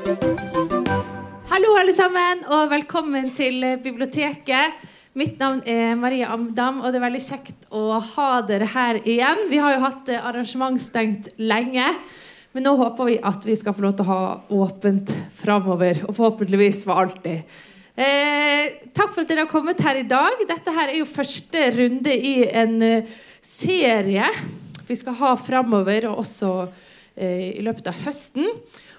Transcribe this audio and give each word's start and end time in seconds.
Hallo, 0.00 1.74
alle 1.76 1.92
sammen, 1.92 2.40
og 2.48 2.70
velkommen 2.70 3.26
til 3.36 3.60
biblioteket. 3.84 4.78
Mitt 5.18 5.36
navn 5.42 5.60
er 5.68 5.92
Marie 6.00 6.24
Amdam, 6.24 6.78
og 6.80 6.88
det 6.88 7.00
er 7.00 7.04
veldig 7.04 7.20
kjekt 7.20 7.66
å 7.68 7.98
ha 8.00 8.28
dere 8.48 8.68
her 8.72 9.00
igjen. 9.02 9.42
Vi 9.50 9.58
har 9.60 9.74
jo 9.74 9.82
hatt 9.82 10.08
eh, 10.08 10.22
arrangement 10.30 10.80
stengt 10.80 11.28
lenge, 11.36 11.84
men 12.54 12.64
nå 12.64 12.72
håper 12.80 13.10
vi 13.10 13.18
at 13.20 13.44
vi 13.44 13.58
skal 13.60 13.76
få 13.76 13.84
lov 13.84 13.98
til 13.98 14.06
å 14.06 14.10
ha 14.14 14.22
åpent 14.62 15.12
framover. 15.42 16.00
Og 16.06 16.16
forhåpentligvis 16.16 16.84
for 16.88 17.02
alltid. 17.02 17.60
Eh, 17.92 18.88
takk 18.96 19.12
for 19.12 19.26
at 19.26 19.28
dere 19.28 19.44
har 19.44 19.52
kommet 19.52 19.84
her 19.84 20.00
i 20.00 20.08
dag. 20.08 20.40
Dette 20.48 20.76
her 20.78 20.94
er 20.94 21.02
jo 21.02 21.10
første 21.10 21.66
runde 21.76 22.14
i 22.16 22.38
en 22.48 22.78
eh, 22.86 23.18
serie 23.44 24.32
vi 24.88 24.96
skal 24.98 25.18
ha 25.20 25.36
framover, 25.38 26.08
og 26.08 26.24
også 26.24 26.54
eh, 27.20 27.58
i 27.60 27.66
løpet 27.66 27.92
av 27.92 28.00
høsten. 28.06 28.48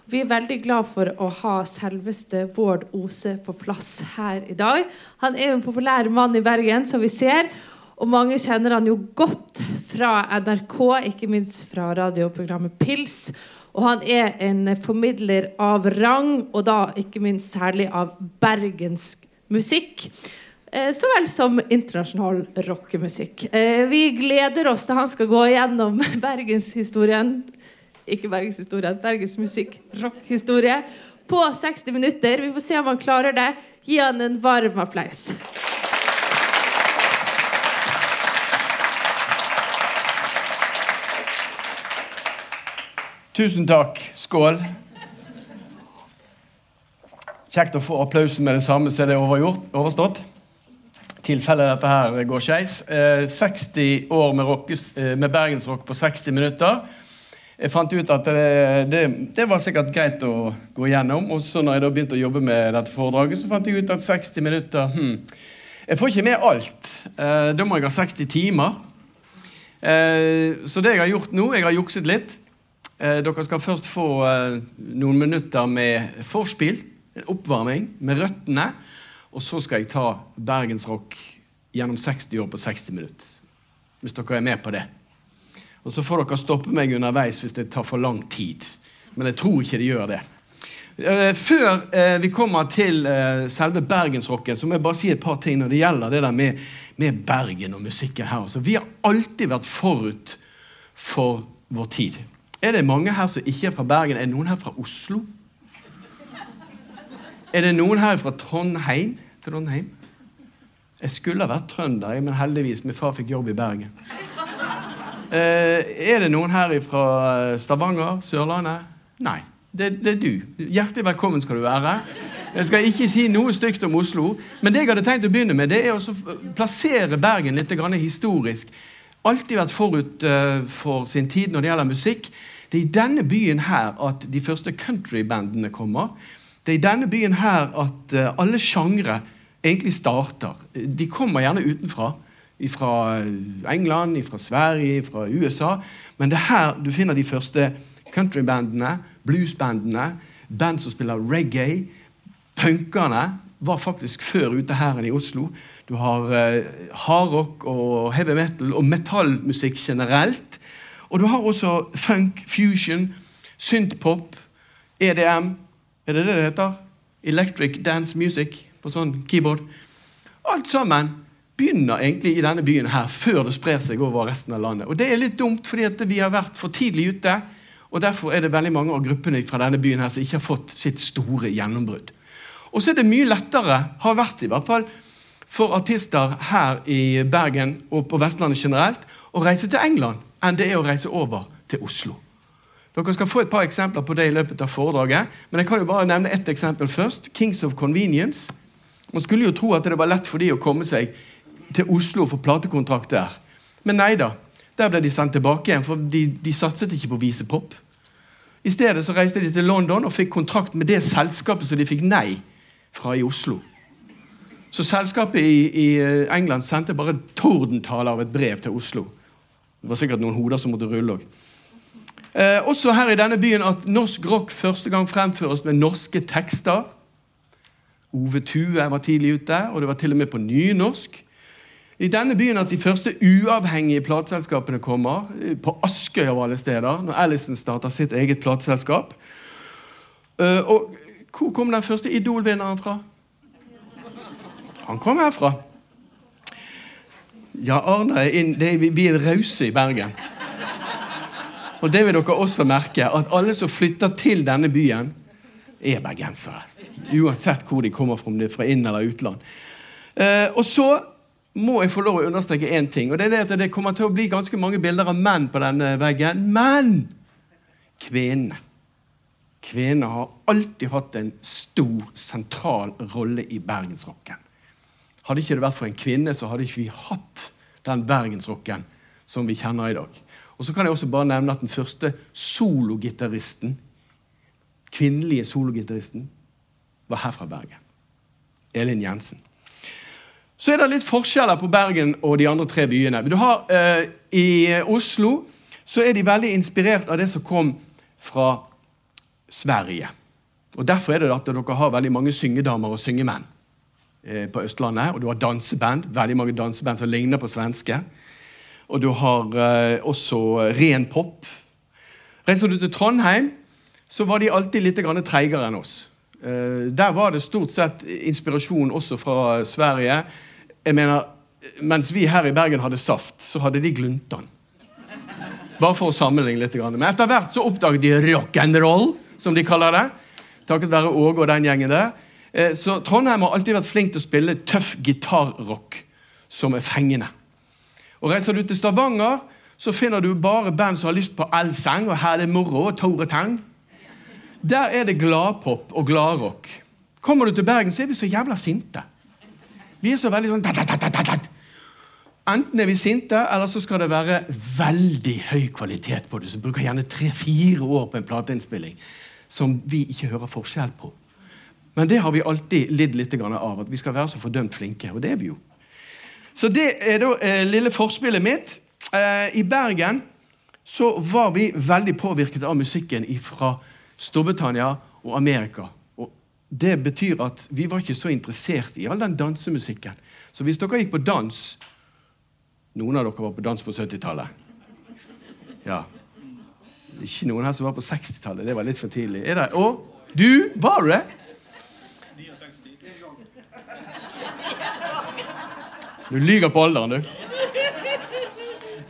Vi 0.10 0.24
er 0.24 0.30
veldig 0.30 0.58
glad 0.64 0.88
for 0.90 1.12
å 1.22 1.28
ha 1.44 1.60
selveste 1.70 2.48
Bård 2.56 2.88
Ose 2.98 3.36
på 3.46 3.54
plass 3.58 4.00
her 4.16 4.42
i 4.50 4.56
dag. 4.58 4.88
Han 5.22 5.38
er 5.38 5.54
en 5.54 5.62
populær 5.62 6.10
mann 6.10 6.36
i 6.36 6.42
Bergen, 6.44 6.88
som 6.90 7.04
vi 7.04 7.10
ser. 7.12 7.52
Og 8.02 8.10
mange 8.10 8.40
kjenner 8.42 8.74
han 8.80 8.88
jo 8.90 8.98
godt 9.14 9.62
fra 9.92 10.24
NRK, 10.42 10.78
ikke 11.12 11.30
minst 11.30 11.68
fra 11.70 11.92
radioprogrammet 12.00 12.80
Pils. 12.82 13.30
Og 13.78 13.86
han 13.86 14.02
er 14.10 14.34
en 14.44 14.66
formidler 14.74 15.52
av 15.62 15.86
rang, 16.00 16.48
og 16.50 16.66
da 16.68 16.80
ikke 16.98 17.22
minst 17.24 17.54
særlig 17.54 17.86
av 17.94 18.16
bergensk 18.42 19.28
musikk. 19.54 20.10
Eh, 20.72 20.90
så 20.98 21.08
vel 21.14 21.30
som 21.30 21.62
internasjonal 21.62 22.42
rockemusikk. 22.66 23.52
Eh, 23.54 23.86
vi 23.92 24.06
gleder 24.18 24.72
oss 24.72 24.88
til 24.88 24.98
han 24.98 25.10
skal 25.12 25.30
gå 25.30 25.46
gjennom 25.54 26.02
bergenshistorien 26.26 27.36
ikke 28.08 28.30
bergenshistorie, 28.32 28.94
bergensmusikk, 29.02 29.80
rockhistorie, 30.02 30.82
på 31.32 31.42
60 31.56 31.94
minutter. 31.96 32.42
Vi 32.42 32.54
får 32.54 32.66
se 32.66 32.80
om 32.80 32.90
han 32.92 32.98
klarer 33.00 33.36
det. 33.36 33.50
Gi 33.88 34.00
han 34.02 34.22
en 34.22 34.40
varm 34.42 34.80
applaus. 34.84 35.30
Tusen 43.32 43.64
takk. 43.64 44.02
Skål. 44.20 44.60
Kjekt 47.52 47.76
å 47.76 47.82
få 47.84 48.02
applausen 48.04 48.46
med 48.48 48.60
det 48.60 48.64
samme 48.64 48.92
så 48.92 49.06
er 49.06 49.14
det 49.14 49.20
overgjort, 49.20 49.64
overstått. 49.76 50.22
tilfelle 51.22 51.68
dette 51.70 51.88
her 51.88 52.24
går 52.26 52.42
skeis. 52.42 52.82
Eh, 52.90 53.28
60 53.30 54.08
år 54.10 54.34
med, 54.34 54.46
rock, 54.46 54.72
eh, 54.72 55.16
med 55.16 55.32
bergensrock 55.32 55.86
på 55.86 55.94
60 55.94 56.32
minutter. 56.32 56.82
Jeg 57.62 57.70
fant 57.70 57.92
ut 57.94 58.10
at 58.10 58.26
det, 58.26 58.44
det, 58.90 59.02
det, 59.38 59.44
var 59.46 59.60
sikkert 59.62 59.92
greit 59.94 60.24
å 60.26 60.50
gå 60.74 60.88
gjennom. 60.90 61.28
Og 61.36 61.44
så 61.46 61.62
når 61.62 61.78
jeg 61.78 61.84
da 61.84 61.90
begynte 61.94 62.16
å 62.18 62.22
jobbe 62.22 62.42
med 62.42 62.74
dette 62.74 62.90
foredraget, 62.90 63.38
så 63.38 63.50
fant 63.52 63.68
jeg 63.70 63.84
ut 63.84 63.92
at 63.94 64.02
60 64.02 64.46
minutter 64.46 64.88
hmm, 64.96 65.12
Jeg 65.86 66.00
får 66.00 66.10
ikke 66.10 66.24
med 66.26 66.46
alt. 66.48 66.94
Eh, 67.14 67.52
da 67.54 67.68
må 67.68 67.78
jeg 67.78 67.86
ha 67.86 67.92
60 67.94 68.32
timer. 68.34 68.80
Eh, 69.82 70.64
så 70.66 70.82
det 70.82 70.96
jeg 70.96 71.02
har 71.02 71.10
gjort 71.10 71.32
nå 71.34 71.48
Jeg 71.56 71.66
har 71.66 71.74
jukset 71.74 72.10
litt. 72.10 72.34
Eh, 72.98 73.20
dere 73.26 73.46
skal 73.46 73.62
først 73.62 73.90
få 73.90 74.08
eh, 74.26 74.58
noen 74.98 75.22
minutter 75.22 75.70
med 75.70 76.24
forspill, 76.26 76.82
en 77.18 77.30
oppvarming, 77.34 77.92
med 78.02 78.24
røttene. 78.24 78.72
Og 79.38 79.46
så 79.46 79.62
skal 79.62 79.84
jeg 79.84 79.94
ta 79.94 80.16
bergensrock 80.34 81.14
gjennom 81.78 81.98
60 81.98 82.42
år 82.42 82.50
på 82.50 82.62
60 82.62 82.98
minutter. 82.98 83.30
Hvis 84.02 84.18
dere 84.18 84.42
er 84.42 84.50
med 84.50 84.66
på 84.66 84.74
det. 84.74 84.84
Og 85.84 85.94
så 85.94 86.04
får 86.06 86.24
dere 86.24 86.38
stoppe 86.38 86.74
meg 86.74 86.94
underveis 86.94 87.42
hvis 87.42 87.56
det 87.58 87.72
tar 87.74 87.86
for 87.88 88.02
lang 88.02 88.22
tid. 88.30 88.66
Men 89.16 89.32
jeg 89.32 89.40
tror 89.42 89.64
ikke 89.64 89.80
det 89.82 89.90
gjør 89.90 90.12
det. 90.14 90.22
Eh, 91.02 91.32
før 91.38 91.70
eh, 91.96 92.18
vi 92.22 92.30
kommer 92.34 92.68
til 92.70 93.06
eh, 93.10 93.48
selve 93.50 93.82
bergensrocken, 93.82 94.58
så 94.58 94.68
må 94.68 94.78
jeg 94.78 94.84
bare 94.86 95.00
si 95.00 95.10
et 95.12 95.24
par 95.24 95.40
ting 95.42 95.62
når 95.62 95.72
det 95.72 95.80
gjelder 95.82 96.14
det 96.14 96.22
der 96.26 96.36
med, 96.36 96.60
med 97.02 97.24
Bergen 97.28 97.74
og 97.78 97.82
musikken 97.82 98.30
her. 98.30 98.46
Så 98.52 98.62
vi 98.62 98.76
har 98.78 98.86
alltid 99.08 99.50
vært 99.50 99.66
forut 99.66 100.36
for 100.94 101.46
vår 101.74 101.90
tid. 101.96 102.20
Er 102.62 102.76
det 102.76 102.86
mange 102.86 103.14
her 103.16 103.30
som 103.32 103.48
ikke 103.48 103.72
er 103.72 103.76
fra 103.76 103.88
Bergen? 103.88 104.20
Er 104.20 104.28
det 104.28 104.36
noen 104.36 104.52
her 104.52 104.60
fra 104.62 104.76
Oslo? 104.78 105.24
Er 107.52 107.66
det 107.66 107.74
noen 107.76 108.00
her 108.00 108.20
fra 108.22 108.36
Trondheim? 108.38 109.18
Trondheim? 109.44 109.90
Jeg 111.02 111.16
skulle 111.16 111.42
ha 111.42 111.50
vært 111.50 111.72
trønder, 111.72 112.20
men 112.22 112.38
heldigvis 112.38 112.84
min 112.86 112.96
far 112.96 113.16
fikk 113.18 113.34
jobb 113.34 113.50
i 113.50 113.58
Bergen. 113.58 113.90
Eh, 115.32 116.10
er 116.12 116.20
det 116.20 116.28
noen 116.34 116.52
her 116.52 116.74
fra 116.84 117.04
Stavanger? 117.62 118.20
Sørlandet? 118.26 118.84
Nei. 119.24 119.40
Det, 119.72 119.88
det, 120.04 120.12
er 120.12 120.20
du. 120.20 120.66
Hjertelig 120.68 121.06
velkommen 121.08 121.40
skal 121.40 121.62
du 121.62 121.64
være. 121.64 121.94
Jeg 122.52 122.68
skal 122.68 122.88
ikke 122.90 123.06
si 123.08 123.30
noe 123.32 123.54
stygt 123.56 123.86
om 123.88 123.94
Oslo, 123.96 124.34
men 124.60 124.74
det 124.76 124.82
jeg 124.82 124.90
hadde 124.90 125.06
tenkt 125.08 125.28
å 125.30 125.32
begynne 125.32 125.56
med, 125.56 125.72
det 125.72 125.86
er 125.86 125.96
å 125.96 126.16
plassere 126.58 127.16
Bergen 127.16 127.56
litt 127.56 127.72
historisk. 128.02 128.74
Alltid 129.24 129.56
vært 129.56 129.72
forut 129.72 130.26
uh, 130.28 130.66
for 130.68 131.06
sin 131.08 131.30
tid 131.32 131.54
når 131.54 131.62
det 131.62 131.70
gjelder 131.70 131.88
musikk. 131.88 132.28
Det 132.68 132.82
er 132.82 132.84
i 132.84 132.92
denne 132.92 133.24
byen 133.24 133.64
her 133.70 133.96
at 134.04 134.26
de 134.28 134.42
første 134.44 134.74
countrybandene 134.76 135.72
kommer. 135.72 136.12
Det 136.66 136.74
er 136.74 136.80
i 136.82 136.84
denne 136.84 137.08
byen 137.08 137.40
her 137.40 137.72
at 137.72 138.18
uh, 138.18 138.34
alle 138.36 138.60
sjangre 138.60 139.22
egentlig 139.64 139.94
starter. 139.96 140.60
De 140.76 141.08
kommer 141.08 141.46
gjerne 141.46 141.64
utenfra 141.64 142.12
fra 142.70 143.22
England, 143.72 144.24
fra 144.24 144.38
Sverige, 144.38 145.04
fra 145.04 145.28
USA. 145.28 145.76
Men 146.18 146.32
det 146.32 146.38
er 146.38 146.48
her 146.50 146.84
du 146.86 146.92
finner 146.92 147.14
de 147.14 147.24
første 147.24 147.72
countrybandene, 148.14 148.98
bluesbandene, 149.26 150.12
band 150.60 150.80
som 150.80 150.92
spiller 150.92 151.22
reggae. 151.32 151.88
Punkerne 152.56 153.40
var 153.60 153.78
faktisk 153.78 154.24
før 154.26 154.58
ute 154.58 154.76
her 154.76 154.98
enn 154.98 155.08
i 155.08 155.14
Oslo. 155.14 155.48
Du 155.90 155.96
har 155.96 156.28
uh, 156.30 156.66
hardrock 157.06 157.66
og 157.70 158.14
heavy 158.14 158.36
metal 158.38 158.74
og 158.74 158.86
metallmusikk 158.86 159.78
generelt. 159.78 160.60
Og 161.10 161.20
du 161.20 161.28
har 161.28 161.40
også 161.40 161.92
funk, 161.96 162.44
fusion, 162.48 163.14
synthpop, 163.58 164.36
EDM 165.00 165.56
Er 166.08 166.14
det 166.14 166.26
det 166.26 166.36
det 166.36 166.44
heter? 166.44 166.72
Electric 167.24 167.84
Dance 167.86 168.18
Music 168.18 168.66
på 168.82 168.90
sånn 168.90 169.22
keyboard. 169.30 169.62
Alt 170.50 170.68
sammen 170.68 171.12
begynner 171.62 172.02
egentlig 172.02 172.34
i 172.38 172.44
denne 172.44 172.64
byen 172.66 172.90
her, 172.92 173.08
før 173.08 173.46
det 173.48 173.54
sprer 173.56 173.82
seg 173.84 174.02
over 174.02 174.28
resten 174.30 174.56
av 174.58 174.64
landet. 174.64 174.88
Og 174.90 174.98
Det 174.98 175.08
er 175.08 175.22
litt 175.22 175.38
dumt, 175.40 175.68
fordi 175.68 176.08
vi 176.10 176.20
har 176.20 176.34
vært 176.34 176.58
for 176.58 176.74
tidlig 176.74 177.12
ute. 177.16 177.42
og 177.92 178.02
Derfor 178.02 178.34
er 178.34 178.42
det 178.42 178.52
veldig 178.52 178.72
mange 178.74 178.96
av 178.96 179.06
gruppene 179.06 179.44
fra 179.46 179.62
denne 179.62 179.78
byen 179.82 180.00
her 180.00 180.10
som 180.10 180.24
ikke 180.24 180.40
har 180.40 180.48
fått 180.48 180.74
sitt 180.74 181.00
store 181.00 181.52
gjennombrudd. 181.54 182.12
Og 182.72 182.82
så 182.82 182.92
er 182.92 183.02
det 183.02 183.06
mye 183.06 183.28
lettere, 183.28 183.78
har 184.00 184.16
vært 184.16 184.44
i 184.44 184.50
hvert 184.52 184.68
fall, 184.68 184.86
for 185.52 185.76
artister 185.76 186.38
her 186.52 186.80
i 186.88 187.24
Bergen 187.28 187.82
og 187.92 188.08
på 188.08 188.20
Vestlandet 188.22 188.62
generelt 188.64 189.04
å 189.36 189.44
reise 189.44 189.68
til 189.68 189.84
England 189.84 190.22
enn 190.42 190.58
det 190.58 190.70
er 190.72 190.80
å 190.80 190.86
reise 190.86 191.12
over 191.12 191.50
til 191.70 191.84
Oslo. 191.84 192.16
Dere 192.96 193.14
skal 193.16 193.28
få 193.30 193.44
et 193.44 193.52
par 193.52 193.64
eksempler 193.64 194.04
på 194.04 194.16
det 194.20 194.26
i 194.28 194.34
løpet 194.36 194.62
av 194.64 194.72
foredraget. 194.72 195.28
Men 195.50 195.62
jeg 195.62 195.68
kan 195.70 195.80
jo 195.80 195.88
bare 195.88 196.08
nevne 196.08 196.32
ett 196.32 196.50
eksempel 196.52 196.90
først. 196.92 197.30
Kings 197.34 197.64
of 197.64 197.76
Convenience. 197.80 198.52
Man 199.14 199.24
skulle 199.24 199.48
jo 199.48 199.56
tro 199.56 199.74
at 199.76 199.88
det 199.88 200.00
var 200.00 200.12
lett 200.12 200.28
for 200.28 200.44
de 200.44 200.52
å 200.52 200.60
komme 200.60 200.88
seg 200.88 201.14
til 201.76 201.90
Oslo 201.90 202.26
for 202.30 202.42
platekontrakt 202.44 203.12
der. 203.12 203.34
Men 203.84 204.00
nei 204.02 204.16
da. 204.20 204.34
Der 204.78 204.90
ble 204.90 205.02
de 205.04 205.12
sendt 205.12 205.36
tilbake 205.36 205.72
igjen, 205.72 205.84
for 205.86 205.96
de, 205.96 206.26
de 206.42 206.54
satset 206.54 206.94
ikke 206.96 207.12
på 207.14 207.22
visepop. 207.22 207.76
I 208.64 208.72
stedet 208.72 209.04
så 209.06 209.14
reiste 209.18 209.42
de 209.42 209.52
til 209.52 209.66
London 209.66 210.06
og 210.06 210.14
fikk 210.14 210.30
kontrakt 210.34 210.76
med 210.78 210.90
det 210.90 211.02
selskapet 211.04 211.68
som 211.68 211.80
de 211.80 211.88
fikk 211.90 212.04
nei 212.06 212.38
fra 212.94 213.16
i 213.18 213.24
Oslo. 213.26 213.58
Så 214.72 214.86
selskapet 214.88 215.42
i, 215.42 215.56
i 215.68 215.88
eh, 216.00 216.28
England 216.32 216.64
sendte 216.64 216.96
bare 216.96 217.18
tordentale 217.36 218.14
av 218.14 218.22
et 218.24 218.32
brev 218.32 218.62
til 218.64 218.78
Oslo. 218.78 219.08
Det 219.82 219.90
var 219.90 220.00
sikkert 220.00 220.22
noen 220.22 220.38
hoder 220.38 220.62
som 220.62 220.72
måtte 220.72 220.88
rulle 220.88 221.18
òg. 221.18 221.26
Eh, 222.32 222.62
også 222.70 222.94
her 222.96 223.12
i 223.12 223.18
denne 223.20 223.40
byen 223.42 223.66
at 223.66 223.84
norsk 223.90 224.30
rock 224.30 224.54
første 224.56 224.90
gang 224.94 225.10
fremføres 225.10 225.66
med 225.66 225.82
norske 225.82 226.22
tekster. 226.30 226.86
Ove 228.16 228.40
Tue 228.46 228.86
var 228.94 229.04
tidlig 229.04 229.42
ute, 229.42 229.58
og 229.74 229.82
det 229.82 229.90
var 229.90 230.00
til 230.00 230.16
og 230.16 230.22
med 230.22 230.32
på 230.32 230.40
nynorsk 230.40 231.20
i 232.02 232.10
denne 232.10 232.34
byen 232.34 232.58
at 232.58 232.70
de 232.72 232.80
første 232.82 233.14
uavhengige 233.22 234.02
plateselskapene 234.02 234.80
kommer. 234.82 235.28
På 235.62 235.76
Askøy 235.86 236.26
av 236.32 236.40
alle 236.42 236.58
steder, 236.58 237.04
når 237.06 237.20
Ellison 237.24 237.56
starter 237.60 237.94
sitt 237.94 238.16
eget 238.18 238.42
plateselskap. 238.42 239.14
Uh, 240.42 240.66
og 240.66 240.96
hvor 241.30 241.52
kom 241.54 241.70
den 241.72 241.86
første 241.86 242.10
Idol-vinneren 242.10 242.82
fra? 242.82 242.98
Han 244.88 244.98
kom 245.00 245.22
herfra. 245.22 245.54
Ja, 247.62 247.78
Arne 247.78 248.18
er 248.24 248.34
inn, 248.34 248.56
er, 248.58 248.82
Vi 248.82 249.08
er 249.08 249.22
rause 249.22 249.70
i 249.70 249.72
Bergen. 249.72 250.18
Og 251.82 251.94
det 251.94 252.02
vil 252.06 252.18
dere 252.18 252.34
også 252.34 252.66
merke, 252.66 253.06
at 253.06 253.30
alle 253.34 253.54
som 253.54 253.70
flytter 253.70 254.16
til 254.18 254.42
denne 254.48 254.74
byen, 254.74 255.14
er 255.82 256.02
bergensere. 256.02 256.66
Uansett 257.14 257.62
hvor 257.70 257.86
de 257.86 257.94
kommer 257.94 258.18
fra, 258.18 258.34
om 258.34 258.42
det 258.42 258.50
er 258.50 258.56
fra 258.56 258.66
inn- 258.66 258.86
eller 258.88 259.06
utland. 259.06 259.38
Uh, 260.18 260.50
og 260.58 260.66
så 260.66 260.90
må 261.54 261.82
jeg 261.82 261.92
få 261.92 262.04
lov 262.06 262.22
å 262.22 262.26
understreke 262.30 262.70
én 262.72 262.88
ting. 262.92 263.12
og 263.12 263.18
Det 263.20 263.26
er 263.28 263.34
det 263.34 263.40
at 263.46 263.60
det 263.60 263.72
kommer 263.72 263.92
til 263.96 264.08
å 264.08 264.14
bli 264.14 264.30
ganske 264.32 264.58
mange 264.58 264.80
bilder 264.80 265.10
av 265.12 265.18
menn 265.18 265.50
på 265.52 265.60
denne 265.60 265.98
veggen. 266.00 266.46
Men 266.54 267.10
kvinnene 268.00 268.60
Kvinner 269.62 270.08
har 270.08 270.30
alltid 270.50 270.90
hatt 270.90 271.16
en 271.16 271.32
stor, 271.46 272.08
sentral 272.18 272.96
rolle 273.14 273.44
i 273.46 273.60
bergensrocken. 273.62 274.40
Hadde 275.28 275.44
ikke 275.44 275.58
det 275.58 275.64
vært 275.64 275.78
for 275.78 275.88
en 275.88 275.98
kvinne, 275.98 276.34
så 276.34 276.50
hadde 276.50 276.66
ikke 276.66 276.82
vi 276.82 276.88
hatt 276.90 277.44
den 277.86 278.06
bergensrocken 278.10 278.84
som 279.30 279.46
vi 279.48 279.56
kjenner 279.60 279.92
i 279.92 279.98
dag. 280.00 280.18
Og 280.58 280.66
så 280.66 280.74
kan 280.74 280.86
jeg 280.86 280.96
også 280.96 281.10
bare 281.14 281.30
nevne 281.30 281.54
at 281.54 281.62
Den 281.62 281.70
første 281.70 282.14
sologitaristen, 282.34 283.78
kvinnelige 284.92 285.46
sologitaristen 285.46 286.30
var 287.08 287.22
her 287.24 287.32
fra 287.32 287.46
Bergen. 287.46 287.80
Elin 288.74 289.02
Jensen. 289.02 289.40
Så 290.62 290.76
er 290.76 290.78
det 290.78 290.92
litt 290.92 291.06
forskjeller 291.06 291.58
på 291.58 291.70
Bergen 291.74 292.14
og 292.22 292.36
de 292.38 292.46
andre 292.50 292.68
tre 292.70 292.86
byene. 292.90 293.24
Du 293.26 293.34
har, 293.36 293.66
eh, 293.70 294.10
I 294.32 294.82
Oslo 294.86 295.48
så 295.86 296.04
er 296.06 296.14
de 296.14 296.22
veldig 296.22 296.52
inspirert 296.54 297.10
av 297.10 297.18
det 297.18 297.30
som 297.30 297.42
kom 297.42 297.74
fra 298.20 298.60
Sverige. 299.50 300.08
Og 300.78 300.86
Derfor 300.86 301.14
er 301.14 301.20
det 301.20 301.32
at 301.34 301.46
dere 301.46 301.76
har 301.76 301.90
veldig 301.90 302.12
mange 302.12 302.32
syngedamer 302.32 302.94
og 302.94 303.00
syngemenn 303.00 303.44
eh, 304.24 304.46
på 304.48 304.62
Østlandet. 304.62 305.16
Og 305.16 305.22
du 305.22 305.28
har 305.28 305.40
danseband, 305.42 306.06
veldig 306.14 306.38
mange 306.38 306.54
danseband 306.54 306.98
som 306.98 307.10
ligner 307.10 307.38
på 307.38 307.50
svenske. 307.50 307.98
Og 308.88 309.02
du 309.02 309.10
har 309.12 309.50
eh, 309.58 310.00
også 310.04 310.70
ren 310.78 311.08
pop. 311.10 311.46
Reiser 312.48 312.68
du 312.68 312.78
til 312.78 312.92
Trondheim, 312.92 313.52
så 314.10 314.26
var 314.26 314.40
de 314.40 314.52
alltid 314.52 314.84
litt 314.84 315.26
treigere 315.26 315.68
enn 315.68 315.76
oss. 315.76 316.08
Eh, 316.44 316.94
der 316.94 317.12
var 317.12 317.32
det 317.32 317.42
stort 317.42 317.74
sett 317.74 318.04
inspirasjon 318.04 318.92
også 318.92 319.18
fra 319.18 319.66
Sverige. 319.66 320.22
Jeg 320.86 320.98
mener, 320.98 321.28
Mens 321.82 322.10
vi 322.14 322.26
her 322.26 322.48
i 322.50 322.54
Bergen 322.56 322.82
hadde 322.82 322.98
saft, 322.98 323.38
så 323.46 323.60
hadde 323.62 323.82
de 323.84 323.92
gluntan. 323.94 324.48
Bare 325.82 325.94
for 325.98 326.10
å 326.10 326.16
sammenligne 326.16 326.62
litt. 326.62 326.78
Men 326.78 327.06
etter 327.06 327.30
hvert 327.30 327.54
så 327.54 327.66
oppdaget 327.66 328.02
de 328.02 328.14
rock'n'roll, 328.32 329.12
som 329.42 329.54
de 329.54 329.64
kaller 329.66 329.94
det. 329.94 330.04
Takket 330.70 330.90
være 330.90 331.10
Åge 331.10 331.44
og 331.44 331.50
den 331.50 331.68
gjengen 331.70 331.94
der. 331.94 332.12
Eh, 332.54 332.74
så 332.78 333.00
Trondheim 333.06 333.46
har 333.46 333.54
alltid 333.56 333.78
vært 333.78 333.90
flink 333.90 334.14
til 334.14 334.22
å 334.22 334.26
spille 334.26 334.58
tøff 334.68 334.96
gitarrock 335.06 336.02
som 336.52 336.74
er 336.78 336.86
fengende. 336.86 337.30
Og 338.22 338.34
Reiser 338.34 338.58
du 338.58 338.62
til 338.66 338.78
Stavanger, 338.78 339.40
så 339.82 339.94
finner 339.96 340.22
du 340.22 340.34
bare 340.38 340.74
band 340.74 341.00
som 341.00 341.10
har 341.10 341.18
lyst 341.18 341.34
på 341.38 341.48
Elseng 341.58 342.10
og 342.10 342.20
her 342.22 342.36
er 342.36 342.44
det 342.44 342.54
moro 342.54 342.88
og 342.90 342.98
Tore 343.00 343.26
Tang. 343.30 343.56
Der 344.62 344.94
er 344.94 345.08
det 345.10 345.18
gladpop 345.22 345.94
og 345.98 346.06
gladrock. 346.10 346.70
Kommer 347.22 347.50
du 347.50 347.56
til 347.56 347.66
Bergen, 347.66 347.94
så 347.94 348.04
er 348.04 348.12
vi 348.12 348.18
så 348.18 348.30
jævla 348.30 348.58
sinte. 348.58 349.02
Vi 350.02 350.14
er 350.14 350.22
så 350.22 350.32
veldig 350.34 350.56
sånn 350.56 351.50
Enten 352.52 352.80
er 352.82 352.88
vi 352.90 352.96
sinte, 352.98 353.38
eller 353.38 353.70
så 353.70 353.80
skal 353.84 354.02
det 354.02 354.10
være 354.10 354.40
veldig 354.50 355.36
høy 355.52 355.68
kvalitet 355.78 356.26
på 356.30 356.40
det. 356.42 356.50
Så 356.50 356.60
bruker 356.60 356.82
gjerne 356.82 357.06
tre-fire 357.06 357.86
år 357.86 358.08
på 358.10 358.18
en 358.18 358.26
plateinnspilling 358.26 358.96
som 359.52 359.76
vi 359.86 360.08
ikke 360.10 360.32
hører 360.32 360.50
forskjell 360.50 360.94
på. 360.98 361.12
Men 361.96 362.10
det 362.10 362.22
har 362.24 362.34
vi 362.34 362.42
alltid 362.42 362.90
lidd 362.92 363.16
litt 363.20 363.36
av. 363.38 363.84
At 363.84 363.92
vi 363.92 364.00
skal 364.00 364.16
være 364.16 364.32
så 364.34 364.42
fordømt 364.42 364.76
flinke. 364.76 365.12
Og 365.14 365.22
det 365.22 365.32
er 365.32 365.38
vi 365.38 365.52
jo. 365.52 365.58
Så 366.54 366.68
det 366.68 366.98
er 367.08 367.20
da 367.22 367.36
eh, 367.40 367.64
lille 367.68 367.92
forspillet 367.92 368.42
mitt. 368.44 368.80
Eh, 369.14 369.54
I 369.60 369.64
Bergen 369.64 370.24
så 370.84 371.14
var 371.20 371.52
vi 371.56 371.72
veldig 371.76 372.18
påvirket 372.18 372.64
av 372.64 372.76
musikken 372.76 373.28
fra 373.40 373.76
Storbritannia 374.18 374.96
og 375.24 375.38
Amerika. 375.38 375.88
Det 376.72 376.96
betyr 377.04 377.42
at 377.44 377.66
vi 377.70 377.86
var 377.92 378.00
ikke 378.00 378.16
så 378.16 378.32
interessert 378.32 378.96
i 378.96 379.08
all 379.12 379.20
den 379.20 379.36
dansemusikken. 379.36 380.16
Så 380.56 380.64
hvis 380.64 380.80
dere 380.80 381.02
gikk 381.02 381.12
på 381.12 381.24
dans 381.24 381.58
Noen 383.00 383.16
av 383.16 383.24
dere 383.24 383.44
var 383.46 383.54
på 383.56 383.64
dans 383.64 383.84
på 383.84 383.92
70-tallet. 383.96 384.48
Ja. 385.88 386.02
Ikke 387.24 387.48
noen 387.48 387.64
her 387.64 387.72
som 387.72 387.86
var 387.88 387.94
på 387.96 388.04
60-tallet. 388.04 388.66
Det 388.68 388.76
var 388.76 388.84
litt 388.84 389.00
for 389.00 389.08
tidlig. 389.08 389.46
Er 389.48 389.62
det? 389.62 389.68
Og 389.80 390.02
du? 390.36 390.74
Var 390.76 391.00
du 391.00 391.08
det? 391.14 391.22
Du 396.32 396.36
lyver 396.40 396.68
på 396.72 396.84
alderen, 396.84 397.16
du. 397.16 397.32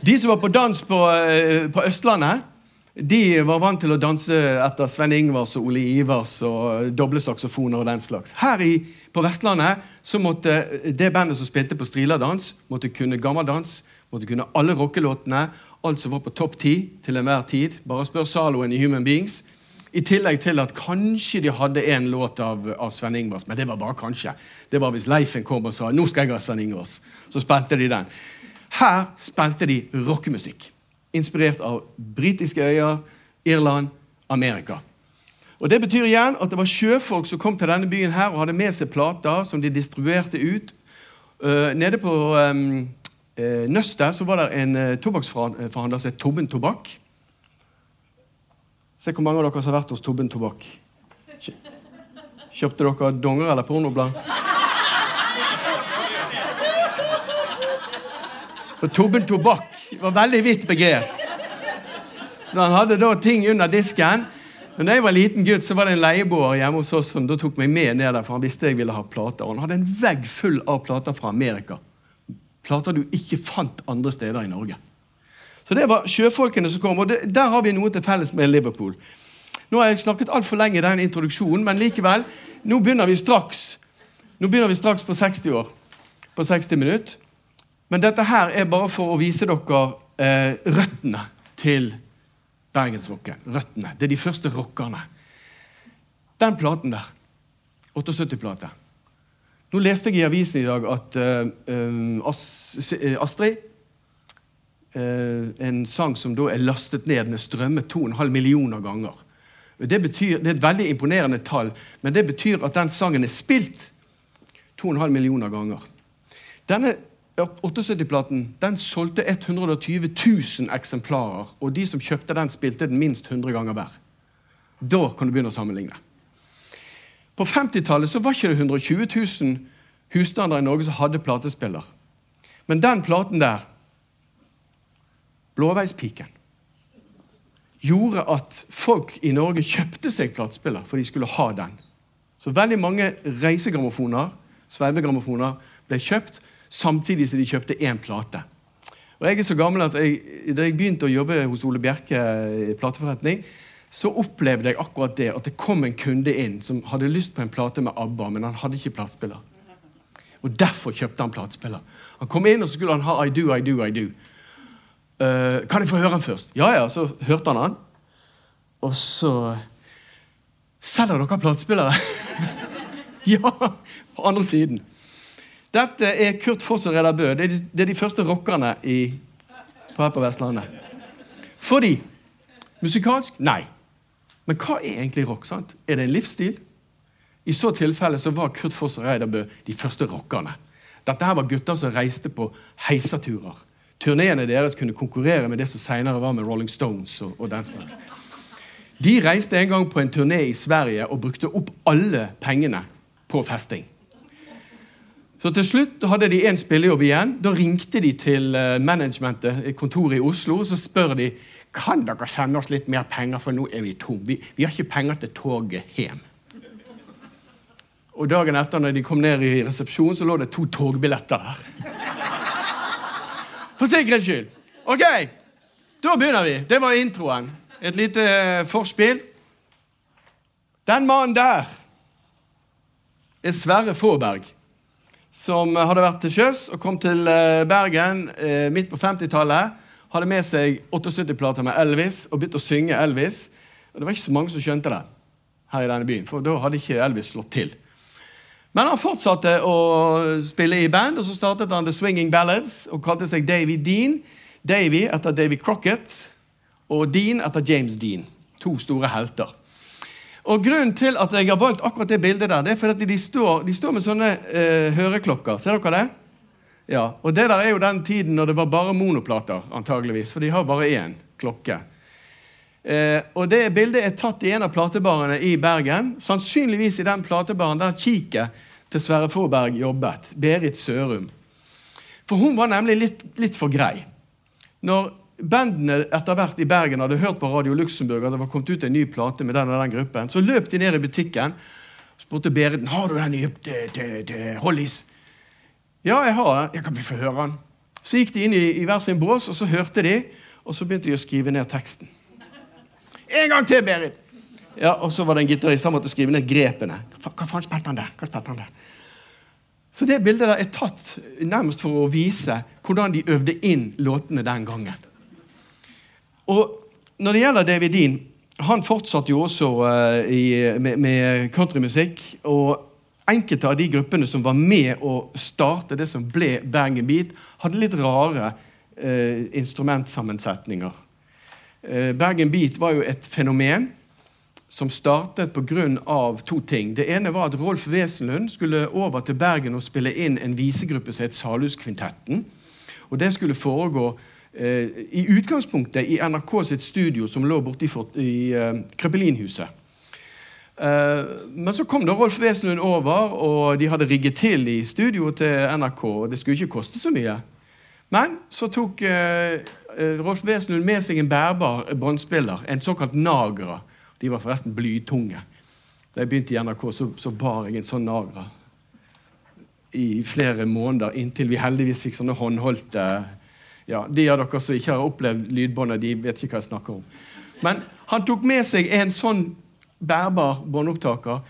De 0.02 0.14
som 0.18 0.30
var 0.30 0.38
på 0.42 0.50
dans 0.54 0.82
på, 0.86 1.02
eh, 1.10 1.66
på 1.70 1.82
Østlandet 1.86 2.51
de 2.92 3.40
var 3.48 3.60
vant 3.62 3.80
til 3.80 3.94
å 3.94 3.96
danse 3.96 4.36
etter 4.36 4.88
Sven 4.90 5.14
Ingvars 5.16 5.54
og 5.56 5.70
Ole 5.70 5.80
Ivers 5.94 6.34
og 6.44 6.90
doble 6.92 7.22
saksofoner 7.24 7.80
og 7.80 7.86
den 7.88 8.02
slags. 8.04 8.34
Her 8.36 8.60
i, 8.60 8.74
på 9.08 9.22
Vestlandet 9.24 9.80
så 10.04 10.20
måtte 10.20 10.58
det 10.92 11.08
bandet 11.14 11.38
som 11.38 11.48
spilte 11.48 11.78
på 11.78 11.88
striladans, 11.88 12.50
måtte 12.68 12.92
kunne 12.92 13.16
gammeldans, 13.16 13.78
måtte 14.12 14.28
kunne 14.28 14.44
alle 14.52 14.76
rockelåtene, 14.76 15.46
alt 15.82 16.02
som 16.02 16.12
var 16.12 16.20
på 16.26 16.34
topp 16.36 16.58
ti 16.60 16.74
til 17.02 17.16
enhver 17.16 17.46
tid. 17.48 17.78
Bare 17.88 18.04
spør 18.04 18.28
Zaloen 18.28 18.76
i 18.76 18.82
Human 18.82 19.08
Beings. 19.08 19.40
I 19.96 20.04
tillegg 20.04 20.42
til 20.44 20.60
at 20.60 20.76
kanskje 20.76 21.40
de 21.46 21.52
hadde 21.52 21.86
en 21.96 22.10
låt 22.12 22.44
av, 22.44 22.68
av 22.76 22.92
Sven 22.92 23.16
Ingvars, 23.16 23.48
men 23.48 23.56
det 23.56 23.68
var 23.68 23.80
bare 23.80 23.96
kanskje. 23.96 24.36
Det 24.68 24.80
var 24.80 24.92
hvis 24.92 25.08
Leifen 25.08 25.44
kom 25.48 25.64
og 25.64 25.72
sa 25.72 25.88
'nå 25.88 26.06
skal 26.08 26.28
jeg 26.28 26.36
ha 26.36 26.40
Sven 26.40 26.60
Ingvars'. 26.60 27.00
Så 27.32 27.40
spilte 27.40 27.76
de 27.76 27.88
den. 27.88 28.04
Her 28.80 29.04
spilte 29.16 29.66
de 29.66 29.88
rockemusikk 29.92 30.72
inspirert 31.12 31.60
av 31.60 31.82
britiske 32.16 32.62
øyer, 32.62 32.96
Irland, 33.44 33.88
Amerika. 34.28 34.78
Og 35.62 35.70
Det 35.70 35.80
betyr 35.80 36.04
igjen 36.04 36.36
at 36.42 36.50
det 36.50 36.58
var 36.58 36.66
sjøfolk 36.66 37.26
som 37.26 37.38
kom 37.38 37.58
til 37.58 37.70
denne 37.70 37.86
byen 37.90 38.12
her 38.12 38.32
og 38.32 38.40
hadde 38.42 38.56
med 38.56 38.74
seg 38.74 38.90
plater 38.90 39.44
som 39.46 39.62
de 39.62 39.70
distribuerte 39.70 40.40
ut. 40.40 40.72
Uh, 41.42 41.70
nede 41.74 41.98
på 42.02 42.10
um, 42.34 42.88
Nøstet 43.68 44.26
var 44.26 44.42
det 44.42 44.48
en 44.62 44.76
uh, 44.76 44.96
tobakksforhandler 44.98 45.98
som 45.98 46.10
het 46.10 46.18
Tobben 46.18 46.48
Tobakk. 46.50 46.90
Se 48.98 49.14
hvor 49.14 49.22
mange 49.22 49.38
av 49.38 49.48
dere 49.48 49.62
som 49.62 49.72
har 49.72 49.80
vært 49.80 49.94
hos 49.94 50.02
Tobben 50.02 50.28
Tobakk. 50.30 50.66
Kjøpte 52.52 52.84
dere 52.84 53.12
donger 53.22 53.50
eller 53.50 53.66
pornoblad? 53.66 54.18
For 58.82 58.90
Tobben 58.90 59.22
Tobakk 59.22 59.76
var 60.00 60.10
veldig 60.10 60.38
vidt 60.42 60.62
begrep. 60.66 61.20
Så 62.50 62.58
han 62.58 62.72
hadde 62.74 62.96
da 62.98 63.12
ting 63.14 63.44
under 63.46 63.70
disken. 63.70 64.24
Men 64.74 64.88
da 64.88 64.96
jeg 64.96 65.04
var 65.04 65.14
liten 65.14 65.46
gutt, 65.46 65.62
så 65.62 65.76
var 65.78 65.86
det 65.86 65.94
en 65.94 66.02
leieboer 66.02 66.56
hjemme 66.58 66.80
hos 66.80 66.90
oss 66.98 67.12
som 67.14 67.28
da 67.30 67.36
tok 67.38 67.60
meg 67.62 67.70
med 67.70 68.00
ned 68.00 68.10
der, 68.10 68.26
for 68.26 68.34
han 68.34 68.42
visste 68.42 68.72
jeg 68.72 68.80
ville 68.80 68.96
ha 68.96 69.04
plater. 69.06 69.46
Og 69.46 69.54
han 69.54 69.62
hadde 69.62 69.78
en 69.78 69.86
vegg 70.02 70.26
full 70.26 70.58
av 70.66 70.82
plater 70.88 71.14
fra 71.14 71.30
Amerika. 71.30 71.78
Plater 72.66 72.98
du 72.98 73.04
ikke 73.14 73.38
fant 73.38 73.86
andre 73.86 74.16
steder 74.18 74.42
i 74.42 74.50
Norge. 74.50 74.74
Så 75.62 75.78
det 75.78 75.86
var 75.86 76.10
sjøfolkene 76.10 76.72
som 76.72 76.82
kom, 76.82 76.98
og 76.98 77.12
det, 77.12 77.22
der 77.30 77.54
har 77.54 77.62
vi 77.62 77.76
noe 77.76 77.94
til 77.94 78.02
felles 78.02 78.34
med 78.34 78.50
Liverpool. 78.50 78.96
Nå 79.70 79.78
har 79.78 79.92
jeg 79.92 80.02
snakket 80.02 80.34
altfor 80.34 80.58
lenge 80.58 80.82
i 80.82 80.88
den 80.88 81.06
introduksjonen, 81.06 81.62
men 81.62 81.78
likevel, 81.78 82.26
nå 82.66 82.82
begynner 82.82 83.06
vi 83.06 83.14
straks 83.18 83.76
Nå 84.42 84.48
begynner 84.50 84.72
vi 84.72 84.74
straks 84.74 85.06
på 85.06 85.14
60 85.14 85.54
år. 85.54 85.68
På 86.34 86.42
60 86.42 86.80
minutter. 86.80 87.21
Men 87.92 88.00
dette 88.00 88.24
her 88.24 88.54
er 88.56 88.70
bare 88.72 88.88
for 88.88 89.12
å 89.12 89.18
vise 89.20 89.44
dere 89.44 89.80
eh, 90.16 90.54
røttene 90.64 91.26
til 91.60 91.90
bergensrocken. 92.72 93.42
Røttene. 93.52 93.92
Det 93.98 94.06
er 94.06 94.14
de 94.14 94.20
første 94.20 94.52
rockerne. 94.52 95.02
Den 96.40 96.56
platen 96.56 96.94
der, 96.94 97.04
78-plate 97.92 98.70
Nå 99.72 99.80
leste 99.84 100.08
jeg 100.08 100.22
i 100.22 100.24
avisen 100.24 100.62
i 100.62 100.64
dag 100.64 100.86
at 100.88 101.16
uh, 101.20 102.30
Astrid 103.20 103.58
eh, 104.96 105.44
En 105.68 105.82
sang 105.88 106.16
som 106.16 106.32
da 106.36 106.48
er 106.52 106.64
lastet 106.64 107.04
ned, 107.08 107.28
den 107.28 107.36
er 107.36 107.40
strømmet 107.40 107.92
2,5 107.92 108.32
millioner 108.32 108.80
ganger. 108.84 109.20
Det, 109.76 110.00
betyr, 110.00 110.40
det 110.40 110.50
er 110.50 110.56
et 110.56 110.64
veldig 110.64 110.88
imponerende 110.92 111.40
tall, 111.44 111.70
men 112.00 112.16
det 112.16 112.24
betyr 112.32 112.64
at 112.64 112.76
den 112.76 112.92
sangen 112.92 113.24
er 113.24 113.32
spilt 113.32 113.90
2,5 114.80 115.08
millioner 115.12 115.52
ganger. 115.52 115.84
Denne 116.68 116.96
78-platen 117.36 118.54
den 118.60 118.76
solgte 118.76 119.24
120 119.28 120.08
000 120.60 120.68
eksemplarer. 120.74 121.54
Og 121.60 121.76
de 121.76 121.86
som 121.86 122.00
kjøpte 122.00 122.34
den, 122.34 122.50
spilte 122.52 122.86
den 122.86 122.98
minst 122.98 123.30
100 123.30 123.52
ganger 123.52 123.72
hver. 123.72 123.92
Da 124.80 125.08
kan 125.16 125.28
du 125.28 125.32
begynne 125.32 125.52
å 125.52 125.54
sammenligne. 125.54 125.96
På 127.36 127.46
50-tallet 127.48 128.14
var 128.20 128.36
ikke 128.36 128.52
det 128.52 128.58
120 128.58 129.06
000 129.16 129.56
husstander 130.12 130.60
i 130.60 130.66
Norge 130.66 130.84
som 130.84 130.98
hadde 130.98 131.22
platespiller. 131.24 131.84
Men 132.66 132.82
den 132.82 133.02
platen 133.02 133.40
der, 133.40 133.64
'Blåveispiken', 135.56 136.32
gjorde 137.80 138.24
at 138.30 138.66
folk 138.70 139.18
i 139.22 139.32
Norge 139.32 139.62
kjøpte 139.62 140.10
seg 140.10 140.34
platespiller, 140.34 140.84
for 140.84 140.96
de 140.96 141.04
skulle 141.04 141.26
ha 141.26 141.52
den. 141.52 141.72
Så 142.38 142.50
veldig 142.50 142.78
mange 142.78 143.14
reisegrammofoner, 143.42 144.30
sveivegrammofoner, 144.68 145.52
ble 145.88 145.98
kjøpt 145.98 146.40
samtidig 146.72 147.28
som 147.28 147.40
de 147.40 147.48
kjøpte 147.48 147.76
én 147.84 148.00
plate. 148.00 148.40
Og 149.20 149.28
jeg 149.28 149.38
er 149.38 149.46
så 149.46 149.54
gammel 149.54 149.84
at 149.84 149.94
jeg, 149.94 150.54
Da 150.56 150.64
jeg 150.66 150.76
begynte 150.76 151.06
å 151.06 151.12
jobbe 151.12 151.44
hos 151.46 151.64
Ole 151.64 151.78
Bjerke 151.78 152.18
i 152.72 152.74
plateforretning, 152.74 153.44
så 153.92 154.08
opplevde 154.08 154.70
jeg 154.70 154.80
akkurat 154.80 155.14
det 155.16 155.28
at 155.34 155.44
det 155.44 155.56
kom 155.60 155.84
en 155.84 155.94
kunde 155.94 156.32
inn 156.32 156.60
som 156.64 156.80
hadde 156.88 157.10
lyst 157.12 157.34
på 157.36 157.42
en 157.44 157.52
plate 157.52 157.84
med 157.84 157.92
ABBA, 157.92 158.30
men 158.32 158.46
han 158.48 158.56
hadde 158.56 158.80
ikke 158.80 158.96
platespiller. 158.96 159.42
Og 160.42 160.54
Derfor 160.58 160.96
kjøpte 160.96 161.22
han 161.22 161.30
platespiller. 161.30 161.82
Han 162.18 162.28
kom 162.28 162.46
inn 162.48 162.64
og 162.64 162.70
så 162.70 162.78
skulle 162.78 162.96
han 162.96 163.04
ha 163.06 163.18
I 163.22 163.30
Do, 163.30 163.52
I 163.52 163.60
Do, 163.60 163.76
I 163.84 163.92
Do. 163.94 164.08
Uh, 165.22 165.62
kan 165.70 165.84
jeg 165.84 165.92
få 165.92 166.00
høre 166.00 166.16
den 166.16 166.24
først? 166.24 166.50
Ja, 166.58 166.72
ja, 166.74 166.88
så 166.90 167.04
hørte 167.28 167.52
han 167.52 167.60
han. 167.60 167.76
Og 168.82 168.96
så 168.98 169.34
Selger 170.82 171.20
dere 171.20 171.38
platespillere? 171.38 171.92
ja, 173.32 173.38
på 174.16 174.24
andre 174.26 174.42
siden. 174.42 174.80
Dette 175.72 176.08
er 176.20 176.36
Kurt 176.42 176.62
Foss 176.62 176.86
og 176.86 176.94
Reidar 176.94 177.14
Bø. 177.16 177.30
Det 177.32 177.46
er, 177.46 177.52
de, 177.54 177.60
det 177.72 177.84
er 177.84 177.90
de 177.92 177.96
første 177.96 178.24
rockerne 178.26 178.74
i, 178.84 178.98
på 179.96 180.02
her 180.02 180.12
på 180.12 180.20
Vestlandet. 180.20 180.68
Fordi 181.62 181.94
Musikalsk? 182.82 183.38
Nei. 183.38 183.62
Men 184.50 184.58
hva 184.58 184.80
er 184.80 184.98
egentlig 184.98 185.24
rock? 185.28 185.46
sant? 185.46 185.76
Er 185.86 186.00
det 186.00 186.08
en 186.08 186.14
livsstil? 186.16 186.56
I 187.46 187.54
så 187.54 187.70
tilfelle 187.74 188.18
så 188.18 188.32
var 188.34 188.52
Kurt 188.54 188.74
Foss 188.74 188.98
og 188.98 189.06
Reidar 189.06 189.30
Bø 189.30 189.44
de 189.66 189.74
første 189.74 190.06
rockerne. 190.10 190.56
Dette 191.06 191.26
her 191.26 191.38
var 191.38 191.46
gutter 191.50 191.78
som 191.78 191.94
reiste 191.94 192.30
på 192.30 192.48
heiseturer. 192.88 193.62
Turneene 194.02 194.48
deres 194.50 194.74
kunne 194.78 194.94
konkurrere 194.98 195.48
med 195.48 195.62
det 195.62 195.68
som 195.70 195.80
senere 195.82 196.20
var 196.20 196.34
med 196.34 196.46
Rolling 196.46 196.70
Stones. 196.70 197.20
og, 197.22 197.34
og 197.38 197.50
den 197.50 197.64
slags. 197.64 197.94
De 199.02 199.16
reiste 199.22 199.58
en 199.58 199.68
gang 199.68 199.88
på 199.90 200.00
en 200.00 200.10
turné 200.10 200.42
i 200.50 200.54
Sverige 200.54 201.06
og 201.06 201.20
brukte 201.20 201.50
opp 201.50 201.70
alle 201.86 202.28
pengene 202.40 202.84
på 203.28 203.42
festing. 203.46 203.86
Så 205.42 205.50
til 205.50 205.64
slutt 205.66 206.04
hadde 206.06 206.28
de 206.30 206.44
én 206.46 206.56
spillejobb 206.58 207.00
igjen. 207.02 207.32
Da 207.42 207.50
ringte 207.50 207.98
de 208.00 208.12
til 208.14 208.54
eh, 208.54 208.76
managementet, 208.78 209.64
kontoret 209.74 210.20
i 210.20 210.22
Oslo, 210.22 210.60
og 210.62 210.68
så 210.68 210.78
spør 210.78 211.16
de 211.18 211.32
kan 211.74 212.04
dere 212.06 212.28
sende 212.30 212.60
oss 212.60 212.70
litt 212.70 212.86
mer 212.92 213.08
penger, 213.10 213.40
for 213.42 213.56
nå 213.56 213.64
er 213.72 213.82
vi 213.82 213.96
tom. 213.98 214.20
Vi, 214.28 214.36
vi 214.54 214.62
har 214.62 214.70
ikke 214.70 214.92
penger 214.92 215.18
til 215.18 215.32
toget 215.34 215.96
hjem. 215.98 216.20
Og 218.12 218.28
dagen 218.30 218.60
etter, 218.60 218.78
når 218.78 218.94
de 218.94 219.02
kom 219.02 219.18
ned 219.24 219.42
i 219.42 219.64
resepsjonen, 219.66 220.14
så 220.14 220.28
lå 220.28 220.36
det 220.38 220.50
to 220.52 220.68
togbilletter 220.70 221.42
der. 221.42 221.66
For 223.80 223.90
sikkerhets 223.90 224.28
skyld. 224.28 224.50
Ok, 224.92 225.04
da 226.04 226.16
begynner 226.20 226.46
vi. 226.46 226.56
Det 226.70 226.78
var 226.78 226.94
introen. 226.94 227.50
Et 227.82 227.96
lite 227.98 228.22
eh, 228.22 228.66
forspill. 228.68 229.18
Den 230.86 231.06
mannen 231.08 231.34
der 231.34 231.66
er 233.42 233.54
Sverre 233.56 233.94
Fåberg, 233.94 234.46
som 235.32 235.72
hadde 235.76 236.04
vært 236.04 236.20
til 236.26 236.34
sjøs 236.34 236.66
og 236.74 236.80
kom 236.82 236.98
til 237.00 237.24
eh, 237.30 237.64
Bergen 237.68 238.26
eh, 238.36 238.68
midt 238.72 238.90
på 238.92 239.00
50-tallet. 239.00 239.78
Hadde 240.12 240.28
med 240.28 240.44
seg 240.44 240.82
78-plater 240.92 241.64
med 241.64 241.78
Elvis 241.80 242.26
og 242.28 242.38
begynte 242.38 242.60
å 242.60 242.62
synge 242.62 242.98
Elvis. 243.00 243.46
Og 243.92 244.00
Det 244.00 244.06
var 244.06 244.16
ikke 244.16 244.26
så 244.26 244.34
mange 244.36 244.52
som 244.52 244.64
skjønte 244.64 244.92
det 244.92 245.00
her 245.72 245.86
i 245.86 245.88
denne 245.88 246.08
byen, 246.08 246.26
for 246.28 246.44
da 246.44 246.58
hadde 246.60 246.76
ikke 246.76 247.00
Elvis 247.00 247.30
slått 247.32 247.48
til. 247.54 247.72
Men 248.76 248.88
han 248.88 249.00
fortsatte 249.00 249.58
å 249.64 249.74
spille 250.44 250.82
i 250.84 250.90
band, 250.92 251.20
og 251.20 251.26
så 251.28 251.36
startet 251.36 251.72
han 251.72 251.84
The 251.84 251.92
Swinging 251.96 252.30
Ballads 252.32 252.86
og 252.92 253.02
kalte 253.04 253.28
seg 253.28 253.48
Davy 253.48 253.78
Dean. 253.80 254.18
Davy 254.64 255.06
etter 255.12 255.34
Davy 255.36 255.58
Crocket 255.60 256.12
og 256.92 257.08
Dean 257.12 257.40
etter 257.44 257.64
James 257.68 257.96
Dean. 258.00 258.24
To 258.64 258.76
store 258.80 259.08
helter. 259.12 259.52
Og 260.42 260.64
Grunnen 260.64 260.90
til 260.98 261.14
at 261.20 261.34
jeg 261.36 261.46
har 261.46 261.58
valgt 261.60 261.84
akkurat 261.86 262.10
det 262.10 262.18
bildet, 262.22 262.50
der, 262.50 262.64
det 262.66 262.74
er 262.74 262.80
fordi 262.80 263.06
de 263.06 263.18
står, 263.18 263.62
de 263.66 263.74
står 263.74 263.94
med 263.94 264.02
sånne 264.02 264.30
eh, 264.50 264.88
høreklokker. 264.96 265.60
Ser 265.62 265.78
dere 265.78 265.94
det? 265.94 266.06
Ja, 266.90 267.04
og 267.22 267.34
Det 267.34 267.46
der 267.46 267.62
er 267.62 267.70
jo 267.70 267.78
den 267.78 268.02
tiden 268.04 268.34
når 268.34 268.50
det 268.50 268.56
var 268.58 268.66
bare 268.66 268.94
monoplater, 268.96 269.62
antageligvis, 269.70 270.32
for 270.34 270.42
de 270.42 270.50
har 270.50 270.66
bare 270.66 270.90
én 270.90 271.14
klokke. 271.38 271.78
Eh, 272.82 273.22
og 273.38 273.48
Det 273.48 273.70
bildet 273.70 274.02
er 274.02 274.18
tatt 274.18 274.42
i 274.42 274.50
en 274.50 274.66
av 274.66 274.74
platebarene 274.74 275.38
i 275.38 275.54
Bergen. 275.56 276.16
Sannsynligvis 276.18 276.98
i 276.98 277.06
den 277.06 277.22
platebaren 277.22 277.78
der 277.78 277.94
kiket 277.94 278.50
til 278.90 279.00
Sverre 279.00 279.30
Forberg 279.30 279.78
jobbet. 279.78 280.34
Berit 280.34 280.76
Sørum. 280.76 281.30
For 282.26 282.36
hun 282.36 282.58
var 282.58 282.70
nemlig 282.72 282.98
litt, 282.98 283.24
litt 283.38 283.56
for 283.58 283.70
grei. 283.70 284.02
Når 284.82 285.12
bandene 285.42 286.04
etter 286.14 286.36
hvert 286.38 286.60
i 286.62 286.66
Bergen 286.68 287.02
hadde 287.02 287.18
hørt 287.18 287.40
på 287.40 287.50
Radio 287.50 287.74
Luxembourg 287.74 288.24
at 288.24 288.34
det 288.34 288.40
var 288.40 288.50
kommet 288.52 288.70
ut 288.70 288.84
en 288.86 288.94
ny 288.94 289.04
plate 289.10 289.44
med 289.44 289.56
den 289.58 289.72
og 289.72 289.82
den 289.82 289.94
gruppen, 289.96 290.30
så 290.30 290.42
løp 290.42 290.70
de 290.70 290.78
ned 290.78 290.98
i 290.98 291.02
butikken 291.02 291.56
og 291.56 292.22
spurte 292.22 292.52
Berit 292.54 292.86
har 292.88 293.10
du 293.10 293.16
den 293.18 293.34
nye 293.34 293.50
til, 293.64 293.90
til, 293.94 294.14
til 294.28 294.56
Hollies. 294.62 295.02
Ja, 296.04 296.20
jeg 296.26 296.34
har 296.34 296.50
den. 296.54 296.70
Jeg 296.76 296.84
kan 296.84 296.96
vi 296.96 297.04
få 297.06 297.18
høre 297.18 297.34
den? 297.42 297.54
Så 298.02 298.18
gikk 298.18 298.32
de 298.34 298.46
inn 298.46 298.54
i, 298.54 298.64
i 298.80 298.86
hver 298.86 298.98
sin 299.02 299.18
bås, 299.18 299.48
og 299.50 299.54
så 299.58 299.66
hørte 299.70 300.02
de, 300.02 300.16
og 300.66 300.74
så 300.74 300.86
begynte 300.86 301.10
de 301.10 301.14
å 301.14 301.20
skrive 301.20 301.54
ned 301.54 301.66
teksten. 301.70 302.10
En 303.42 303.54
gang 303.54 303.66
til, 303.66 303.82
Berit! 303.86 304.18
Ja, 304.80 304.94
Og 305.04 305.12
så 305.12 305.24
var 305.24 305.36
det 305.36 305.42
en 305.44 305.50
gitarist. 305.50 305.84
Han 305.84 305.92
måtte 305.92 306.08
skrive 306.08 306.32
ned 306.32 306.46
grepene. 306.48 306.96
Hva 307.20 307.46
faen 307.46 307.64
spilte 307.64 307.90
han 307.90 307.98
der? 307.98 308.10
Hva 308.16 308.28
spilte 308.28 308.54
han 308.54 308.62
der? 308.62 308.70
Så 309.92 310.06
det 310.08 310.22
bildet 310.24 310.48
der 310.48 310.62
er 310.62 310.70
tatt 310.72 311.18
nærmest 311.44 311.82
for 311.84 312.04
å 312.04 312.10
vise 312.10 312.62
hvordan 312.80 313.12
de 313.12 313.24
øvde 313.28 313.58
inn 313.68 313.90
låtene 314.00 314.44
den 314.46 314.64
gangen. 314.64 315.08
Og 316.50 316.78
når 317.22 317.32
det 317.32 317.42
gjelder 317.44 317.68
David 317.68 317.94
Dean, 317.94 318.18
han 318.62 318.82
fortsatte 318.86 319.32
jo 319.32 319.44
også 319.46 319.68
uh, 319.82 320.32
i, 320.32 320.78
med, 320.78 320.98
med 321.02 321.48
countrymusikk. 321.54 322.20
Og 322.48 322.88
enkelte 323.30 323.68
av 323.68 323.78
de 323.78 323.88
gruppene 323.92 324.26
som 324.26 324.42
var 324.44 324.56
med 324.58 325.02
å 325.02 325.30
starte 325.38 325.96
det 325.98 326.08
som 326.10 326.24
ble 326.26 326.56
Bergen 326.64 327.06
Beat, 327.08 327.32
hadde 327.62 327.80
litt 327.80 327.96
rare 327.98 328.52
uh, 328.52 329.40
instrumentsammensetninger. 329.54 331.00
Eh, 331.82 332.12
Bergen 332.14 332.50
Beat 332.50 332.76
var 332.78 332.92
jo 332.94 333.02
et 333.02 333.24
fenomen 333.26 333.88
som 334.70 334.90
startet 334.90 335.52
pga. 335.52 336.36
to 336.46 336.60
ting. 336.60 336.94
Det 336.94 337.10
ene 337.10 337.32
var 337.34 337.46
at 337.46 337.58
Rolf 337.60 337.88
Wesenlund 337.88 338.48
skulle 338.50 338.88
over 338.88 339.20
til 339.20 339.34
Bergen 339.34 339.74
og 339.74 339.82
spille 339.82 340.14
inn 340.14 340.38
en 340.38 340.56
visegruppe 340.56 341.12
som 341.12 341.24
het 341.24 341.34
Saluskvintetten. 341.34 342.44
Og 343.10 343.18
det 343.18 343.32
skulle 343.32 343.54
foregå 343.54 344.08
eh, 344.14 344.31
i 344.52 345.26
utgangspunktet 345.32 346.08
i 346.12 346.18
NRK 346.20 346.50
sitt 346.68 346.82
studio 346.84 347.26
som 347.26 347.44
lå 347.48 347.60
borte 347.64 347.86
i, 347.86 347.92
i 348.20 348.32
eh, 348.52 348.82
Krøpelinhuset. 349.00 349.78
Eh, 350.76 351.22
men 351.56 351.72
så 351.72 351.86
kom 351.88 352.04
da 352.04 352.12
Rolf 352.12 352.36
Wesenlund 352.40 352.80
over, 352.80 353.32
og 353.32 353.80
de 353.80 353.88
hadde 353.88 354.08
rigget 354.10 354.36
til 354.42 354.68
i 354.68 354.82
studioet 354.84 355.40
til 355.40 355.78
NRK. 355.78 356.04
og 356.04 356.30
Det 356.30 356.38
skulle 356.38 356.60
ikke 356.60 356.76
koste 356.78 357.00
så 357.00 357.10
mye. 357.10 357.38
Men 358.12 358.36
så 358.52 358.68
tok 358.68 359.02
eh, 359.08 359.64
Eh, 359.98 360.20
Rolf 360.24 360.44
Wesenlund 360.44 360.84
med 360.84 361.02
seg 361.04 361.20
en 361.20 361.28
bærbar 361.28 361.84
båndspiller, 361.98 362.64
en 362.68 362.80
såkalt 362.80 363.14
Nagra. 363.14 363.80
De 364.20 364.30
var 364.30 364.40
forresten 364.40 364.74
blytunge. 364.74 365.40
Da 366.14 366.22
jeg 366.22 366.28
begynte 366.28 366.54
i 366.54 366.60
NRK, 366.62 366.86
så, 366.92 367.08
så 367.16 367.30
bar 367.30 367.68
jeg 367.68 367.82
en 367.82 367.88
sånn 367.88 368.06
Nagra 368.08 368.46
i 369.92 370.22
flere 370.24 370.64
måneder, 370.64 371.12
inntil 371.20 371.50
vi 371.50 371.58
heldigvis 371.60 372.06
fikk 372.06 372.16
sånne 372.16 372.36
håndholdte 372.38 373.02
ja, 373.86 374.06
De 374.08 374.28
av 374.30 374.38
dere 374.38 374.60
som 374.60 374.76
ikke 374.76 374.92
har 374.92 375.04
opplevd 375.04 375.50
lydbåndet, 375.52 376.00
de 376.02 376.14
vet 376.22 376.42
ikke 376.42 376.56
hva 376.56 376.62
jeg 376.62 376.70
snakker 376.70 376.98
om. 377.00 377.02
Men 377.62 377.82
han 378.10 378.24
tok 378.26 378.44
med 378.46 378.66
seg 378.66 378.90
en 378.94 379.12
sånn 379.14 379.44
bærbar 380.02 380.62
båndopptaker 380.66 381.42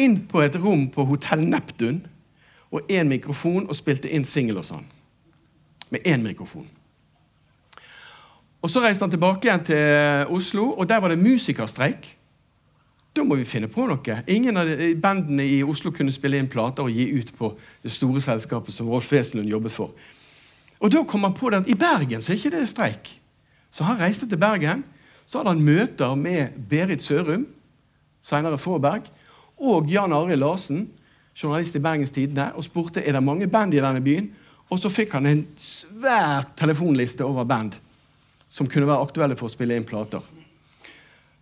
inn 0.00 0.20
på 0.30 0.42
et 0.44 0.56
rom 0.60 0.86
på 0.92 1.04
Hotell 1.08 1.44
Neptun 1.48 2.00
og 2.72 2.90
én 2.92 3.08
mikrofon 3.08 3.66
og 3.68 3.76
spilte 3.76 4.10
inn 4.12 4.26
singel 4.28 4.60
og 4.60 4.68
sånn. 4.68 4.84
Med 5.92 6.04
én 6.06 6.24
mikrofon. 6.24 6.68
Og 8.62 8.70
Så 8.70 8.80
reiste 8.82 9.04
han 9.04 9.10
tilbake 9.10 9.46
igjen 9.46 9.64
til 9.64 10.32
Oslo, 10.34 10.72
og 10.72 10.88
der 10.88 11.00
var 11.00 11.08
det 11.08 11.18
musikerstreik. 11.18 12.16
Da 13.16 13.22
må 13.24 13.38
vi 13.38 13.46
finne 13.48 13.68
på 13.70 13.86
noe. 13.86 14.16
Ingen 14.28 14.56
av 14.56 14.68
bandene 15.02 15.46
i 15.46 15.62
Oslo 15.62 15.92
kunne 15.94 16.12
spille 16.12 16.38
inn 16.38 16.50
plater 16.50 16.86
og 16.86 16.92
gi 16.94 17.06
ut 17.18 17.30
på 17.38 17.52
det 17.82 17.92
store 17.94 18.20
selskapet 18.20 18.74
som 18.74 18.90
Rolf 18.90 19.12
Wesenlund 19.12 19.48
jobbet 19.48 19.72
for. 19.72 19.94
Og 20.80 20.92
Da 20.92 21.02
kom 21.04 21.24
han 21.26 21.34
på 21.34 21.50
det 21.50 21.62
at 21.64 21.68
i 21.68 21.74
Bergen 21.74 22.22
så 22.22 22.32
er 22.32 22.38
ikke 22.38 22.54
det 22.54 22.68
streik. 22.70 23.10
Så 23.70 23.84
han 23.84 23.98
reiste 24.00 24.28
til 24.28 24.38
Bergen. 24.38 24.84
Så 25.26 25.38
hadde 25.38 25.52
han 25.52 25.64
møter 25.64 26.14
med 26.16 26.54
Berit 26.70 27.02
Sørum, 27.02 27.46
senere 28.22 28.58
Fåberg, 28.58 29.10
og 29.58 29.90
Jan 29.90 30.12
Arild 30.12 30.40
Larsen, 30.40 30.86
journalist 31.42 31.76
i 31.76 31.82
Bergens 31.82 32.10
Tidende, 32.14 32.52
og 32.54 32.64
spurte 32.64 33.02
er 33.04 33.12
det 33.12 33.22
mange 33.22 33.46
band 33.46 33.74
i 33.74 33.82
denne 33.82 34.00
byen. 34.00 34.30
Og 34.70 34.78
så 34.80 34.88
fikk 34.92 35.12
han 35.12 35.26
en 35.26 35.44
svær 35.60 36.46
telefonliste 36.56 37.24
over 37.24 37.44
band 37.44 37.76
som 38.48 38.66
kunne 38.66 38.88
være 38.88 39.04
aktuelle 39.04 39.36
for 39.36 39.48
å 39.48 39.52
spille 39.52 39.76
inn 39.76 39.84
plater. 39.84 40.22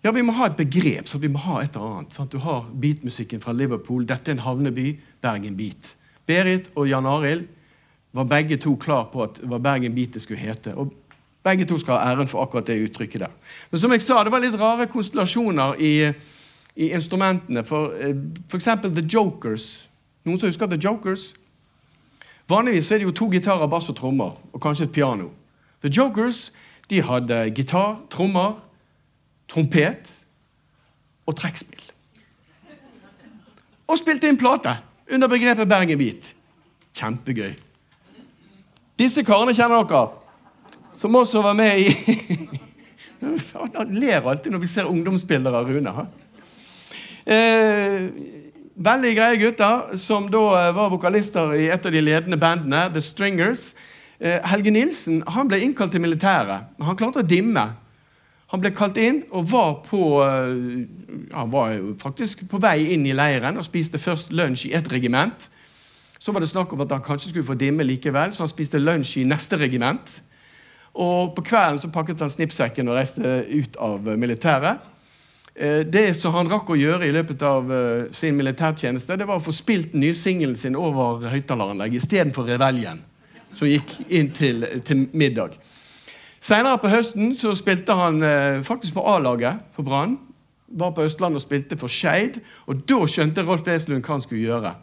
Ja, 0.05 0.11
Vi 0.13 0.23
må 0.23 0.33
ha 0.33 0.47
et 0.47 0.57
begrep. 0.57 1.09
så 1.09 1.19
vi 1.19 1.29
må 1.29 1.39
ha 1.39 1.61
et 1.63 1.77
eller 1.77 1.99
annet. 1.99 2.13
Sant? 2.15 2.31
Du 2.33 2.39
har 2.39 2.67
beatmusikken 2.73 3.41
fra 3.41 3.53
Liverpool. 3.53 4.07
Dette 4.07 4.31
er 4.31 4.35
en 4.35 4.45
havneby. 4.45 4.99
Bergen 5.21 5.57
Beat. 5.57 5.97
Berit 6.27 6.69
og 6.75 6.89
Jan 6.89 7.07
Arild 7.07 7.47
var 8.17 8.29
begge 8.31 8.57
to 8.61 8.75
klar 8.81 9.11
på 9.13 9.23
at 9.27 9.41
hva 9.45 9.59
Bergen 9.63 9.95
Beat 9.95 10.17
skulle 10.23 10.41
hete. 10.41 10.75
Og 10.75 10.95
Begge 11.47 11.65
to 11.65 11.79
skal 11.79 11.95
ha 11.95 12.11
æren 12.11 12.29
for 12.29 12.43
akkurat 12.43 12.67
det 12.67 12.83
uttrykket 12.83 13.21
der. 13.21 13.31
Men 13.71 13.81
som 13.81 13.93
jeg 13.93 14.03
sa, 14.03 14.25
det 14.25 14.33
var 14.33 14.43
litt 14.43 14.59
rare 14.59 14.89
konstellasjoner 14.91 15.77
i, 15.79 15.93
i 16.77 16.89
instrumentene. 16.91 17.63
For 17.65 17.93
eh, 17.95 18.17
f.eks. 18.51 18.67
The 18.83 19.05
Jokers. 19.07 19.67
Noen 20.27 20.41
som 20.41 20.51
husker 20.51 20.67
The 20.67 20.81
Jokers? 20.85 21.35
Vanligvis 22.51 22.91
er 22.91 22.99
det 22.99 23.07
jo 23.07 23.15
to 23.15 23.29
gitarer, 23.31 23.67
bass 23.71 23.91
og 23.91 23.97
trommer, 23.97 24.35
og 24.53 24.63
kanskje 24.63 24.89
et 24.89 24.93
piano. 24.93 25.29
The 25.83 25.91
Jokers 25.97 26.53
de 26.91 27.03
hadde 27.03 27.39
gitar, 27.55 28.01
trommer, 28.11 28.59
trompet 29.49 30.11
og 31.27 31.37
trekkspill. 31.39 31.85
Og 33.87 33.99
spilte 33.99 34.27
inn 34.27 34.39
plate 34.39 34.75
under 35.15 35.31
begrepet 35.31 35.71
Bergen 35.71 35.99
Beat. 35.99 36.35
Kjempegøy. 36.99 37.55
Disse 38.97 39.21
karene 39.27 39.53
kjenner 39.53 39.85
dere, 39.85 40.07
som 40.97 41.17
også 41.19 41.43
var 41.45 41.57
med 41.57 41.83
i 41.83 41.91
Han 43.53 43.93
ler 44.01 44.25
alltid 44.25 44.55
når 44.55 44.63
vi 44.63 44.71
ser 44.71 44.89
ungdomsbilder 44.89 45.57
av 45.59 45.69
Rune. 45.69 45.93
Eh, 47.27 48.07
veldig 48.77 49.11
greie 49.19 49.41
gutter, 49.41 49.97
som 50.01 50.29
da 50.33 50.45
eh, 50.61 50.71
var 50.77 50.93
vokalister 50.93 51.53
i 51.59 51.67
et 51.73 51.89
av 51.89 51.93
de 51.93 52.01
ledende 52.01 52.39
bandene, 52.41 52.87
The 52.95 53.03
Stringers. 53.05 53.75
Eh, 54.17 54.39
Helge 54.49 54.73
Nilsen 54.73 55.21
han 55.35 55.51
ble 55.51 55.61
innkalt 55.65 55.93
til 55.93 56.05
militæret. 56.05 56.71
men 56.79 56.89
Han 56.89 56.97
klarte 56.97 57.21
å 57.21 57.27
dimme. 57.27 57.67
Han 58.55 58.63
ble 58.63 58.71
kalt 58.73 58.97
inn 59.03 59.25
og 59.35 59.51
var 59.51 59.73
på 59.85 60.23
eh, 60.23 60.87
Han 61.35 61.53
var 61.53 61.77
faktisk 62.01 62.47
på 62.49 62.63
vei 62.63 62.95
inn 62.95 63.05
i 63.05 63.17
leiren 63.17 63.59
og 63.59 63.69
spiste 63.69 64.01
først 64.01 64.33
lunsj 64.33 64.71
i 64.71 64.77
et 64.79 64.89
regiment. 64.93 65.51
Så 66.27 66.33
var 66.35 66.43
det 66.43 66.49
snakk 66.51 66.73
om 66.75 66.81
at 66.83 66.91
han 66.91 67.03
kanskje 67.07 67.29
skulle 67.31 67.47
få 67.47 67.55
dimme 67.55 67.85
likevel, 67.87 68.33
så 68.35 68.43
han 68.43 68.51
spiste 68.51 68.81
lunsj 68.83 69.21
i 69.21 69.29
neste 69.31 69.55
regiment. 69.61 70.09
Og 70.99 71.37
på 71.37 71.45
kvelden 71.47 71.79
så 71.79 71.91
pakket 71.95 72.25
han 72.25 72.33
snippsekken 72.33 72.89
og 72.91 72.97
reiste 72.97 73.35
ut 73.47 73.77
av 73.79 74.09
militæret. 74.19 74.81
Eh, 75.55 75.85
Det 75.87 76.17
som 76.19 76.35
han 76.35 76.51
rakk 76.51 76.73
å 76.75 76.77
gjøre 76.77 77.07
i 77.07 77.13
løpet 77.15 77.45
av 77.47 77.71
eh, 77.71 78.09
sin 78.11 78.35
militærtjeneste, 78.35 79.15
det 79.17 79.29
var 79.29 79.39
å 79.39 79.45
få 79.45 79.55
spilt 79.55 79.93
den 79.93 80.03
nye 80.03 80.17
singelen 80.19 80.57
sin 80.59 80.75
over 80.75 81.29
høyttaleranlegget 81.31 82.03
istedenfor 82.03 82.51
Reveljen, 82.51 82.99
som 83.53 83.71
gikk 83.71 83.95
inn 84.09 84.33
til, 84.35 84.67
til 84.83 85.07
middag. 85.13 85.55
Senere 86.41 86.81
på 86.83 86.91
høsten 86.91 87.37
så 87.39 87.55
spilte 87.55 87.95
han 87.95 88.19
eh, 88.27 88.65
faktisk 88.67 88.99
på 88.99 89.07
A-laget 89.15 89.63
for 89.79 89.87
Brann. 89.87 90.19
Var 90.67 90.91
på 90.91 91.07
Østlandet 91.07 91.39
og 91.39 91.47
spilte 91.47 91.79
for 91.79 91.87
Skeid. 91.87 92.43
Og 92.67 92.83
da 92.83 92.99
skjønte 93.07 93.47
Rolf 93.47 93.63
Wesenlund 93.63 94.03
hva 94.03 94.19
han 94.19 94.27
skulle 94.27 94.43
gjøre. 94.43 94.75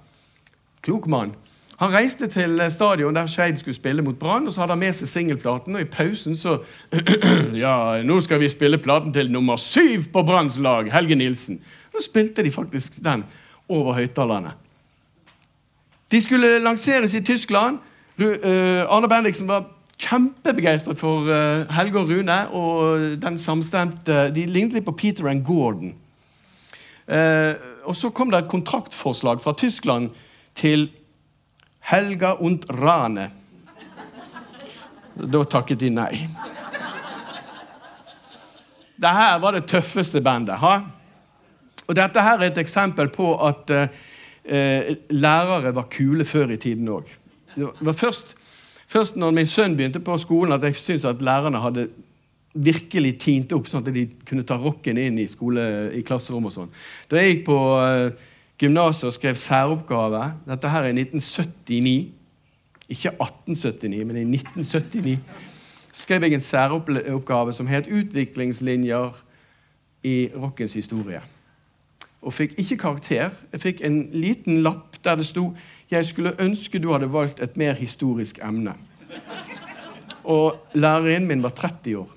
Klok 0.83 1.07
mann. 1.07 1.33
Han 1.79 1.93
reiste 1.93 2.27
til 2.31 2.61
stadion 2.71 3.15
der 3.15 3.27
Skeid 3.27 3.57
skulle 3.57 3.75
spille 3.75 4.01
mot 4.01 4.19
Brann, 4.19 4.47
og 4.47 4.53
så 4.53 4.61
hadde 4.61 4.75
han 4.75 4.79
med 4.79 4.93
seg 4.95 5.09
singelplaten. 5.09 5.75
Og 5.75 5.81
i 5.81 5.89
pausen 5.89 6.35
så 6.37 6.59
Ja, 7.65 8.01
nå 8.05 8.19
skal 8.23 8.39
vi 8.43 8.51
spille 8.51 8.77
platen 8.77 9.13
til 9.13 9.31
nummer 9.31 9.57
syv 9.59 10.11
på 10.13 10.23
Branns 10.23 10.59
lag, 10.61 10.91
Helge 10.93 11.15
Nilsen. 11.15 11.59
Så 11.91 12.05
spilte 12.05 12.43
de 12.43 12.51
faktisk 12.51 12.99
den 13.03 13.25
over 13.69 13.93
høyttalerne. 13.93 14.53
De 16.11 16.21
skulle 16.21 16.59
lanseres 16.59 17.13
i 17.13 17.23
Tyskland. 17.25 17.79
Eh, 18.21 18.83
Arne 18.85 19.09
Bendiksen 19.09 19.47
var 19.47 19.65
kjempebegeistret 19.97 20.99
for 20.99 21.29
eh, 21.31 21.63
Helge 21.73 21.99
og 21.99 22.09
Rune. 22.09 22.39
Og 22.53 22.99
den 23.21 23.37
samstemte 23.37 24.27
De 24.35 24.45
lignet 24.45 24.77
litt 24.77 24.85
på 24.85 24.95
Peter 24.97 25.27
and 25.31 25.45
Gordon. 25.45 25.95
Eh, 27.07 27.53
og 27.83 27.95
så 27.95 28.13
kom 28.13 28.31
det 28.31 28.43
et 28.43 28.51
kontraktforslag 28.51 29.41
fra 29.41 29.55
Tyskland 29.57 30.13
til 30.55 30.89
Helga 31.89 32.33
und 32.39 32.65
Rane. 32.69 33.29
Da 35.15 35.43
takket 35.45 35.79
de 35.83 35.91
nei. 35.93 36.27
Dette 39.03 39.39
var 39.41 39.57
det 39.57 39.65
tøffeste 39.67 40.21
bandet. 40.23 40.57
Ha? 40.61 40.75
Og 41.87 41.97
Dette 41.97 42.23
her 42.23 42.39
er 42.39 42.51
et 42.51 42.61
eksempel 42.61 43.09
på 43.13 43.33
at 43.43 43.73
eh, 43.73 43.99
eh, 44.45 44.93
lærere 45.11 45.73
var 45.75 45.89
kule 45.91 46.25
før 46.25 46.55
i 46.55 46.61
tiden 46.61 46.87
òg. 46.89 47.09
Det 47.53 47.67
var 47.81 47.97
først, 47.97 48.33
først 48.87 49.19
når 49.19 49.35
min 49.35 49.49
sønn 49.49 49.75
begynte 49.77 50.01
på 50.01 50.17
skolen, 50.17 50.55
at 50.55 50.63
jeg 50.63 50.79
syntes 50.79 51.05
at 51.09 51.21
lærerne 51.21 51.61
hadde 51.61 51.89
virkelig 52.53 53.17
tint 53.19 53.53
opp, 53.53 53.67
sånn 53.67 53.83
at 53.83 53.93
de 53.93 54.05
kunne 54.29 54.45
ta 54.45 54.55
rocken 54.61 54.97
inn 55.01 55.17
i, 55.19 55.27
skole, 55.27 55.63
i 55.97 56.03
klasserommet 56.05 56.53
og 56.53 56.55
sånn. 56.55 56.73
Da 57.09 57.19
jeg 57.19 57.33
gikk 57.33 57.45
på 57.49 57.59
eh, 57.81 58.29
gymnaset 58.63 59.09
og 59.09 59.13
skrev 59.13 59.35
særoppgave 59.35 60.23
Dette 60.47 60.69
her 60.69 60.85
er 60.87 60.93
i 60.93 61.01
1979. 61.03 62.13
Ikke 62.89 63.09
1879, 63.09 64.05
men 64.07 64.17
i 64.17 64.25
1979 64.37 65.19
skrev 65.93 66.23
jeg 66.23 66.33
en 66.33 66.39
særoppgave 66.39 67.53
som 67.53 67.67
het 67.67 67.87
'Utviklingslinjer 67.87 69.23
i 70.03 70.29
rockens 70.35 70.73
historie'. 70.73 71.21
Og 72.21 72.33
fikk 72.33 72.53
ikke 72.57 72.77
karakter. 72.77 73.29
Jeg 73.51 73.61
fikk 73.61 73.81
en 73.81 74.09
liten 74.11 74.61
lapp 74.63 75.03
der 75.03 75.15
det 75.15 75.25
sto 75.25 75.55
'Jeg 75.91 76.05
skulle 76.05 76.35
ønske 76.39 76.79
du 76.79 76.91
hadde 76.91 77.13
valgt 77.13 77.39
et 77.39 77.57
mer 77.57 77.73
historisk 77.73 78.39
emne'. 78.39 78.73
Og 80.23 80.67
lærerinnen 80.73 81.27
min 81.27 81.43
var 81.43 81.49
30 81.49 81.97
år. 81.97 82.09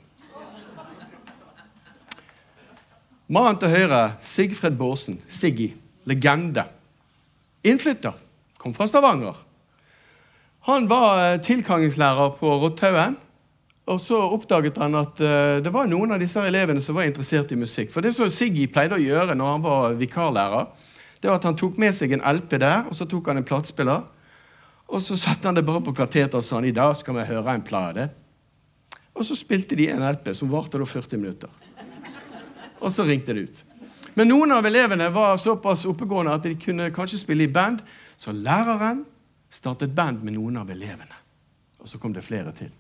Mannen 3.28 3.58
til 3.58 3.68
høyre, 3.68 4.12
Sigfred 4.20 4.76
Bårdsen, 4.76 5.20
Siggy, 5.28 5.72
legende. 6.06 6.64
Innflytter. 7.66 8.14
Kom 8.56 8.74
fra 8.74 8.88
Stavanger. 8.88 9.36
Han 10.66 10.88
var 10.90 11.20
eh, 11.22 11.40
tilkallingslærer 11.42 12.34
på 12.40 12.56
Rottaugen. 12.62 13.16
Og 13.86 14.00
så 14.02 14.18
oppdaget 14.18 14.78
han 14.82 14.98
at 14.98 15.20
eh, 15.22 15.58
det 15.62 15.70
var 15.74 15.86
noen 15.90 16.16
av 16.16 16.22
disse 16.22 16.42
elevene 16.42 16.82
som 16.82 16.98
var 16.98 17.06
interessert 17.06 17.52
i 17.54 17.58
musikk. 17.58 17.92
For 17.94 18.02
det 18.02 18.14
som 18.16 18.30
Siggy 18.32 18.66
pleide 18.70 18.98
å 18.98 19.02
gjøre 19.02 19.36
når 19.38 19.52
han 19.52 19.66
var 19.66 19.98
vikarlærer, 19.98 20.70
det 21.22 21.30
var 21.30 21.38
at 21.38 21.46
han 21.48 21.58
tok 21.58 21.78
med 21.80 21.94
seg 21.94 22.16
en 22.16 22.24
LP 22.26 22.58
der, 22.58 22.84
og 22.90 22.98
så 22.98 23.06
tok 23.08 23.30
han 23.30 23.40
en 23.40 23.46
platespiller. 23.46 24.02
Og 24.86 25.02
så 25.02 25.18
satte 25.18 25.48
han 25.48 25.56
det 25.58 25.66
bare 25.66 25.82
på 25.82 25.94
kateteret 25.94 26.34
og 26.38 26.44
sa 26.46 26.60
i 26.62 26.74
dag 26.74 26.94
skal 26.98 27.16
vi 27.18 27.28
høre 27.30 27.54
en 27.54 27.64
plate. 27.66 28.08
Og 29.16 29.24
så 29.26 29.38
spilte 29.38 29.78
de 29.78 29.88
en 29.90 30.04
LP 30.06 30.30
som 30.36 30.50
varte 30.50 30.78
da 30.78 30.86
40 30.86 31.22
minutter. 31.22 31.50
Og 32.82 32.92
så 32.92 33.06
ringte 33.06 33.34
det 33.34 33.46
ut. 33.48 33.62
Men 34.16 34.30
noen 34.32 34.54
av 34.56 34.66
elevene 34.66 35.10
var 35.12 35.36
såpass 35.36 35.84
oppegående 35.88 36.32
at 36.32 36.46
de 36.46 36.54
kunne 36.56 36.88
kanskje 36.94 37.20
spille 37.20 37.44
i 37.44 37.52
band, 37.52 37.82
så 38.16 38.32
læreren 38.32 39.04
startet 39.52 39.92
band 39.94 40.24
med 40.24 40.38
noen 40.38 40.56
av 40.62 40.70
elevene. 40.72 41.20
Og 41.82 41.90
så 41.90 42.00
kom 42.00 42.14
det 42.16 42.24
flere 42.24 42.54
til. 42.56 42.72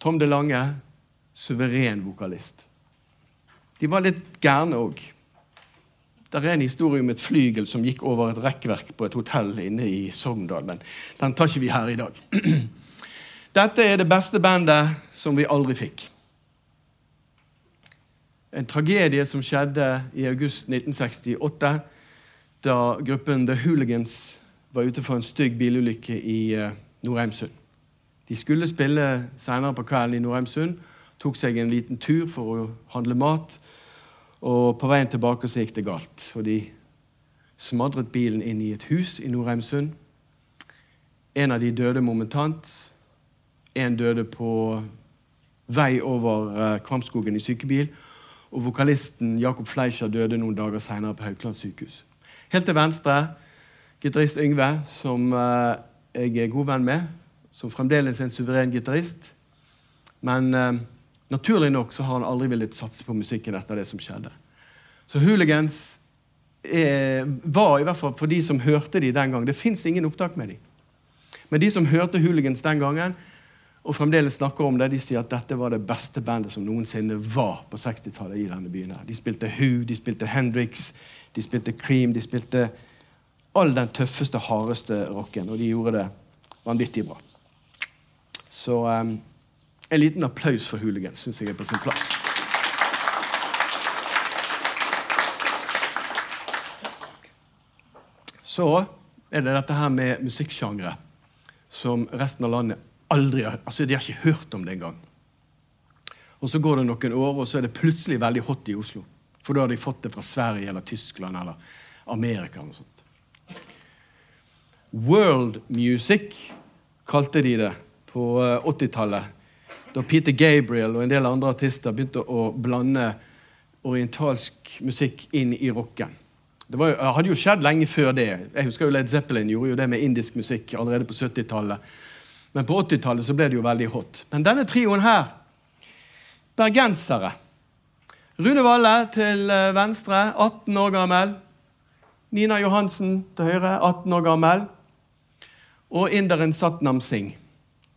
Tom 0.00 0.18
De 0.18 0.26
Lange, 0.26 0.62
suveren 1.36 2.00
vokalist. 2.06 2.64
De 3.78 3.86
var 3.90 4.02
litt 4.02 4.40
gærne 4.42 4.80
òg. 4.80 5.04
Det 6.28 6.40
er 6.40 6.54
en 6.54 6.64
historie 6.64 7.04
om 7.04 7.12
et 7.12 7.20
flygel 7.20 7.68
som 7.68 7.84
gikk 7.84 8.02
over 8.08 8.32
et 8.32 8.40
rekkverk 8.42 8.92
på 8.96 9.06
et 9.06 9.16
hotell 9.16 9.54
inne 9.64 9.86
i 9.88 10.00
Sogndal, 10.12 10.66
men 10.68 10.80
den 11.20 11.34
tar 11.36 11.48
ikke 11.48 11.62
vi 11.62 11.72
her 11.72 11.88
i 11.92 12.00
dag. 12.00 12.18
Dette 13.58 13.84
er 13.84 14.00
det 14.00 14.08
beste 14.08 14.40
bandet 14.40 14.96
som 15.16 15.36
vi 15.36 15.48
aldri 15.48 15.76
fikk. 15.78 16.04
En 18.52 18.66
tragedie 18.66 19.26
som 19.26 19.42
skjedde 19.44 20.02
i 20.16 20.24
august 20.24 20.68
1968, 20.68 21.80
da 22.64 22.76
gruppen 23.04 23.46
The 23.46 23.56
Hooligans 23.64 24.38
var 24.72 24.88
ute 24.88 25.02
for 25.02 25.16
en 25.16 25.22
stygg 25.22 25.58
bilulykke 25.58 26.16
i 26.16 26.56
Norheimsund. 27.02 27.52
De 28.28 28.36
skulle 28.36 28.68
spille 28.68 29.28
senere 29.36 29.74
på 29.74 29.82
kvelden 29.82 30.16
i 30.16 30.24
Norheimsund, 30.24 30.78
tok 31.18 31.36
seg 31.36 31.56
en 31.58 31.70
liten 31.70 31.98
tur 31.98 32.26
for 32.30 32.54
å 32.54 32.66
handle 32.94 33.16
mat. 33.18 33.58
Og 34.40 34.78
på 34.78 34.88
veien 34.90 35.08
tilbake 35.10 35.48
så 35.48 35.62
gikk 35.64 35.74
det 35.78 35.86
galt. 35.86 36.32
Og 36.36 36.44
de 36.46 36.60
smadret 37.58 38.12
bilen 38.12 38.42
inn 38.42 38.60
i 38.62 38.72
et 38.72 38.84
hus 38.90 39.18
i 39.20 39.30
Norheimsund. 39.32 39.92
En 41.34 41.52
av 41.52 41.60
de 41.60 41.72
døde 41.72 42.00
momentant. 42.00 42.68
En 43.74 43.96
døde 43.96 44.24
på 44.24 44.82
vei 45.68 45.98
over 46.00 46.52
eh, 46.54 46.78
Kvamskogen 46.86 47.36
i 47.36 47.42
sykebil. 47.42 47.88
Og 48.50 48.64
vokalisten 48.64 49.36
Jakob 49.40 49.68
Fleischer 49.68 50.08
døde 50.08 50.38
noen 50.40 50.56
dager 50.56 50.80
senere 50.80 51.16
på 51.16 51.26
Haukeland 51.26 51.56
sykehus. 51.58 52.04
Helt 52.52 52.64
til 52.64 52.76
venstre 52.76 53.16
gitarist 54.00 54.38
Yngve, 54.40 54.70
som 54.88 55.32
eh, 55.36 55.80
jeg 56.14 56.46
er 56.46 56.52
god 56.52 56.70
venn 56.72 56.86
med. 56.86 57.08
Som 57.52 57.72
fremdeles 57.74 58.20
er 58.20 58.28
en 58.28 58.32
suveren 58.32 58.72
gitarist. 58.72 59.32
Men 60.24 60.52
eh, 60.54 60.80
naturlig 61.34 61.70
nok 61.74 61.92
så 61.92 62.06
har 62.06 62.20
han 62.20 62.28
aldri 62.28 62.48
villet 62.54 62.76
satse 62.76 63.04
på 63.04 63.16
musikken 63.16 63.58
etter 63.58 63.80
det 63.80 63.86
som 63.90 64.00
skjedde. 64.00 64.32
Så 65.08 65.20
Hooligans 65.20 65.98
er, 66.64 67.28
var 67.44 67.78
i 67.78 67.86
hvert 67.86 67.96
fall 67.96 68.16
for 68.18 68.30
de 68.30 68.40
som 68.44 68.60
hørte 68.60 69.00
de 69.00 69.12
den 69.12 69.34
gang. 69.34 69.46
Det 69.46 69.56
fins 69.56 69.84
ingen 69.86 70.08
opptak 70.08 70.36
med 70.36 70.54
de. 70.54 70.58
Men 71.48 71.60
de 71.60 71.70
som 71.72 71.86
hørte 71.88 72.20
Hooligans 72.20 72.64
den 72.64 72.80
gangen, 72.80 73.16
og 73.88 73.96
fremdeles 73.96 74.34
snakker 74.36 74.66
om 74.68 74.76
det, 74.76 74.90
de 74.92 74.98
sier 75.00 75.22
at 75.22 75.30
dette 75.32 75.56
var 75.56 75.72
det 75.72 75.80
beste 75.88 76.20
bandet 76.20 76.52
som 76.52 76.64
noensinne 76.66 77.16
var 77.16 77.62
på 77.70 77.78
60-tallet 77.80 78.36
i 78.36 78.48
denne 78.50 78.68
byen. 78.68 78.90
her. 78.92 79.04
De 79.08 79.14
spilte 79.16 79.48
Who, 79.48 79.80
de 79.88 79.96
spilte 79.96 80.28
Hendrix, 80.28 80.90
de 81.32 81.42
spilte 81.42 81.72
Cream, 81.72 82.12
de 82.12 82.20
spilte 82.20 82.66
all 83.56 83.72
den 83.72 83.88
tøffeste, 83.96 84.38
hardeste 84.44 85.06
rocken, 85.08 85.48
og 85.48 85.56
de 85.56 85.70
gjorde 85.70 85.94
det 85.96 86.04
vanvittig 86.66 87.06
bra. 87.08 87.16
Så 88.50 88.76
um, 88.84 89.14
en 89.88 90.00
liten 90.00 90.24
applaus 90.24 90.68
for 90.68 90.84
Hooligans 90.84 91.24
syns 91.24 91.40
jeg 91.40 91.54
er 91.54 91.56
på 91.56 91.64
sin 91.64 91.80
plass. 91.80 92.10
Så 98.44 98.68
er 99.30 99.48
det 99.48 99.56
dette 99.56 99.80
her 99.80 99.88
med 99.88 100.20
musikksjangre 100.28 100.92
som 101.72 102.04
resten 102.12 102.44
av 102.44 102.52
landet 102.52 102.84
aldri 103.14 103.44
altså 103.48 103.86
De 103.86 103.94
har 103.96 104.04
ikke 104.04 104.26
hørt 104.28 104.54
om 104.54 104.64
det 104.64 104.76
engang. 104.76 104.98
Og 106.38 106.50
så 106.50 106.60
går 106.62 106.80
det 106.80 106.86
noen 106.86 107.14
år, 107.18 107.40
og 107.40 107.48
så 107.48 107.58
er 107.58 107.66
det 107.66 107.74
plutselig 107.74 108.20
veldig 108.20 108.44
hot 108.46 108.68
i 108.70 108.76
Oslo. 108.78 109.02
For 109.42 109.56
da 109.56 109.64
har 109.64 109.72
de 109.72 109.80
fått 109.80 110.04
det 110.04 110.12
fra 110.12 110.22
Sverige 110.22 110.68
eller 110.70 110.84
Tyskland 110.86 111.36
eller 111.36 111.54
Amerika. 112.06 112.60
eller 112.60 112.72
sånt. 112.72 113.04
World 114.90 115.60
music 115.68 116.36
kalte 117.08 117.42
de 117.42 117.56
det 117.56 117.72
på 118.12 118.38
eh, 118.44 118.64
80-tallet. 118.64 119.34
Da 119.94 120.02
Peter 120.02 120.32
Gabriel 120.32 120.96
og 120.96 121.02
en 121.02 121.10
del 121.10 121.26
andre 121.26 121.52
artister 121.52 121.92
begynte 121.96 122.22
å 122.22 122.50
blande 122.52 123.10
orientalsk 123.88 124.78
musikk 124.84 125.26
inn 125.36 125.54
i 125.56 125.70
rocken. 125.72 126.12
Det 126.68 126.76
var, 126.76 126.98
hadde 127.16 127.30
jo 127.32 127.38
skjedd 127.38 127.64
lenge 127.64 127.88
før 127.88 128.12
det. 128.16 128.28
Jeg 128.52 128.68
husker 128.68 128.84
jo 128.84 128.92
Led 128.92 129.08
Zeppelin 129.08 129.48
gjorde 129.48 129.72
jo 129.72 129.78
det 129.80 129.86
med 129.88 130.04
indisk 130.04 130.36
musikk 130.36 130.74
allerede 130.76 131.08
på 131.08 131.16
70-tallet. 131.16 131.80
Men 132.52 132.66
på 132.66 132.78
80-tallet 132.82 133.26
så 133.26 133.36
ble 133.36 133.50
det 133.50 133.58
jo 133.58 133.66
veldig 133.66 133.90
hot. 133.92 134.22
Men 134.32 134.46
denne 134.46 134.64
trioen 134.68 135.04
her, 135.04 135.28
bergensere 136.58 137.34
Rune 138.38 138.62
Valle 138.62 139.08
til 139.10 139.48
eh, 139.50 139.72
venstre, 139.74 140.28
18 140.38 140.76
år 140.78 140.92
gammel. 140.94 141.32
Nina 142.30 142.60
Johansen 142.62 143.24
til 143.34 143.48
høyre, 143.50 143.72
18 143.82 144.14
år 144.14 144.22
gammel. 144.22 144.62
Og 145.90 146.14
inderen 146.14 146.52
Satnam 146.54 147.00
Singh. 147.02 147.34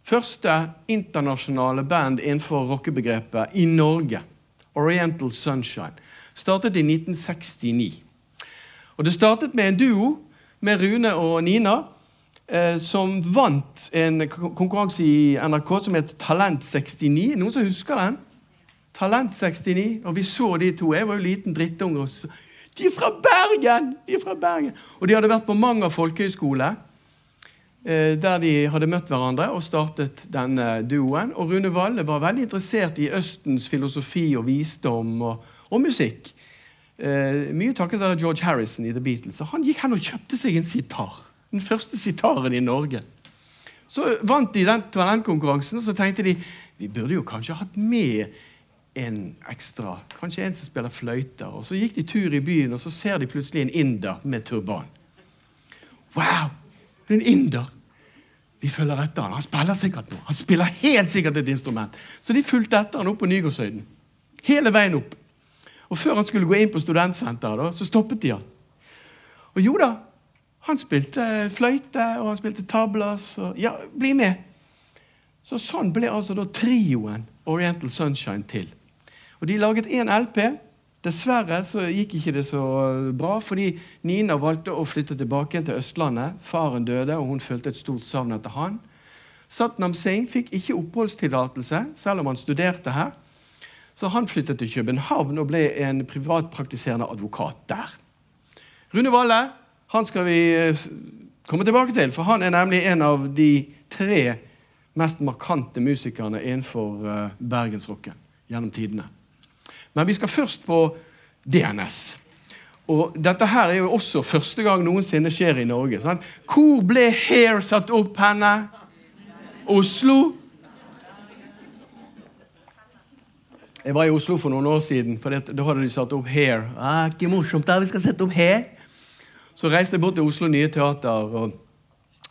Første 0.01 0.55
internasjonale 0.89 1.83
band 1.85 2.23
innenfor 2.23 2.65
rockebegrepet 2.71 3.53
i 3.53 3.67
Norge. 3.69 4.23
Oriental 4.73 5.29
Sunshine. 5.29 5.93
Startet 6.33 6.75
i 6.75 6.81
1969. 6.81 8.01
Og 8.97 9.05
Det 9.05 9.13
startet 9.13 9.53
med 9.53 9.67
en 9.67 9.77
duo 9.77 10.09
med 10.59 10.81
Rune 10.81 11.13
og 11.13 11.43
Nina, 11.43 11.83
som 12.83 13.13
vant 13.31 13.85
en 13.95 14.25
konkurranse 14.27 15.05
i 15.05 15.37
NRK 15.39 15.69
som 15.85 15.95
het 15.95 16.09
Talent 16.19 16.65
69. 16.67 17.37
Noen 17.39 17.53
som 17.55 17.63
husker 17.63 17.95
den? 17.95 18.17
Talent 18.97 19.31
69. 19.37 20.01
Og 20.03 20.15
vi 20.17 20.25
så 20.27 20.49
de 20.59 20.73
to. 20.75 20.91
Jeg 20.93 21.07
var 21.07 21.15
jo 21.15 21.23
liten 21.29 21.55
drittunge. 21.55 22.03
De 22.77 22.87
er 22.87 22.93
fra 22.95 23.11
Bergen! 23.23 23.93
De 24.07 24.15
er 24.15 24.23
fra 24.23 24.35
Bergen! 24.35 24.75
Og 24.99 25.07
de 25.07 25.15
hadde 25.15 25.31
vært 25.31 25.47
på 25.47 25.55
Manger 25.57 25.91
folkehøgskole. 25.91 26.73
Eh, 27.81 28.13
der 28.21 28.37
de 28.37 28.51
hadde 28.69 28.89
møtt 28.89 29.09
hverandre 29.09 29.47
og 29.55 29.63
startet 29.65 30.27
denne 30.31 30.83
duoen. 30.85 31.33
Og 31.33 31.49
Rune 31.49 31.71
Valle 31.73 32.05
var 32.07 32.21
veldig 32.21 32.45
interessert 32.45 33.01
i 33.01 33.09
Østens 33.17 33.67
filosofi 33.71 34.29
og 34.37 34.45
visdom 34.47 35.17
og, 35.25 35.49
og 35.71 35.81
musikk. 35.81 36.29
Eh, 37.01 37.49
mye 37.57 37.73
takket 37.73 38.03
være 38.03 38.19
George 38.21 38.45
Harrison 38.45 38.85
i 38.85 38.93
The 38.93 39.01
Beatles. 39.01 39.39
Så 39.41 39.49
han 39.49 39.65
gikk 39.65 39.81
hen 39.81 39.97
og 39.97 40.05
kjøpte 40.05 40.37
seg 40.37 40.59
en 40.59 40.67
sitar. 40.67 41.17
Den 41.51 41.61
første 41.61 41.99
sitaren 41.99 42.53
i 42.53 42.63
Norge. 42.63 43.01
Så 43.91 44.05
vant 44.23 44.53
de 44.55 44.63
den 44.65 44.83
talentkonkurransen, 44.93 45.81
og 45.81 45.83
så 45.83 45.93
tenkte 45.93 46.23
de 46.23 46.37
vi 46.81 46.87
burde 46.87 47.13
jo 47.13 47.25
kanskje 47.27 47.57
hatt 47.59 47.75
med 47.77 48.31
en 48.97 49.35
ekstra. 49.51 49.97
Kanskje 50.19 50.45
en 50.45 50.55
som 50.55 50.65
spiller 50.65 50.89
fløyter. 50.89 51.51
Og 51.51 51.65
Så 51.65 51.75
gikk 51.75 51.95
de 51.95 52.03
tur 52.07 52.33
i 52.33 52.39
byen, 52.39 52.73
og 52.73 52.79
så 52.79 52.91
ser 52.91 53.17
de 53.17 53.27
plutselig 53.27 53.61
en 53.61 53.69
inder 53.69 54.23
med 54.23 54.41
turban. 54.47 54.87
Wow! 56.15 56.49
En 57.09 57.21
inder. 57.21 57.67
Vi 58.61 58.69
følger 58.69 59.03
etter 59.03 59.21
han. 59.21 59.33
Han 59.33 59.41
spiller 59.45 59.73
sikkert 59.73 60.11
noe. 60.11 60.21
Han 60.25 60.37
spiller 60.37 60.65
helt 60.81 61.11
sikkert 61.11 61.37
et 61.37 61.49
instrument. 61.49 61.95
Så 62.21 62.33
de 62.33 62.43
fulgte 62.43 62.79
etter 62.79 63.01
han 63.01 63.09
opp 63.11 63.19
på 63.19 63.29
Nygårdshøyden. 63.29 63.83
Hele 64.47 64.73
veien 64.73 64.95
opp. 64.97 65.15
Og 65.89 65.97
Før 65.97 66.15
han 66.21 66.25
skulle 66.25 66.47
gå 66.47 66.55
inn 66.55 66.71
på 66.71 66.79
studentsenteret, 66.79 67.75
så 67.75 67.85
stoppet 67.85 68.21
de 68.21 68.31
han. 68.31 68.43
Og 69.55 69.61
jo 69.65 69.73
da, 69.79 69.95
han 70.67 70.77
spilte 70.77 71.25
fløyte, 71.49 72.03
og 72.21 72.31
han 72.31 72.37
spilte 72.37 72.65
tablas. 72.69 73.33
Og, 73.41 73.57
ja, 73.57 73.73
bli 73.97 74.13
med! 74.17 74.47
Så 75.43 75.57
Sånn 75.57 75.89
ble 75.93 76.09
altså 76.11 76.35
da 76.37 76.45
trioen 76.53 77.25
Oriental 77.49 77.89
Sunshine 77.89 78.45
til. 78.47 78.67
Og 79.41 79.49
De 79.49 79.57
laget 79.57 79.89
én 79.89 80.11
LP 80.11 80.37
Dessverre 81.01 81.63
så 81.65 81.87
gikk 81.89 82.13
ikke 82.19 82.33
det 82.35 82.43
så 82.45 82.61
bra, 83.17 83.39
fordi 83.41 83.71
Nina 84.05 84.35
valgte 84.37 84.73
å 84.73 84.85
flytte 84.85 85.15
tilbake 85.17 85.63
til 85.65 85.79
Østlandet. 85.81 86.37
Faren 86.45 86.85
døde, 86.85 87.15
og 87.17 87.25
hun 87.31 87.41
følte 87.41 87.71
et 87.73 87.79
stort 87.79 88.05
savn 88.05 88.35
etter 88.35 88.53
han. 88.53 88.77
Satnam 89.49 89.95
Singh 89.97 90.29
fikk 90.29 90.51
ikke 90.53 90.77
oppholdstillatelse, 90.77 91.81
selv 91.97 92.21
om 92.21 92.29
han 92.29 92.37
studerte 92.37 92.93
her. 92.93 93.15
Så 93.97 94.11
han 94.13 94.29
flyttet 94.29 94.61
til 94.61 94.69
København 94.75 95.41
og 95.41 95.49
ble 95.49 95.63
en 95.81 96.05
privatpraktiserende 96.05 97.09
advokat 97.09 97.65
der. 97.73 97.97
Rune 98.93 99.11
Valle 99.11 99.41
han 99.91 100.05
skal 100.07 100.23
vi 100.25 100.39
eh, 100.55 100.85
komme 101.47 101.65
tilbake 101.67 101.91
til, 101.95 102.13
for 102.15 102.23
han 102.23 102.43
er 102.43 102.53
nemlig 102.55 102.85
en 102.87 103.01
av 103.03 103.27
de 103.35 103.65
tre 103.91 104.23
mest 104.95 105.19
markante 105.23 105.83
musikerne 105.83 106.39
innenfor 106.39 107.07
eh, 107.07 107.37
bergensrocken 107.39 108.15
gjennom 108.51 108.71
tidene. 108.71 109.09
Men 109.93 110.07
vi 110.07 110.15
skal 110.15 110.31
først 110.31 110.63
på 110.67 110.79
DNS. 111.43 111.99
Og 112.91 113.15
Dette 113.19 113.47
her 113.47 113.71
er 113.71 113.81
jo 113.81 113.91
også 113.95 114.23
første 114.23 114.63
gang 114.63 114.83
noensinne 114.83 115.31
skjer 115.31 115.59
i 115.59 115.67
Norge. 115.67 115.99
Sant? 116.03 116.23
Hvor 116.47 116.79
ble 116.87 117.09
Hair 117.11 117.59
satt 117.63 117.91
opp 117.91 118.19
henne? 118.19 118.53
Oslo? 119.67 120.37
Jeg 123.83 123.95
var 123.95 124.07
i 124.07 124.13
Oslo 124.13 124.37
for 124.37 124.53
noen 124.53 124.67
år 124.71 124.79
siden, 124.85 125.17
for 125.19 125.33
da 125.33 125.63
hadde 125.67 125.83
de 125.83 125.91
satt 125.91 126.13
opp 126.15 126.27
Hair. 126.31 126.69
Ah, 126.77 127.07
ikke 127.11 127.31
morsomt 127.31 127.67
da, 127.67 127.79
vi 127.81 127.91
skal 127.91 128.03
sette 128.03 128.23
opp 128.23 128.35
Hair. 128.35 128.69
Så 129.55 129.69
reiste 129.69 129.97
jeg 129.97 130.03
bort 130.03 130.15
til 130.17 130.27
Oslo 130.27 130.47
Nye 130.49 130.69
Teater 130.71 131.35
og 131.41 131.53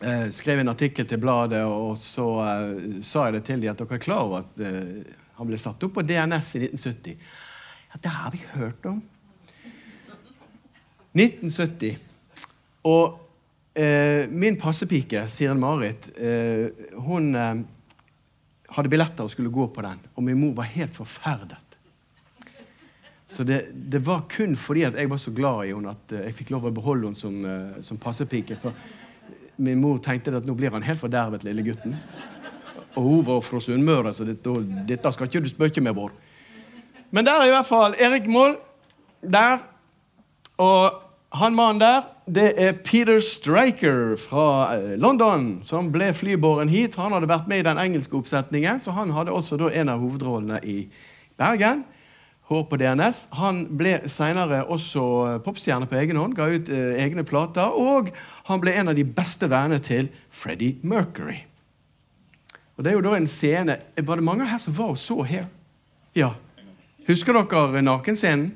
eh, 0.00 0.28
skrev 0.35 0.62
en 0.62 0.72
artikkel 0.72 1.06
til 1.06 1.20
bladet. 1.22 1.62
Og 1.64 1.96
så 2.00 2.26
eh, 2.46 3.00
sa 3.06 3.28
jeg 3.28 3.38
det 3.38 3.44
til 3.48 3.62
dem 3.62 3.72
at 3.72 3.80
dere 3.83 3.98
er 3.98 4.02
klar 4.02 4.26
over 4.26 4.44
at 4.44 4.62
eh, 4.66 5.16
han 5.38 5.48
ble 5.48 5.61
satt 5.61 5.83
opp 5.87 5.96
på 5.96 6.04
DNS 6.04 6.52
i 6.59 6.66
1970. 6.66 7.16
Ja, 7.90 8.00
det 8.04 8.12
har 8.12 8.35
vi 8.35 8.42
hørt 8.52 8.87
om. 8.90 9.00
1970. 11.16 11.96
Og 12.87 13.18
eh, 13.74 14.28
min 14.30 14.59
passepike, 14.61 15.26
Siren 15.28 15.61
Marit, 15.61 16.11
eh, 16.16 16.68
hun 17.02 17.35
eh, 17.35 17.62
hadde 18.76 18.92
billetter 18.92 19.26
og 19.26 19.33
skulle 19.33 19.52
gå 19.52 19.66
på 19.74 19.85
den. 19.85 20.00
Og 20.14 20.24
min 20.26 20.38
mor 20.40 20.54
var 20.61 20.70
helt 20.70 20.94
forferdet. 20.96 21.69
Så 23.31 23.45
det, 23.47 23.61
det, 23.73 24.01
var 24.07 24.25
kun 24.29 24.57
fordi 24.59 24.83
at 24.88 24.97
jeg 24.99 25.11
var 25.11 25.21
så 25.23 25.31
glad 25.31 25.69
i 25.69 25.71
henne 25.71 25.93
at 25.95 26.14
eh, 26.16 26.25
jeg 26.27 26.37
fikk 26.40 26.51
lov 26.51 26.66
å 26.66 26.75
beholde 26.75 27.11
henne 27.11 27.19
som, 27.19 27.37
eh, 27.47 27.83
som 27.87 28.01
passepike. 28.01 28.59
For 28.59 28.75
min 29.62 29.79
mor 29.79 30.01
tenkte 30.03 30.35
at 30.35 30.49
nå 30.49 30.57
blir 30.59 30.75
han 30.75 30.83
helt 30.83 30.99
fordervet, 30.99 31.45
lille 31.47 31.62
gutten. 31.62 31.95
Og 32.99 33.05
hun 33.05 33.23
var 33.29 33.45
fra 33.47 33.61
Sunnmøre, 33.62 34.11
så 34.16 34.27
dette, 34.27 34.55
dette 34.88 35.12
skal 35.14 35.31
ikke 35.31 35.45
du 35.45 35.51
spøke 35.53 35.85
med, 35.85 35.95
Bård. 35.95 36.16
Men 37.14 37.27
der 37.27 37.43
er 37.43 37.51
i 37.51 37.55
hvert 37.55 37.69
fall 37.69 37.95
Erik 38.03 38.27
Moll. 38.31 38.57
Der. 39.21 39.62
Og 40.59 40.99
han 41.37 41.55
mannen 41.55 41.81
der, 41.81 42.09
det 42.27 42.49
er 42.59 42.73
Peter 42.85 43.21
Striker 43.23 44.16
fra 44.19 44.75
eh, 44.75 44.99
London, 44.99 45.61
som 45.62 45.93
ble 45.95 46.11
flybåren 46.16 46.71
hit. 46.73 46.99
Han 46.99 47.14
hadde 47.14 47.31
vært 47.31 47.47
med 47.51 47.62
i 47.62 47.69
den 47.69 47.79
engelske 47.79 48.19
oppsetningen, 48.19 48.83
så 48.83 48.95
han 48.97 49.14
hadde 49.14 49.35
også 49.35 49.61
en 49.71 49.93
av 49.93 50.03
hovedrollene 50.03 50.59
i 50.66 50.81
Bergen. 51.38 51.85
Hår 52.50 52.64
på 52.66 52.80
DNS. 52.80 53.28
Han 53.38 53.60
ble 53.78 53.92
senere 54.10 54.64
også 54.74 55.02
popstjerne 55.44 55.86
på 55.86 56.00
egen 56.00 56.18
hånd, 56.18 56.34
ga 56.34 56.48
ut 56.50 56.70
eh, 56.74 56.96
egne 56.98 57.22
plater, 57.22 57.70
og 57.70 58.08
han 58.48 58.62
ble 58.62 58.72
en 58.74 58.90
av 58.90 58.96
de 58.98 59.04
beste 59.06 59.46
vennene 59.46 59.78
til 59.86 60.08
Freddie 60.34 60.80
Mercury. 60.82 61.44
Og 62.74 62.82
Det 62.82 62.90
er 62.90 62.96
jo 62.96 63.04
da 63.04 63.12
en 63.14 63.28
scene 63.28 63.76
Var 63.94 64.16
det 64.16 64.24
mange 64.24 64.46
her 64.48 64.58
som 64.58 64.72
var 64.72 64.94
og 64.94 64.98
så 64.98 65.20
her? 65.22 65.44
Ja. 66.16 66.32
Husker 67.06 67.36
dere 67.36 67.82
nakenscenen? 67.84 68.50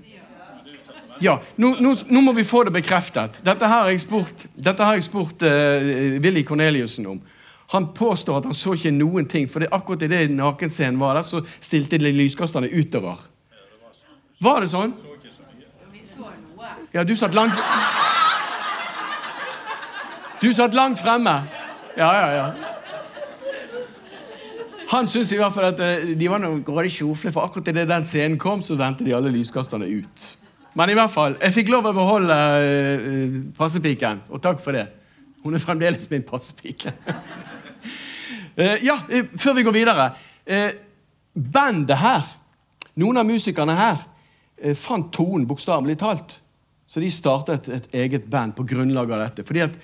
Ja, 1.22 1.36
nå, 1.54 1.76
nå, 1.78 1.92
nå, 2.08 2.20
må 2.24 2.32
vi 2.34 2.42
få 2.42 2.64
det 2.66 2.72
bekreftet. 2.74 3.38
Dette 3.46 3.68
har 3.70 3.86
jeg 3.92 4.00
spurt, 4.02 4.48
har 4.64 4.96
jeg 4.96 5.04
spurt 5.06 5.44
uh, 5.46 6.18
Willy 6.18 6.42
Corneliussen 6.42 7.06
om. 7.06 7.20
Han 7.70 7.86
påstår 7.94 8.40
at 8.40 8.48
han 8.48 8.56
så 8.58 8.74
ikke 8.74 8.90
noen 8.90 9.28
ting, 9.30 9.46
for 9.46 9.62
det 9.62 9.70
akkurat 9.70 10.02
det 10.02 10.24
nakenscenen 10.34 10.98
var 10.98 11.14
der, 11.14 11.22
så 11.22 11.44
stilte 11.62 12.02
de 12.02 12.10
lyskasterne 12.10 12.72
utover. 12.74 13.22
Var 14.44 14.60
det 14.60 14.68
sånn? 14.68 14.92
Ja, 16.94 17.04
du 17.04 17.14
satt 17.16 17.34
langt 17.34 17.56
Du 20.42 20.50
satt 20.52 20.74
langt 20.76 21.00
fremme. 21.00 21.32
Ja, 21.96 22.10
ja, 22.18 22.28
ja. 22.34 22.46
Han 24.90 25.08
syntes 25.08 25.32
i 25.32 25.38
hvert 25.40 25.54
fall 25.54 25.70
at 25.70 25.80
eh, 25.80 26.12
de 26.18 26.28
var 26.28 26.42
noen 26.42 26.60
grådig 26.66 26.92
sjofle, 26.92 27.32
for 27.32 27.46
akkurat 27.46 27.70
idet 27.72 27.86
den 27.88 28.04
scenen 28.06 28.36
kom, 28.38 28.60
så 28.62 28.76
vendte 28.76 29.06
de 29.06 29.14
alle 29.16 29.32
lyskasterne 29.32 29.88
ut. 29.88 30.26
Men 30.76 30.92
i 30.92 30.96
hvert 30.98 31.12
fall, 31.14 31.38
jeg 31.40 31.54
fikk 31.54 31.72
lov 31.72 31.88
å 31.88 31.94
beholde 31.96 32.36
uh, 32.36 33.36
passepiken, 33.56 34.20
og 34.28 34.42
takk 34.44 34.60
for 34.60 34.76
det. 34.76 34.84
Hun 35.46 35.56
er 35.56 35.62
fremdeles 35.62 36.10
min 36.10 36.26
passepike. 36.26 36.92
uh, 38.58 38.76
ja, 38.88 38.98
uh, 38.98 39.20
før 39.40 39.56
vi 39.56 39.64
går 39.64 39.78
videre. 39.80 40.10
bandet 41.32 41.96
her, 41.98 42.26
noen 43.00 43.22
av 43.22 43.26
musikerne 43.26 43.78
her, 43.78 44.02
fant 44.78 45.10
tonen 45.12 45.48
bokstavelig 45.48 45.98
talt. 46.00 46.38
Så 46.86 47.02
de 47.02 47.10
startet 47.10 47.68
et 47.72 47.86
eget 48.04 48.26
band 48.30 48.54
på 48.54 48.66
grunnlag 48.68 49.10
av 49.10 49.24
dette. 49.24 49.44
Fordi 49.48 49.64
at 49.64 49.78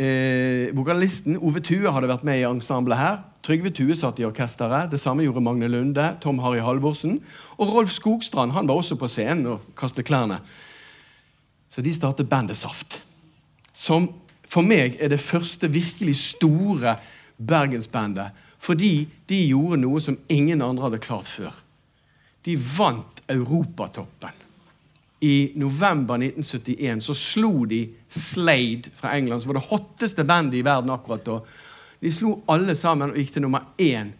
Eh, 0.00 0.70
vokalisten 0.72 1.36
Ove 1.44 1.60
Tue 1.60 1.90
hadde 1.92 2.08
vært 2.08 2.22
med 2.24 2.40
i 2.40 2.46
ensemblet 2.48 2.96
her. 2.96 3.18
Trygve 3.44 3.72
Tue 3.74 3.92
satt 3.98 4.20
i 4.20 4.24
orkesteret. 4.24 4.88
Det 4.88 5.00
samme 5.00 5.26
gjorde 5.26 5.42
Magne 5.44 5.68
Lunde, 5.68 6.06
Tom 6.22 6.38
Harry 6.40 6.62
Halvorsen. 6.64 7.18
Og 7.58 7.74
Rolf 7.74 7.92
Skogstrand 7.92 8.54
han 8.56 8.68
var 8.70 8.80
også 8.80 8.96
på 8.96 9.10
scenen 9.12 9.50
og 9.52 9.66
kastet 9.76 10.08
klærne. 10.08 10.38
Så 11.68 11.84
de 11.84 11.92
startet 11.92 12.30
bandet 12.30 12.56
Saft. 12.56 13.02
Som 13.74 14.08
for 14.48 14.64
meg 14.64 14.96
er 15.02 15.12
det 15.12 15.20
første 15.20 15.68
virkelig 15.68 16.16
store 16.16 16.96
bergensbandet. 17.36 18.32
Fordi 18.58 19.04
de 19.28 19.42
gjorde 19.50 19.82
noe 19.84 20.00
som 20.00 20.16
ingen 20.32 20.62
andre 20.64 20.88
hadde 20.88 21.04
klart 21.04 21.28
før. 21.28 21.52
De 22.44 22.56
vant 22.56 23.20
Europatoppen. 23.30 24.36
i 25.20 25.52
november 25.54 26.16
1971 26.16 27.04
så 27.04 27.14
slo 27.14 27.66
de 27.68 27.82
Slade 28.08 28.88
fra 28.96 29.12
England, 29.18 29.42
som 29.42 29.50
var 29.50 29.58
det 29.58 29.68
hotteste 29.68 30.24
bandet 30.24 30.58
i 30.58 30.64
verden 30.64 30.90
akkurat 30.90 31.26
da. 31.26 31.36
De 32.00 32.12
slo 32.12 32.38
alle 32.48 32.72
sammen 32.76 33.12
og 33.12 33.20
gikk 33.20 33.34
til 33.34 33.44
nummer 33.44 33.68
én 33.76 34.14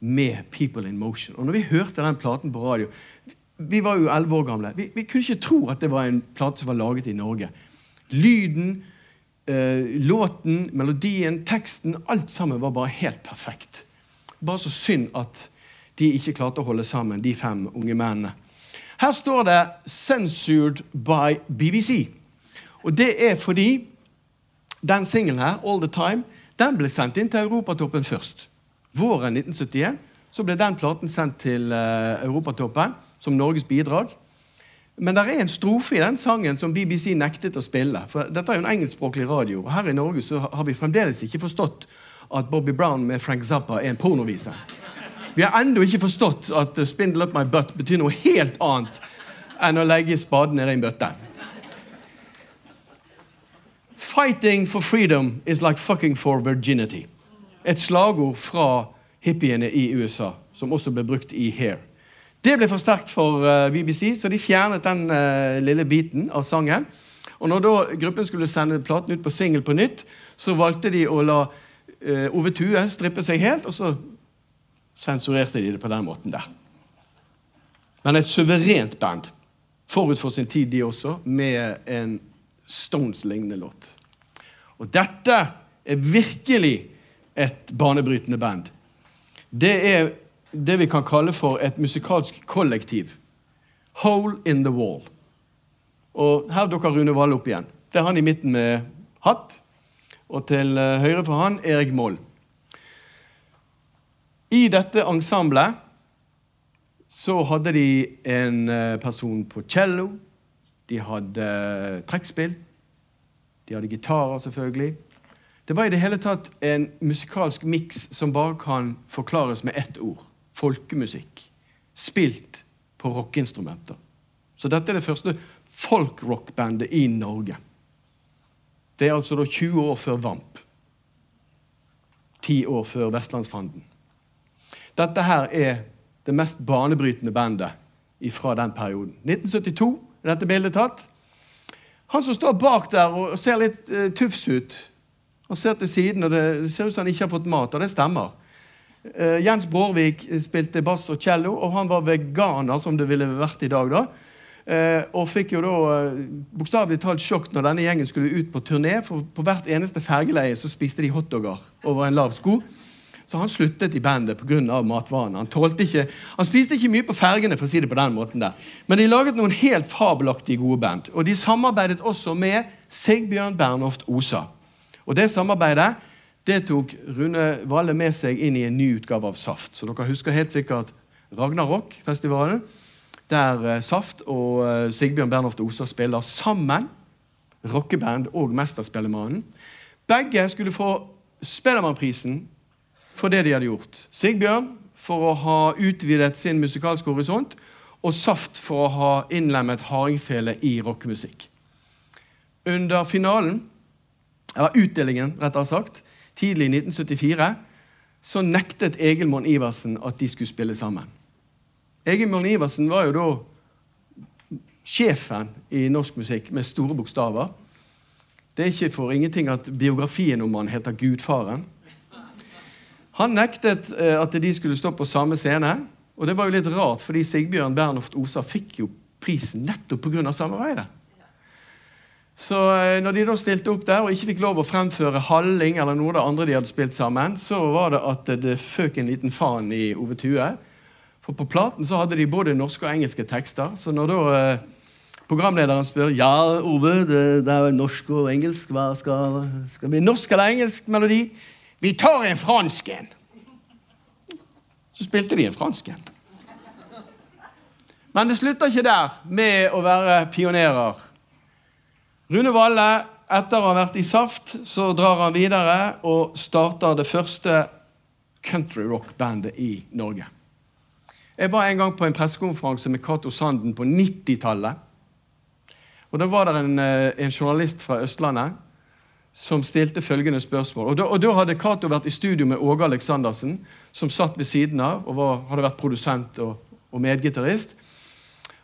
med 0.00 0.48
People 0.50 0.88
in 0.88 0.96
Motion. 0.98 1.36
Og 1.36 1.44
når 1.46 1.58
vi 1.58 1.68
hørte 1.70 2.02
den 2.02 2.16
platen 2.16 2.52
på 2.52 2.64
radio 2.64 2.88
Vi 3.56 3.80
var 3.80 3.96
jo 3.96 4.10
elleve 4.12 4.36
år 4.36 4.42
gamle. 4.44 4.72
Vi, 4.76 4.90
vi, 4.94 5.06
kunne 5.08 5.22
ikke 5.22 5.40
tro 5.40 5.68
at 5.72 5.80
det 5.80 5.88
var 5.90 6.04
en 6.04 6.20
plate 6.36 6.60
som 6.60 6.68
var 6.68 6.76
laget 6.76 7.06
i 7.08 7.14
Norge. 7.16 7.48
Lyden, 8.12 8.82
eh, 9.48 9.96
låten, 10.04 10.68
melodien, 10.72 11.44
teksten 11.44 11.96
Alt 12.08 12.30
sammen 12.30 12.60
var 12.60 12.70
bare 12.70 12.92
helt 12.92 13.22
perfekt. 13.24 13.86
Bare 14.44 14.58
så 14.58 14.70
synd 14.70 15.08
at 15.16 15.50
de 15.98 16.12
ikke 16.16 16.32
klarte 16.36 16.60
å 16.60 16.66
holde 16.66 16.84
sammen, 16.84 17.22
de 17.24 17.34
fem 17.34 17.66
unge 17.74 17.94
mennene. 17.94 18.32
Her 19.00 19.12
står 19.12 19.42
det 19.42 19.68
'Censored 19.86 20.82
by 20.92 21.38
BBC'. 21.48 22.08
Og 22.82 22.98
det 22.98 23.30
er 23.30 23.34
fordi 23.34 23.86
den 24.88 25.04
singelen 25.04 25.40
her, 25.40 25.58
'All 25.64 25.80
The 25.80 26.02
Time', 26.02 26.24
den 26.58 26.76
ble 26.76 26.88
sendt 26.88 27.16
inn 27.16 27.28
til 27.28 27.40
Europatoppen 27.40 28.04
først. 28.04 28.48
Våren 28.94 29.36
1971 29.36 29.98
så 30.30 30.42
ble 30.42 30.54
den 30.54 30.74
platen 30.74 31.08
sendt 31.08 31.38
til 31.38 31.72
uh, 31.72 32.24
Europatoppen 32.24 32.94
som 33.20 33.32
Norges 33.32 33.64
bidrag. 33.64 34.06
Men 34.96 35.16
det 35.16 35.22
er 35.22 35.40
en 35.40 35.48
strofe 35.48 35.96
i 35.96 36.00
den 36.00 36.16
sangen 36.16 36.56
som 36.56 36.72
BBC 36.74 37.14
nektet 37.14 37.56
å 37.56 37.64
spille. 37.64 38.00
For 38.08 38.28
dette 38.32 38.52
er 38.52 38.56
jo 38.56 38.64
en 38.64 38.70
engelskspråklig 38.70 39.28
radio, 39.28 39.62
og 39.64 39.72
her 39.72 39.90
i 39.90 39.92
Norge 39.92 40.22
så 40.22 40.38
har 40.38 40.64
vi 40.64 40.74
fremdeles 40.74 41.22
ikke 41.22 41.42
forstått 41.42 41.84
at 42.36 42.48
Bobby 42.50 42.72
Brown 42.72 43.04
med 43.04 43.20
Frank 43.20 43.44
Zappa 43.44 43.82
er 43.82 43.92
en 43.92 44.00
pornovise. 44.00 44.52
Vi 45.36 45.42
har 45.42 45.60
ennå 45.60 45.82
ikke 45.84 46.00
forstått 46.00 46.48
at 46.56 46.88
'spindle 46.88 47.24
up 47.24 47.34
my 47.34 47.44
butt' 47.44 47.76
betyr 47.76 47.98
noe 48.00 48.10
helt 48.10 48.56
annet 48.60 49.00
enn 49.60 49.78
å 49.78 49.84
legge 49.84 50.16
spaden 50.16 50.56
ned 50.56 50.68
i 50.68 50.72
en 50.72 50.80
bøtte. 50.80 51.10
Fighting 53.96 54.68
for 54.68 54.80
freedom 54.80 55.42
is 55.46 55.60
like 55.62 55.78
fucking 55.78 56.16
for 56.16 56.40
virginity. 56.40 57.06
Et 57.64 57.80
slagord 57.80 58.36
fra 58.36 58.86
hippiene 59.20 59.70
i 59.70 59.92
USA, 59.92 60.30
som 60.54 60.72
også 60.72 60.90
ble 60.90 61.04
brukt 61.04 61.32
i 61.32 61.50
Hair. 61.50 61.76
Det 62.44 62.56
ble 62.56 62.68
for 62.68 62.78
sterkt 62.78 63.10
for 63.10 63.44
eh, 63.44 63.70
BBC, 63.70 64.14
så 64.16 64.28
de 64.28 64.38
fjernet 64.38 64.84
den 64.84 65.10
uh, 65.10 65.58
lille 65.60 65.84
biten 65.84 66.30
av 66.32 66.44
sangen. 66.44 66.86
Og 67.38 67.48
når 67.48 67.60
da 67.60 67.76
gruppen 68.00 68.26
skulle 68.26 68.46
sende 68.46 68.80
platen 68.80 69.12
ut 69.12 69.22
på 69.22 69.30
singel 69.30 69.62
på 69.62 69.72
nytt, 69.72 70.06
så 70.36 70.54
valgte 70.54 70.90
de 70.90 71.08
å 71.08 71.20
la 71.22 71.40
uh, 71.44 72.28
Ove 72.32 72.50
Tue 72.50 72.88
strippe 72.88 73.22
seg 73.22 73.40
helt, 73.40 73.66
og 73.66 73.74
så 73.74 73.96
sensurerte 74.96 75.60
de 75.60 75.74
det 75.74 75.82
på 75.82 75.90
den 75.92 76.06
måten 76.06 76.32
der. 76.32 76.46
Men 78.04 78.16
et 78.16 78.28
suverent 78.28 78.98
band. 78.98 79.28
Forut 79.86 80.18
for 80.18 80.34
sin 80.34 80.46
tid, 80.46 80.66
de 80.70 80.82
også, 80.84 81.18
med 81.24 81.76
en 81.86 82.18
Stones-lignende 82.66 83.56
låt. 83.60 83.86
Og 84.78 84.88
dette 84.90 85.36
er 85.86 86.00
virkelig 86.02 86.88
et 87.36 87.70
banebrytende 87.78 88.38
band. 88.38 88.70
Det 89.50 89.74
er 89.90 90.08
det 90.50 90.78
vi 90.80 90.88
kan 90.90 91.04
kalle 91.06 91.32
for 91.36 91.60
et 91.62 91.78
musikalsk 91.78 92.40
kollektiv. 92.46 93.12
Hole 94.02 94.40
in 94.46 94.64
the 94.64 94.72
wall. 94.72 95.04
Og 96.14 96.50
her 96.52 96.66
dukker 96.66 96.90
Rune 96.90 97.14
Valle 97.14 97.36
opp 97.36 97.46
igjen. 97.46 97.68
Det 97.92 98.00
er 98.00 98.08
han 98.08 98.18
i 98.18 98.24
midten 98.24 98.52
med 98.52 98.86
hatt. 99.24 99.60
Og 100.26 100.46
til 100.48 100.74
høyre 100.74 101.22
for 101.24 101.38
han 101.44 101.60
Erik 101.62 101.94
Moll. 101.94 102.18
I 104.50 104.68
dette 104.70 105.02
ensemblet 105.02 105.74
så 107.10 107.40
hadde 107.48 107.72
de 107.74 107.88
en 108.28 108.68
eh, 108.68 108.98
person 109.02 109.44
på 109.48 109.62
cello, 109.68 110.10
de 110.90 111.00
hadde 111.02 111.42
eh, 111.42 112.02
trekkspill, 112.06 112.54
de 113.66 113.74
hadde 113.74 113.90
gitarer, 113.90 114.38
selvfølgelig. 114.38 114.94
Det 115.66 115.76
var 115.76 115.88
i 115.88 115.90
det 115.90 115.98
hele 115.98 116.18
tatt 116.22 116.50
en 116.62 116.86
musikalsk 117.02 117.64
miks 117.66 118.06
som 118.14 118.32
bare 118.32 118.54
kan 118.60 118.94
forklares 119.10 119.64
med 119.66 119.74
ett 119.76 119.98
ord. 119.98 120.22
Folkemusikk. 120.54 121.42
Spilt 121.94 122.62
på 122.98 123.10
rockeinstrumenter. 123.10 123.96
Så 124.56 124.70
dette 124.70 124.92
er 124.92 125.00
det 125.00 125.04
første 125.04 125.34
folkrockbandet 125.76 126.92
i 126.94 127.06
Norge. 127.10 127.56
Det 128.98 129.08
er 129.08 129.16
altså 129.16 129.36
da 129.36 129.44
20 129.44 129.82
år 129.82 129.98
før 130.00 130.22
Vamp. 130.22 130.62
Ti 132.42 132.62
år 132.66 132.84
før 132.84 133.10
Vestlandsfanden. 133.10 133.82
Dette 134.96 135.22
her 135.22 135.48
er 135.52 135.76
det 136.26 136.34
mest 136.34 136.62
banebrytende 136.66 137.32
bandet 137.32 137.70
fra 138.32 138.54
den 138.54 138.72
perioden. 138.72 139.14
1972 139.24 139.98
er 140.24 140.32
dette 140.32 140.48
bildet 140.48 140.74
tatt. 140.74 141.04
Han 142.14 142.22
som 142.22 142.34
står 142.34 142.52
bak 142.58 142.90
der 142.92 143.12
og 143.12 143.38
ser 143.38 143.58
litt 143.60 143.90
uh, 143.90 144.08
tufs 144.14 144.46
ut, 144.48 144.76
han 145.46 145.58
ser 145.58 145.74
til 145.78 145.88
siden, 145.88 146.26
og 146.26 146.30
det 146.30 146.70
ser 146.72 146.86
ut 146.86 146.94
som 146.94 147.04
han 147.04 147.10
ikke 147.12 147.26
har 147.26 147.30
fått 147.30 147.48
mat, 147.50 147.74
og 147.74 147.82
det 147.82 147.90
stemmer. 147.90 148.32
Uh, 149.06 149.38
Jens 149.42 149.66
Brårvik 149.70 150.24
spilte 150.42 150.82
bass 150.86 151.08
og 151.12 151.20
cello, 151.22 151.54
og 151.54 151.74
han 151.76 151.90
var 151.90 152.06
veganer, 152.06 152.78
som 152.82 152.96
det 152.98 153.08
ville 153.10 153.28
vært 153.38 153.62
i 153.66 153.70
dag. 153.70 153.90
da. 153.90 154.06
Uh, 154.66 155.02
og 155.20 155.28
fikk 155.30 155.52
jo 155.54 155.60
da 155.62 155.74
uh, 156.10 156.16
bokstavelig 156.58 156.98
talt 157.04 157.22
sjokk 157.22 157.52
når 157.54 157.68
denne 157.68 157.84
gjengen 157.84 158.08
skulle 158.08 158.32
ut 158.34 158.48
på 158.54 158.64
turné. 158.66 158.96
For 159.06 159.22
på 159.34 159.44
hvert 159.46 159.68
eneste 159.70 160.02
fergeleie 160.02 160.56
så 160.58 160.70
spiste 160.70 161.04
de 161.04 161.12
hotdogger 161.14 161.60
over 161.86 162.08
en 162.08 162.18
lav 162.18 162.34
sko. 162.34 162.58
Så 163.26 163.40
han 163.40 163.50
sluttet 163.50 163.94
i 163.94 164.00
bandet 164.00 164.38
pga. 164.38 164.82
matvanene. 164.82 165.38
Han, 165.38 165.46
tålte 165.50 166.06
han 166.36 166.46
spiste 166.46 166.76
ikke 166.76 166.90
mye 166.92 167.06
på 167.06 167.14
fergene, 167.14 167.56
for 167.58 167.66
å 167.66 167.70
si 167.70 167.80
det 167.82 167.90
på 167.90 167.98
den 167.98 168.14
måten 168.14 168.40
der. 168.40 168.52
Men 168.86 168.98
de 168.98 169.08
laget 169.10 169.36
noen 169.36 169.50
helt 169.50 169.90
fabelaktige 169.90 170.62
gode 170.62 170.80
band. 170.80 171.10
Og 171.12 171.26
de 171.26 171.34
samarbeidet 171.36 172.00
også 172.00 172.34
med 172.34 172.70
Sigbjørn 172.88 173.56
Bernhoft 173.58 174.06
Osa. 174.06 174.46
Og 175.06 175.16
det 175.18 175.30
samarbeidet 175.30 175.96
det 176.46 176.60
tok 176.68 176.94
Rune 177.16 177.58
Valle 177.66 177.94
med 177.98 178.14
seg 178.14 178.38
inn 178.38 178.56
i 178.56 178.62
en 178.68 178.76
ny 178.78 178.92
utgave 179.00 179.26
av 179.26 179.34
Saft. 179.34 179.74
Så 179.74 179.88
dere 179.88 180.06
husker 180.06 180.34
helt 180.34 180.54
sikkert 180.54 180.92
Ragnarok-festivalen, 181.34 182.60
der 183.30 183.64
eh, 183.66 183.82
Saft 183.82 184.22
og 184.30 184.62
eh, 184.62 184.92
Sigbjørn 184.94 185.32
Bernhoft 185.32 185.60
Osa 185.64 185.88
spiller 185.90 186.22
sammen. 186.22 186.86
Rockeband 187.66 188.28
og 188.30 188.52
Mesterspillemannen. 188.54 189.42
Begge 190.06 190.44
skulle 190.52 190.70
få 190.70 190.90
Spellemannprisen 191.42 192.44
for 193.16 193.32
det 193.32 193.44
de 193.46 193.54
hadde 193.56 193.68
gjort. 193.68 194.02
Sigbjørn 194.14 194.70
for 194.96 195.30
å 195.30 195.34
ha 195.40 195.60
utvidet 195.76 196.36
sin 196.38 196.60
musikalske 196.60 197.10
horisont, 197.10 197.56
og 198.04 198.14
Saft 198.14 198.58
for 198.60 198.86
å 198.86 198.92
ha 198.94 199.12
innlemmet 199.34 199.88
hardingfele 199.88 200.56
i 200.64 200.76
rockemusikk. 200.84 201.48
Under 202.66 203.06
finalen, 203.08 203.64
eller 204.56 204.76
utdelingen, 204.78 205.34
rettere 205.40 205.68
sagt, 205.68 206.02
tidlig 206.36 206.68
i 206.68 206.74
1974, 206.78 207.50
så 208.26 208.42
nektet 208.42 208.98
Egil 209.02 209.28
Monn 209.30 209.46
Iversen 209.46 209.98
at 210.04 210.18
de 210.20 210.28
skulle 210.28 210.50
spille 210.50 210.74
sammen. 210.74 211.06
Egil 212.06 212.30
Monn 212.30 212.46
Iversen 212.46 212.90
var 212.90 213.06
jo 213.06 213.14
da 213.16 213.26
sjefen 214.86 215.50
i 215.74 215.86
norsk 215.90 216.18
musikk 216.18 216.52
med 216.54 216.66
store 216.66 216.94
bokstaver. 216.94 217.50
Det 218.56 218.64
er 218.64 218.72
ikke 218.72 218.94
for 218.94 219.12
ingenting 219.12 219.50
at 219.52 219.68
biografien 219.78 220.42
om 220.42 220.54
han 220.54 220.70
heter 220.70 220.94
Gudfaren. 220.96 221.66
Han 223.16 223.36
nektet 223.36 223.88
eh, 223.96 224.16
at 224.20 224.34
de 224.36 224.52
skulle 224.54 224.76
stå 224.76 224.92
på 224.96 225.08
samme 225.08 225.38
scene. 225.40 225.72
Og 226.16 226.28
det 226.28 226.36
var 226.36 226.48
jo 226.48 226.56
litt 226.56 226.68
rart, 226.72 227.02
fordi 227.04 227.24
Sigbjørn 227.24 227.76
Bernhoft 227.76 228.16
Osa 228.16 228.42
fikk 228.44 228.78
jo 228.80 228.90
prisen 229.20 229.66
nettopp 229.68 230.04
pga. 230.04 230.32
samarbeidet. 230.32 230.86
Så 232.36 232.58
eh, 232.76 232.98
når 233.00 233.16
de 233.16 233.24
da 233.30 233.34
stilte 233.40 233.72
opp 233.72 233.86
der 233.88 234.04
og 234.04 234.12
ikke 234.12 234.34
fikk 234.34 234.42
lov 234.44 234.60
å 234.60 234.66
fremføre 234.66 235.22
Halling 235.30 235.78
eller 235.80 235.96
noe 235.96 236.12
av 236.12 236.18
det 236.18 236.24
andre 236.28 236.46
de 236.48 236.56
hadde 236.58 236.68
spilt 236.68 236.96
sammen, 236.96 237.38
så 237.40 237.62
var 237.72 237.94
det 237.94 238.02
at 238.04 238.32
det 238.42 238.58
føk 238.60 239.00
en 239.00 239.08
liten 239.08 239.32
faen 239.32 239.72
i 239.72 239.94
Ove 239.96 240.18
Tue. 240.20 240.50
For 241.24 241.34
på 241.36 241.48
platen 241.48 241.88
så 241.88 242.02
hadde 242.02 242.18
de 242.20 242.28
både 242.28 242.54
norske 242.54 242.84
og 242.84 242.92
engelske 242.92 243.24
tekster. 243.26 243.72
Så 243.80 243.90
når 243.96 244.12
da 244.12 244.20
eh, 244.36 244.66
programlederen 245.26 245.88
spør 245.88 246.12
ja, 246.12 246.30
Ove, 246.60 246.92
det, 247.08 247.24
det 247.48 247.56
er 247.56 247.72
norsk 247.74 248.12
og 248.12 248.28
engelsk, 248.30 248.68
hva 248.68 248.90
skal, 249.00 249.40
skal 249.72 249.88
det 249.88 249.96
bli 249.96 250.04
norsk 250.04 250.36
eller 250.36 250.52
engelsk 250.52 250.92
melodi? 250.92 251.22
Vi 251.78 251.94
tar 251.94 252.24
en 252.24 252.36
fransk 252.36 252.88
en. 252.88 253.08
Så 254.96 255.04
spilte 255.04 255.36
de 255.36 255.46
en 255.46 255.54
fransk 255.54 255.88
en. 255.92 256.04
Men 258.16 258.30
det 258.30 258.38
slutter 258.40 258.70
ikke 258.72 258.86
der 258.86 259.18
med 259.28 259.74
å 259.76 259.82
være 259.84 260.22
pionerer. 260.32 261.02
Rune 262.32 262.52
Valle, 262.54 262.86
etter 263.28 263.60
å 263.60 263.68
ha 263.68 263.74
vært 263.76 263.98
i 264.00 264.04
Saft, 264.06 264.54
så 264.64 264.88
drar 264.96 265.20
han 265.20 265.36
videre 265.36 265.76
og 266.08 266.38
starter 266.40 266.96
det 266.96 267.04
første 267.06 267.66
country 268.46 268.86
rock-bandet 268.88 269.58
i 269.60 269.84
Norge. 269.98 270.24
Jeg 271.36 271.52
var 271.52 271.68
en 271.68 271.82
gang 271.82 271.92
på 271.92 272.06
en 272.06 272.16
pressekonferanse 272.16 272.88
med 272.88 273.02
Cato 273.04 273.30
Sanden 273.30 273.74
på 273.76 273.84
90-tallet. 273.84 274.80
Og 276.10 276.18
Da 276.18 276.26
var 276.32 276.48
det 276.48 276.56
en, 276.56 276.78
eh, 276.78 277.12
en 277.18 277.30
journalist 277.30 277.82
fra 277.82 278.00
Østlandet 278.00 278.56
som 279.36 279.62
stilte 279.62 280.00
følgende 280.00 280.40
spørsmål. 280.40 280.86
Og 280.88 280.96
Da, 280.96 281.04
og 281.04 281.20
da 281.20 281.32
hadde 281.36 281.58
Cato 281.60 281.88
vært 281.92 282.06
i 282.06 282.10
studio 282.10 282.46
med 282.46 282.56
Åge 282.56 282.84
Aleksandersen, 282.84 283.58
som 283.92 284.08
satt 284.10 284.38
ved 284.38 284.46
siden 284.48 284.80
av 284.80 285.04
og 285.04 285.16
var, 285.16 285.42
hadde 285.50 285.66
vært 285.66 285.76
produsent 285.76 286.38
og, 286.38 286.56
og 286.90 287.00
medgitarist. 287.04 287.74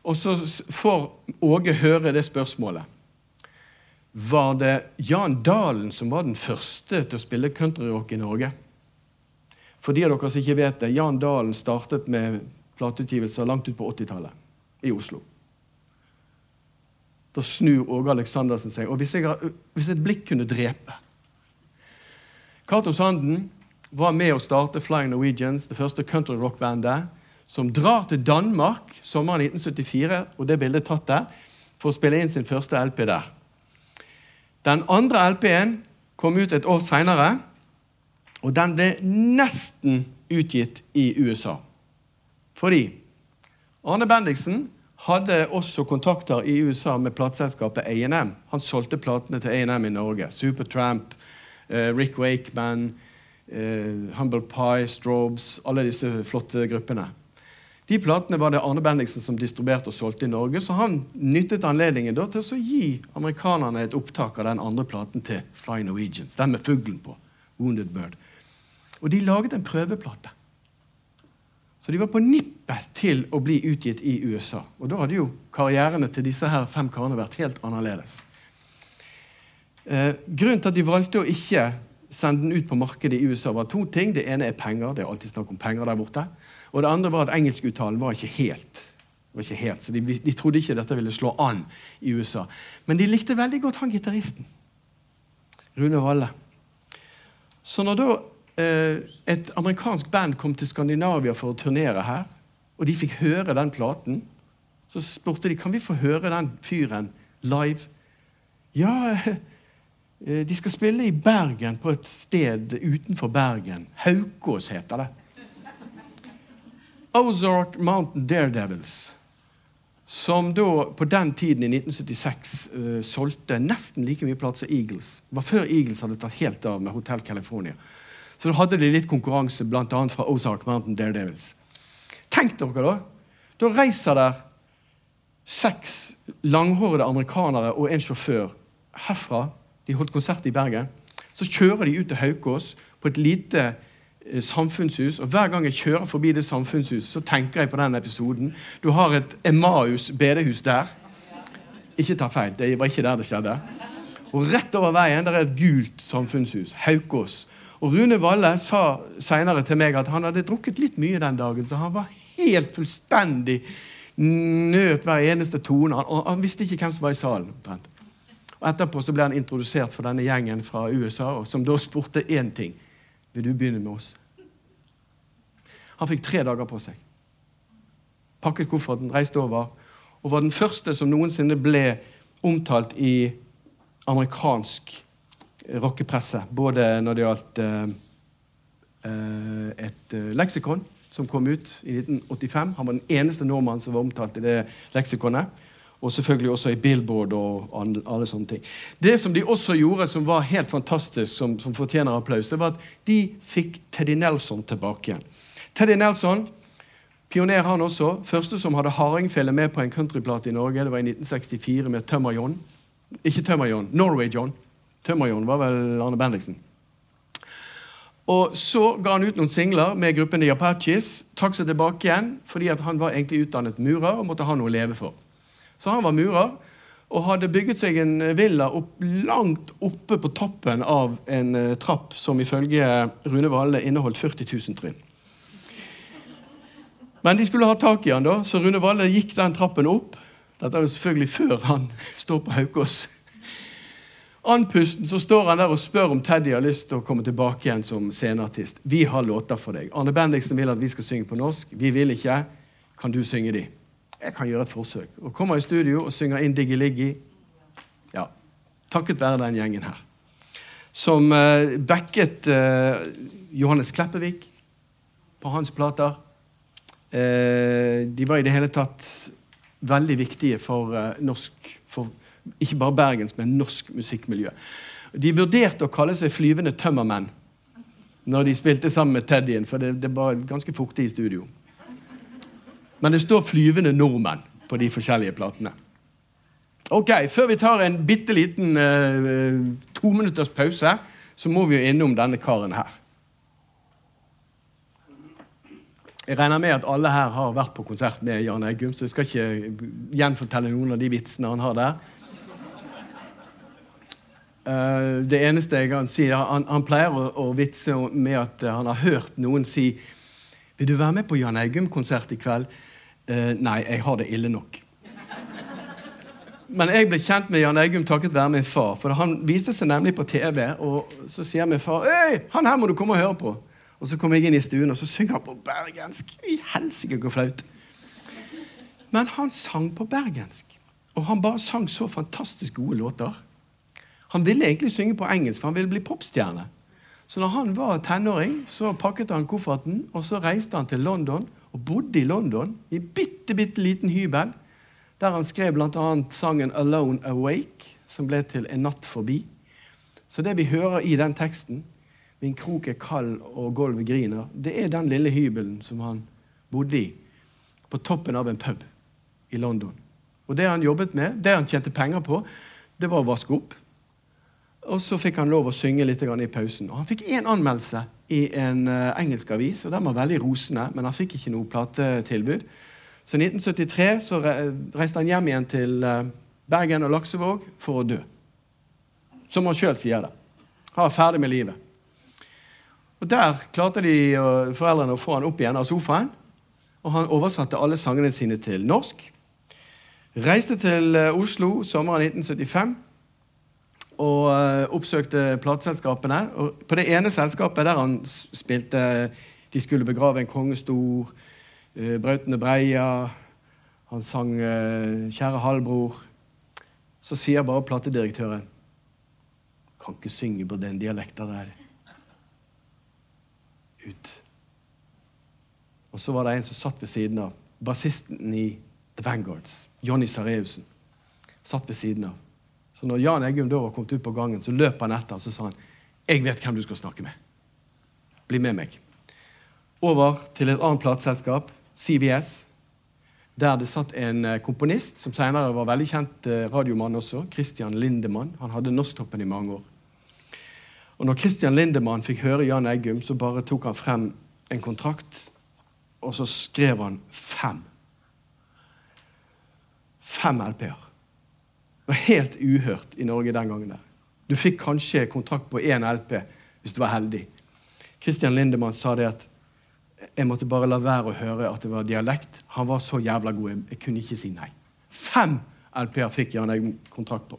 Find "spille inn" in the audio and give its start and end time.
31.96-32.30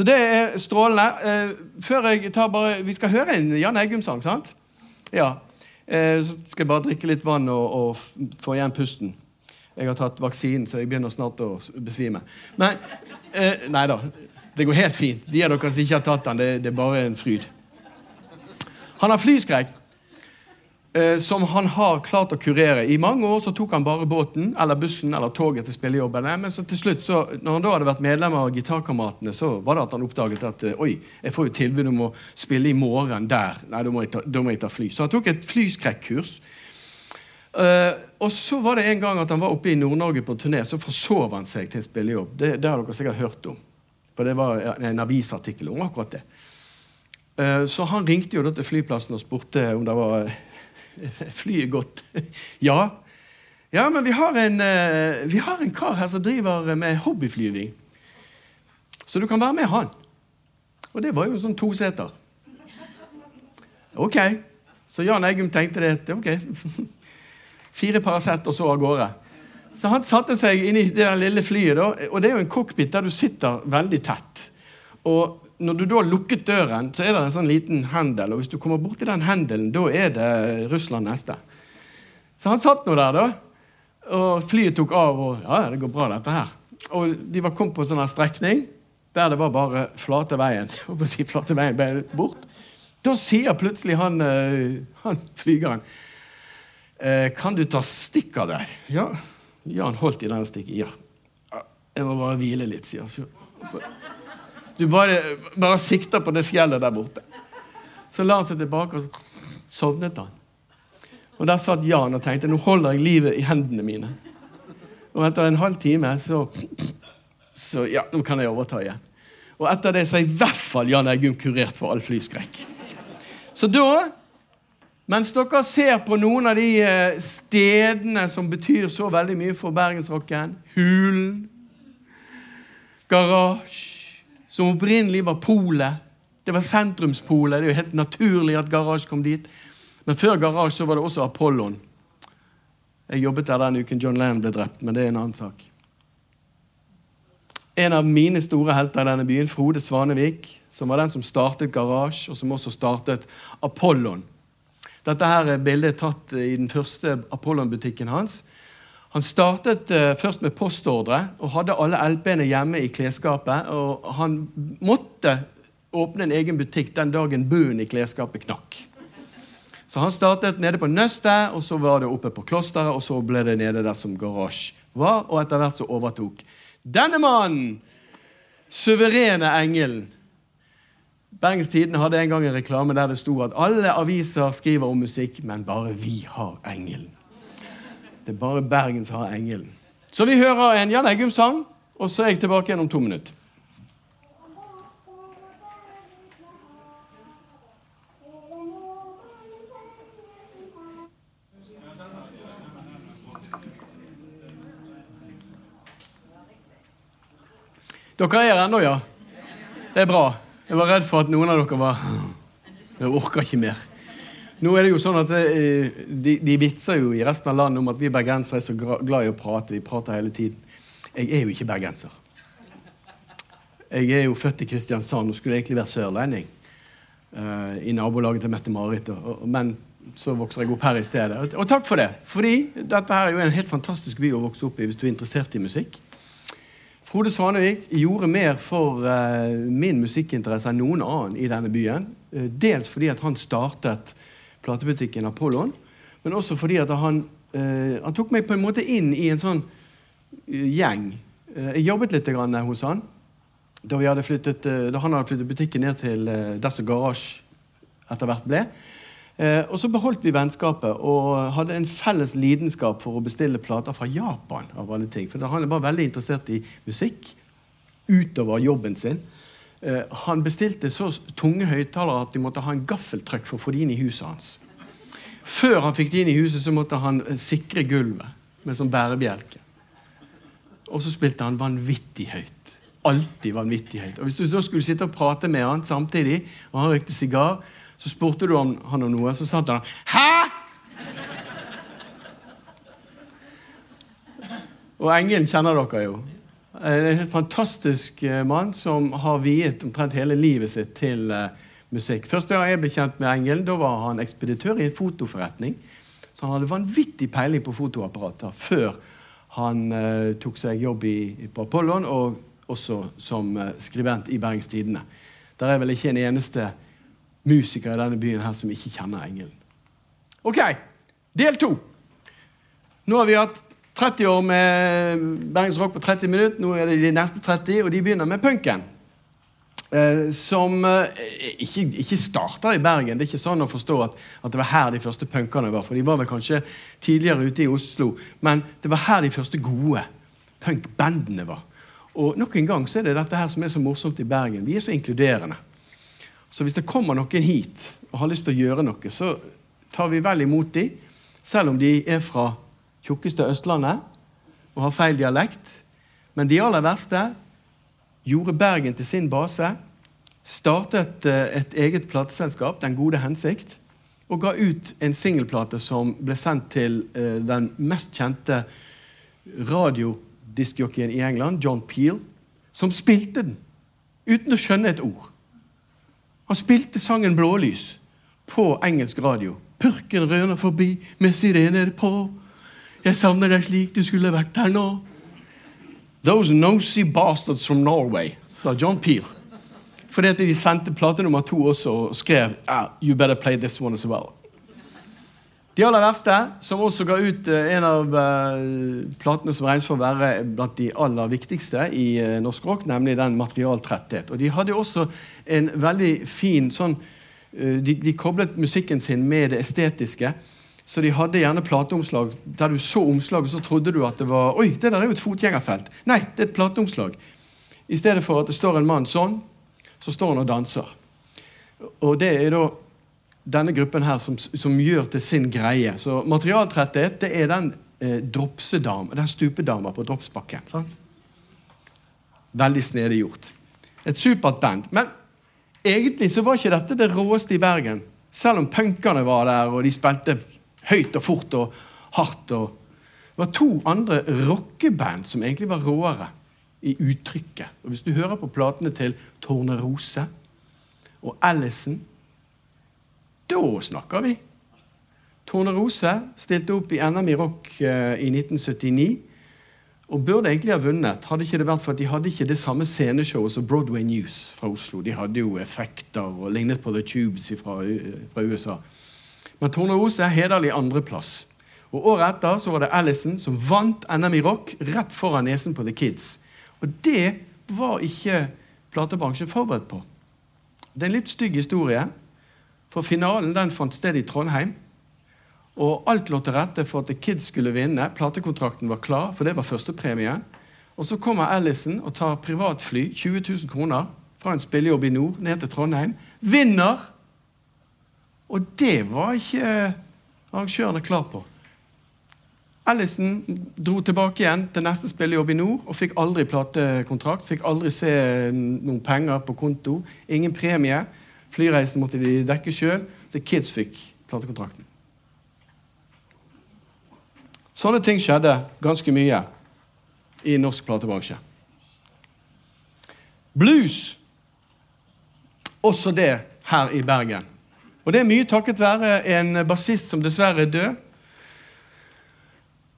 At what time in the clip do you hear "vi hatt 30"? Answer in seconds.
323.26-324.26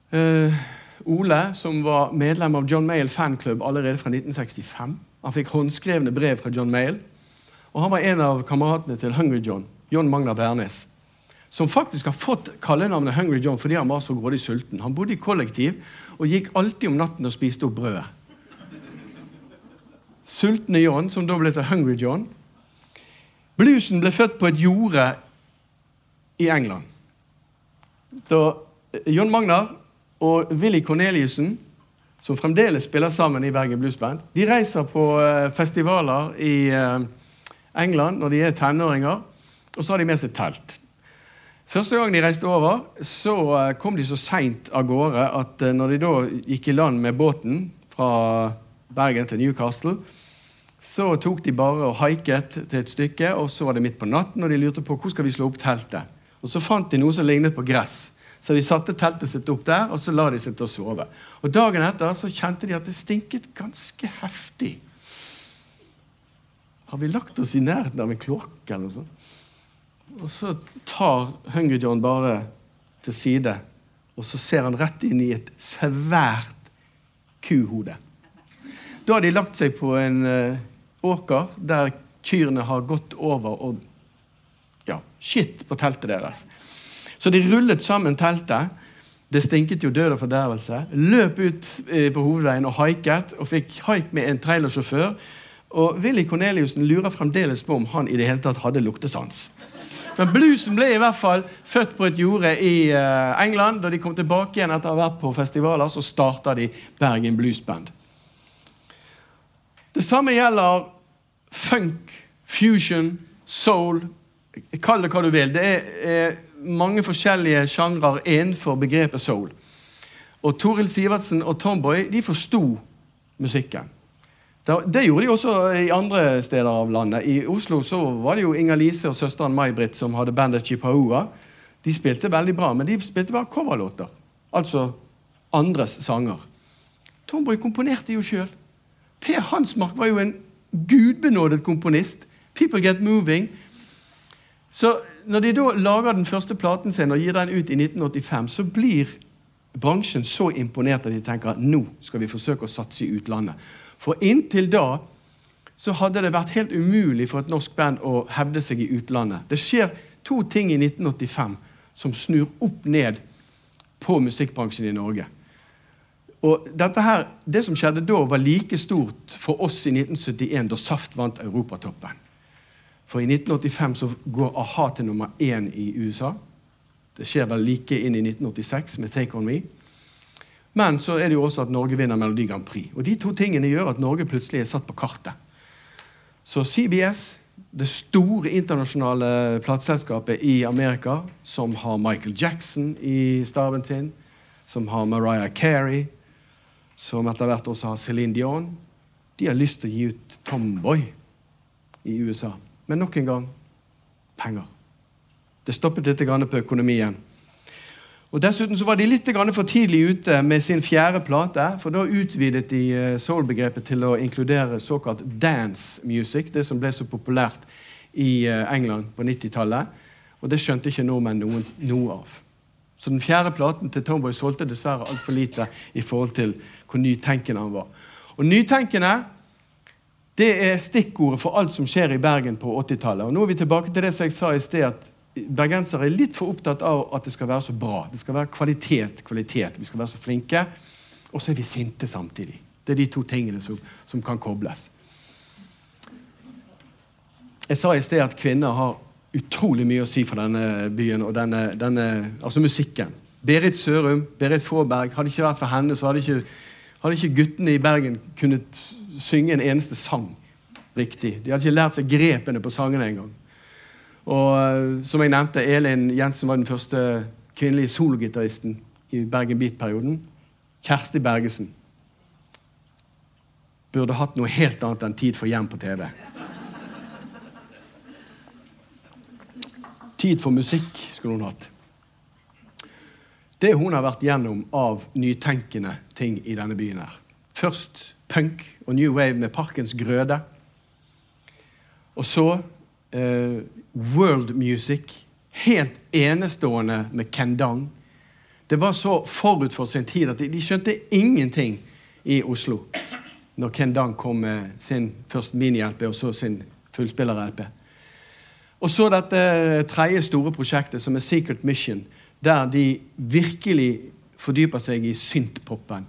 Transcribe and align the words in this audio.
Uh, 0.09 0.55
Ole, 1.05 1.37
som 1.53 1.83
var 1.85 2.15
medlem 2.17 2.57
av 2.57 2.65
John 2.65 2.87
Mayall 2.89 3.11
fanklubb 3.13 3.61
allerede 3.61 3.99
fra 4.01 4.09
1965. 4.09 4.95
Han 4.97 5.35
fikk 5.35 5.51
håndskrevne 5.53 6.13
brev 6.15 6.41
fra 6.41 6.49
John 6.49 6.73
Mayall. 6.73 6.97
Og 7.75 7.85
han 7.85 7.93
var 7.93 8.09
en 8.09 8.25
av 8.25 8.41
kameratene 8.49 8.97
til 8.97 9.13
Hungry 9.13 9.43
John, 9.45 9.67
John 9.93 10.09
Magnar 10.09 10.33
Bernes 10.33 10.87
som 11.53 11.69
faktisk 11.69 12.07
har 12.09 12.15
fått 12.17 12.47
kallenavnet 12.65 13.13
Hungry 13.13 13.37
John 13.37 13.59
fordi 13.61 13.77
han 13.77 13.89
var 13.93 14.01
så 14.01 14.15
grådig 14.17 14.39
sulten. 14.41 14.81
Han 14.81 14.95
bodde 14.97 15.13
i 15.13 15.21
kollektiv 15.21 15.75
og 16.17 16.25
gikk 16.25 16.49
alltid 16.57 16.89
om 16.89 16.97
natten 16.97 17.29
og 17.29 17.35
spiste 17.35 17.67
opp 17.67 17.75
brødet. 17.77 18.07
Sultne 20.25 20.81
John, 20.81 21.13
som 21.13 21.29
da 21.29 21.37
ble 21.37 21.53
til 21.53 21.69
Hungry 21.69 21.93
John. 22.01 22.25
Bluesen 23.57 24.01
ble 24.01 24.11
født 24.11 24.39
på 24.39 24.49
et 24.49 24.59
jorde 24.59 25.07
i 26.41 26.49
England. 26.49 26.83
Da 28.29 28.41
John 29.07 29.31
Magnar 29.33 29.71
og 30.23 30.53
Willy 30.53 30.81
Corneliussen, 30.85 31.57
som 32.23 32.37
fremdeles 32.39 32.87
spiller 32.87 33.11
sammen 33.11 33.43
i 33.43 33.51
Bergen 33.51 33.81
Blues 33.81 33.97
Band, 33.99 34.23
de 34.35 34.47
reiser 34.47 34.85
på 34.87 35.03
eh, 35.21 35.49
festivaler 35.53 36.31
i 36.39 36.53
eh, 36.71 37.03
England 37.83 38.21
når 38.21 38.31
de 38.31 38.41
er 38.47 38.55
tenåringer, 38.57 39.19
og 39.77 39.83
så 39.83 39.93
har 39.93 40.01
de 40.01 40.07
med 40.07 40.21
seg 40.21 40.33
telt. 40.37 40.77
Første 41.73 41.97
gang 41.97 42.13
de 42.13 42.21
reiste 42.21 42.47
over, 42.47 42.83
så 43.01 43.33
eh, 43.57 43.71
kom 43.81 43.97
de 43.97 44.05
så 44.05 44.17
seint 44.19 44.69
av 44.75 44.85
gårde 44.89 45.23
at 45.41 45.63
eh, 45.65 45.75
når 45.75 45.93
de 45.93 46.01
da 46.03 46.11
gikk 46.53 46.69
i 46.69 46.75
land 46.77 47.01
med 47.01 47.17
båten 47.17 47.63
fra 47.93 48.09
Bergen 48.93 49.27
til 49.29 49.41
Newcastle, 49.41 49.97
så 50.83 51.13
tok 51.15 51.39
de 51.45 51.53
bare 51.55 51.87
og 51.87 51.99
haiket 52.01 52.57
til 52.67 52.81
et 52.81 52.91
stykke, 52.91 53.29
og 53.39 53.47
så 53.51 53.65
var 53.65 53.77
det 53.77 53.85
midt 53.85 54.01
på 54.01 54.09
natten, 54.09 54.43
og 54.43 54.51
de 54.51 54.59
lurte 54.59 54.83
på 54.83 54.97
hvor 54.99 55.13
skal 55.13 55.25
vi 55.25 55.31
slå 55.31 55.47
opp 55.47 55.59
teltet. 55.61 56.09
Og 56.43 56.51
Så 56.51 56.59
fant 56.59 56.91
de 56.91 56.99
noe 56.99 57.13
som 57.15 57.25
lignet 57.25 57.55
på 57.55 57.63
gress. 57.63 58.11
Så 58.43 58.51
de 58.51 58.61
satte 58.61 58.91
teltet 58.99 59.31
sitt 59.31 59.47
opp 59.47 59.63
der, 59.63 59.87
og 59.87 60.01
så 60.03 60.11
la 60.11 60.27
de 60.33 60.41
seg 60.43 60.57
til 60.59 60.67
å 60.67 60.71
sove. 60.71 61.05
Og 61.39 61.53
Dagen 61.55 61.85
etter 61.87 62.11
så 62.19 62.27
kjente 62.27 62.67
de 62.67 62.75
at 62.75 62.83
det 62.83 62.95
stinket 62.97 63.47
ganske 63.55 64.09
heftig. 64.19 64.73
Har 66.91 66.99
vi 66.99 67.07
lagt 67.07 67.39
oss 67.39 67.55
i 67.55 67.63
nærheten 67.63 68.03
av 68.03 68.11
en 68.11 68.19
kloakk 68.19 68.67
eller 68.67 68.83
noe 68.83 68.97
sånt? 68.97 69.29
Og 70.19 70.27
så 70.29 70.51
tar 70.85 71.31
Hungry 71.55 71.79
John 71.79 72.03
bare 72.03 72.41
til 73.07 73.15
side, 73.15 73.55
og 74.19 74.27
så 74.27 74.37
ser 74.37 74.67
han 74.67 74.75
rett 74.77 75.07
inn 75.07 75.23
i 75.23 75.31
et 75.33 75.47
svært 75.57 76.69
kuhode. 77.41 77.95
Da 79.07 79.15
har 79.15 79.23
de 79.23 79.31
lagt 79.33 79.57
seg 79.59 79.73
på 79.79 79.95
en 79.99 80.19
uh, 80.27 80.59
åker 81.03 81.51
der 81.57 81.91
kyrne 82.23 82.63
har 82.65 82.85
gått 82.87 83.13
over 83.19 83.59
og 83.67 83.81
ja, 84.87 84.99
skitt 85.19 85.65
på 85.67 85.77
teltet 85.79 86.11
deres. 86.11 86.45
Så 87.17 87.31
de 87.31 87.43
rullet 87.47 87.83
sammen 87.83 88.17
teltet. 88.19 88.71
Det 89.33 89.41
stinket 89.41 89.81
jo 89.81 89.89
død 89.89 90.13
og 90.13 90.19
fordervelse. 90.21 90.83
Løp 90.93 91.39
ut 91.39 91.69
eh, 91.89 92.11
på 92.13 92.21
hovedveien 92.21 92.67
og 92.69 92.75
haiket, 92.77 93.31
og 93.41 93.47
fikk 93.49 93.79
haik 93.87 94.11
med 94.13 94.27
en 94.29 94.37
trailersjåfør. 94.43 95.15
Og 95.73 95.97
Willy 96.03 96.27
Corneliussen 96.29 96.85
lurer 96.85 97.09
fremdeles 97.09 97.63
på 97.65 97.79
om 97.79 97.87
han 97.95 98.07
i 98.11 98.19
det 98.19 98.27
hele 98.29 98.43
tatt 98.43 98.61
hadde 98.61 98.83
luktesans. 98.85 99.47
Men 100.19 100.29
bluesen 100.29 100.77
ble 100.77 100.91
i 100.93 100.99
hvert 101.01 101.17
fall 101.17 101.41
født 101.65 101.95
på 101.97 102.05
et 102.05 102.19
jorde 102.21 102.51
i 102.61 102.91
uh, 102.93 103.33
England. 103.41 103.81
Da 103.81 103.89
de 103.89 103.97
kom 104.01 104.13
tilbake 104.13 104.59
igjen 104.59 104.73
etter 104.75 104.91
å 104.91 104.93
ha 104.93 105.07
vært 105.07 105.17
på 105.23 105.33
festivaler, 105.33 105.89
så 105.89 106.05
starta 106.05 106.53
de 106.59 106.69
Bergen 107.01 107.39
Blues 107.39 107.63
Band. 107.65 107.89
Det 109.93 110.03
samme 110.03 110.33
gjelder 110.33 110.87
funk, 111.53 112.13
fusion, 112.45 113.13
soul. 113.45 114.01
Kall 114.81 115.05
det 115.05 115.11
hva 115.13 115.21
du 115.21 115.29
vil. 115.33 115.53
Det 115.53 115.63
er, 115.63 115.83
er 116.03 116.37
mange 116.63 117.03
forskjellige 117.05 117.67
sjangrer 117.69 118.21
innenfor 118.25 118.77
begrepet 118.81 119.21
soul. 119.21 119.51
Og 120.43 120.57
Toril 120.59 120.89
Sivertsen 120.89 121.43
og 121.43 121.59
Tomboy 121.61 122.07
de 122.11 122.21
forsto 122.25 122.63
musikken. 123.37 123.91
Det 124.63 125.03
gjorde 125.03 125.25
de 125.25 125.31
også 125.31 125.53
i 125.75 125.89
andre 125.91 126.41
steder 126.43 126.69
av 126.71 126.91
landet. 126.91 127.25
I 127.27 127.47
Oslo 127.51 127.81
så 127.83 127.99
var 128.23 128.39
det 128.39 128.45
jo 128.45 128.53
Inger-Lise 128.55 129.09
og 129.11 129.15
søsteren 129.15 129.55
May-Britt 129.55 129.97
som 129.99 130.15
hadde 130.15 130.35
bandet 130.35 130.63
Chipaua. 130.63 131.25
De 131.83 131.93
spilte 131.93 132.31
veldig 132.31 132.55
bra, 132.55 132.71
men 132.73 132.87
de 132.87 132.95
spilte 133.03 133.35
bare 133.35 133.51
coverlåter. 133.51 134.07
Altså 134.55 134.87
andres 135.53 135.97
sanger. 136.05 136.39
Tomboy 137.27 137.59
komponerte 137.59 138.15
jo 138.15 138.23
sjøl. 138.23 138.47
Per 139.23 139.39
Hansmark 139.51 139.97
var 139.97 140.11
jo 140.11 140.19
en 140.19 140.33
gudbenådet 140.89 141.63
komponist. 141.63 142.27
People 142.53 142.81
Get 142.81 143.01
Moving. 143.01 143.49
Så 144.71 144.99
når 145.25 145.39
de 145.39 145.53
da 145.53 145.71
lager 145.75 146.11
den 146.11 146.25
første 146.25 146.55
platen 146.55 146.91
sin 146.91 147.11
og 147.11 147.21
gir 147.21 147.33
den 147.33 147.49
ut 147.49 147.69
i 147.69 147.77
1985, 147.77 148.47
så 148.51 148.63
blir 148.63 149.07
bransjen 149.79 150.25
så 150.25 150.49
imponert 150.49 151.05
at 151.05 151.13
de 151.13 151.21
tenker 151.21 151.53
at 151.53 151.61
nå 151.61 151.85
skal 152.01 152.21
vi 152.21 152.29
forsøke 152.29 152.67
å 152.67 152.71
satse 152.71 153.05
i 153.05 153.11
utlandet. 153.15 153.55
For 153.97 154.19
inntil 154.21 154.69
da 154.71 154.99
så 155.77 155.93
hadde 155.97 156.21
det 156.23 156.33
vært 156.33 156.53
helt 156.57 156.71
umulig 156.71 157.29
for 157.31 157.41
et 157.41 157.51
norsk 157.51 157.75
band 157.75 158.01
å 158.05 158.25
hevde 158.31 158.61
seg 158.61 158.81
i 158.83 158.89
utlandet. 158.93 159.47
Det 159.49 159.59
skjer 159.59 159.93
to 160.23 160.41
ting 160.49 160.71
i 160.71 160.77
1985 160.79 161.55
som 161.97 162.13
snur 162.13 162.49
opp 162.63 162.85
ned 162.85 163.19
på 164.03 164.19
musikkbransjen 164.19 164.89
i 164.89 164.95
Norge. 164.95 165.25
Og 166.43 166.67
dette 166.75 167.01
her, 167.01 167.27
Det 167.45 167.63
som 167.63 167.75
skjedde 167.75 168.03
da, 168.03 168.19
var 168.27 168.37
like 168.37 168.77
stort 168.77 169.31
for 169.31 169.61
oss 169.63 169.85
i 169.87 169.91
1971, 169.91 170.67
da 170.69 170.75
Saft 170.75 171.17
vant 171.17 171.39
Europatoppen. 171.43 172.19
For 173.05 173.19
i 173.19 173.27
1985 173.27 173.95
så 173.95 174.09
går 174.25 174.55
a-ha 174.57 174.89
til 174.95 175.05
nummer 175.05 175.31
én 175.39 175.69
i 175.75 175.93
USA. 175.99 176.33
Det 177.17 177.27
skjer 177.27 177.45
vel 177.45 177.63
like 177.63 177.99
inn 177.99 178.15
i 178.15 178.23
1986 178.23 178.97
med 178.99 179.11
Take 179.11 179.37
On 179.37 179.45
Me. 179.45 179.61
Men 180.73 180.97
så 180.99 181.19
er 181.19 181.29
det 181.29 181.37
jo 181.37 181.43
også 181.43 181.61
at 181.61 181.71
Norge 181.71 181.97
vinner 181.97 182.17
Melodi 182.17 182.47
Grand 182.49 182.65
Prix. 182.65 182.89
Og 182.95 183.05
De 183.05 183.15
to 183.15 183.33
tingene 183.37 183.69
gjør 183.69 183.91
at 183.91 183.99
Norge 184.01 184.25
plutselig 184.25 184.63
er 184.63 184.65
satt 184.71 184.87
på 184.87 184.95
kartet. 184.97 185.33
Så 186.43 186.63
CBS, 186.63 187.37
det 187.71 187.87
store 187.87 188.49
internasjonale 188.49 189.59
plateselskapet 189.63 190.41
i 190.41 190.63
Amerika, 190.63 191.21
som 191.43 191.75
har 191.75 191.97
Michael 191.97 192.35
Jackson 192.41 192.97
i 193.01 193.45
staven 193.45 193.85
sin, 193.85 194.11
som 194.65 194.87
har 194.87 195.05
Mariah 195.05 195.53
Carey, 195.53 196.07
som 196.95 197.27
etter 197.27 197.49
hvert 197.49 197.67
også 197.67 197.93
har 197.93 197.99
Céline 198.01 198.35
Dion, 198.35 198.69
de 199.39 199.49
har 199.49 199.57
lyst 199.57 199.81
til 199.81 199.89
å 199.89 199.93
gi 199.93 200.07
ut 200.13 200.37
Tomboy 200.45 201.01
i 202.05 202.17
USA. 202.21 202.53
Men 202.87 203.01
nok 203.01 203.17
en 203.17 203.29
gang 203.29 203.45
penger. 204.39 204.65
Det 205.63 205.75
stoppet 205.75 206.07
litt 206.07 206.23
på 206.49 206.59
økonomien. 206.59 207.15
Og 208.33 208.41
Dessuten 208.41 208.77
så 208.77 208.85
var 208.85 208.97
de 208.97 209.05
litt 209.05 209.29
for 209.53 209.63
tidlig 209.63 209.99
ute 210.09 210.41
med 210.41 210.61
sin 210.61 210.81
fjerde 210.81 211.19
plate. 211.21 211.77
For 211.79 211.93
da 211.93 212.01
utvidet 212.01 212.69
de 212.69 212.93
eh, 212.93 213.17
soul-begrepet 213.21 213.85
til 213.85 214.03
å 214.03 214.17
inkludere 214.17 214.79
såkalt 214.79 215.21
dance 215.21 216.01
music. 216.03 216.49
Det 216.51 216.65
som 216.65 216.79
ble 216.79 216.91
så 216.91 217.05
populært 217.05 217.67
i 218.13 218.47
eh, 218.47 218.65
England 218.73 219.13
på 219.15 219.23
90-tallet. 219.23 219.85
Og 220.41 220.49
det 220.49 220.59
skjønte 220.59 220.89
ikke 220.89 221.05
nordmenn 221.05 221.39
noen, 221.45 221.63
noe 221.85 222.17
av. 222.17 222.42
Så 223.03 223.11
den 223.11 223.19
fjerde 223.19 223.51
platen 223.51 223.89
til 223.91 224.03
Tomboy 224.07 224.31
solgte 224.31 224.63
dessverre 224.63 225.03
altfor 225.11 225.35
lite 225.35 225.65
i 225.93 226.01
forhold 226.01 226.29
til 226.37 226.53
hvor 226.87 227.01
nytenkende 227.03 227.59
han 227.59 227.73
var. 227.73 227.89
Og 228.37 228.45
nytenkende 228.47 229.09
det 230.39 230.47
er 230.65 230.79
stikkordet 230.79 231.41
for 231.41 231.59
alt 231.59 231.75
som 231.75 231.87
skjer 231.89 232.15
i 232.15 232.21
Bergen 232.21 232.55
på 232.57 232.71
80-tallet. 232.79 233.27
Og 233.27 233.35
nå 233.35 233.43
er 233.43 233.51
vi 233.51 233.57
tilbake 233.59 233.91
til 233.91 234.07
det 234.07 234.13
som 234.15 234.23
jeg 234.29 234.33
sa 234.37 234.53
i 234.55 234.63
sted, 234.63 234.87
at 234.87 235.11
bergensere 235.35 236.07
er 236.07 236.15
litt 236.15 236.37
for 236.37 236.53
opptatt 236.53 236.81
av 236.87 237.03
at 237.13 237.27
det 237.27 237.35
skal 237.35 237.51
være 237.51 237.65
så 237.67 237.75
bra. 237.75 238.05
Det 238.11 238.21
skal 238.23 238.39
være 238.39 238.53
kvalitet, 238.55 239.21
kvalitet. 239.27 239.77
Vi 239.77 239.89
skal 239.89 239.99
være 239.99 240.13
så 240.15 240.23
flinke. 240.23 240.63
Og 241.33 241.41
så 241.41 241.51
er 241.51 241.59
vi 241.59 241.67
sinte 241.67 242.07
samtidig. 242.07 242.55
Det 242.87 242.95
er 242.95 243.03
de 243.03 243.11
to 243.11 243.27
tingene 243.27 243.59
som, 243.61 243.75
som 244.07 244.23
kan 244.23 244.39
kobles. 244.39 244.87
Jeg 247.67 247.77
sa 247.77 247.91
i 247.91 248.05
sted 248.05 248.23
at 248.23 248.39
kvinner 248.39 248.79
har 248.79 248.95
utrolig 249.33 249.85
mye 249.89 250.03
å 250.03 250.09
si 250.09 250.23
for 250.27 250.39
denne 250.39 250.89
byen 250.93 251.23
og 251.25 251.33
denne, 251.35 251.71
denne 251.79 252.07
altså 252.43 252.61
musikken. 252.61 253.11
Berit 253.43 253.77
Sørum, 253.77 254.23
Berit 254.39 254.63
Faaberg. 254.63 255.13
Hadde 255.15 255.31
ikke 255.33 255.47
vært 255.47 255.59
for 255.59 255.71
henne, 255.73 255.95
så 255.97 256.07
hadde 256.07 256.21
ikke, 256.23 256.43
hadde 257.03 257.17
ikke 257.17 257.35
guttene 257.41 257.75
i 257.75 257.81
Bergen 257.81 258.19
kunnet 258.39 258.79
synge 259.19 259.55
en 259.55 259.63
eneste 259.63 259.97
sang 259.99 260.29
riktig. 260.97 261.39
De 261.43 261.51
hadde 261.51 261.65
ikke 261.65 261.75
lært 261.75 261.97
seg 261.97 262.09
grepene 262.09 262.61
på 262.63 262.71
sangene 262.73 263.09
engang. 263.09 263.31
Og 264.23 264.49
uh, 264.55 265.03
som 265.05 265.21
jeg 265.21 265.33
nevnte, 265.33 265.63
Elin 265.65 266.07
Jensen 266.15 266.47
var 266.47 266.59
den 266.59 266.69
første 266.69 267.25
kvinnelige 267.57 267.91
sologitaristen 267.97 268.77
i 269.11 269.25
Bergen 269.29 269.59
Beat-perioden. 269.59 270.21
Kjersti 270.83 271.19
Bergesen 271.23 271.73
burde 273.93 274.15
hatt 274.17 274.37
noe 274.39 274.49
helt 274.49 274.83
annet 274.83 275.03
enn 275.05 275.17
tid 275.17 275.37
for 275.37 275.49
hjem 275.49 275.67
på 275.69 275.77
TV. 275.81 276.07
Tid 280.23 280.39
for 280.39 280.55
musikk 280.55 280.99
skulle 281.13 281.33
hun 281.35 281.41
hatt. 281.43 281.65
Det 283.59 283.73
hun 283.75 283.91
har 283.91 284.05
vært 284.05 284.21
gjennom 284.23 284.61
av 284.71 285.01
nytenkende 285.19 285.97
ting 286.15 286.37
i 286.47 286.55
denne 286.55 286.77
byen 286.79 287.01
her. 287.03 287.17
Først 287.51 288.05
punk 288.31 288.63
og 288.87 288.95
new 288.95 289.11
wave 289.17 289.35
med 289.35 289.51
Parkens 289.51 289.91
grøde. 289.99 290.37
Og 292.15 292.23
så 292.23 292.45
eh, 293.11 293.59
world 294.15 294.55
music. 294.55 295.25
Helt 295.65 295.99
enestående 296.15 297.09
med 297.11 297.31
Kendang. 297.31 297.89
Det 298.67 298.79
var 298.79 298.95
så 298.95 299.25
forut 299.27 299.75
for 299.75 299.85
sin 299.85 300.07
tid 300.07 300.31
at 300.31 300.39
de, 300.39 300.47
de 300.47 300.63
skjønte 300.63 300.95
ingenting 301.11 301.81
i 302.23 302.39
Oslo 302.43 302.85
når 303.59 303.75
Kendang 303.75 304.15
kom 304.15 304.39
med 304.47 304.71
sin 304.79 305.11
først 305.27 305.53
mini-LP 305.53 306.07
og 306.07 306.15
så 306.15 306.31
sin 306.33 306.61
fullspiller-LP. 306.95 307.67
Og 308.83 308.91
så 308.91 309.07
dette 309.11 309.39
tredje 309.87 310.25
store 310.27 310.51
prosjektet, 310.51 311.01
som 311.01 311.15
er 311.15 311.23
Secret 311.23 311.63
Mission, 311.63 312.03
der 312.43 312.65
de 312.67 312.99
virkelig 313.15 314.11
fordyper 314.35 314.81
seg 314.83 315.05
i 315.07 315.13
syntpopen 315.15 316.03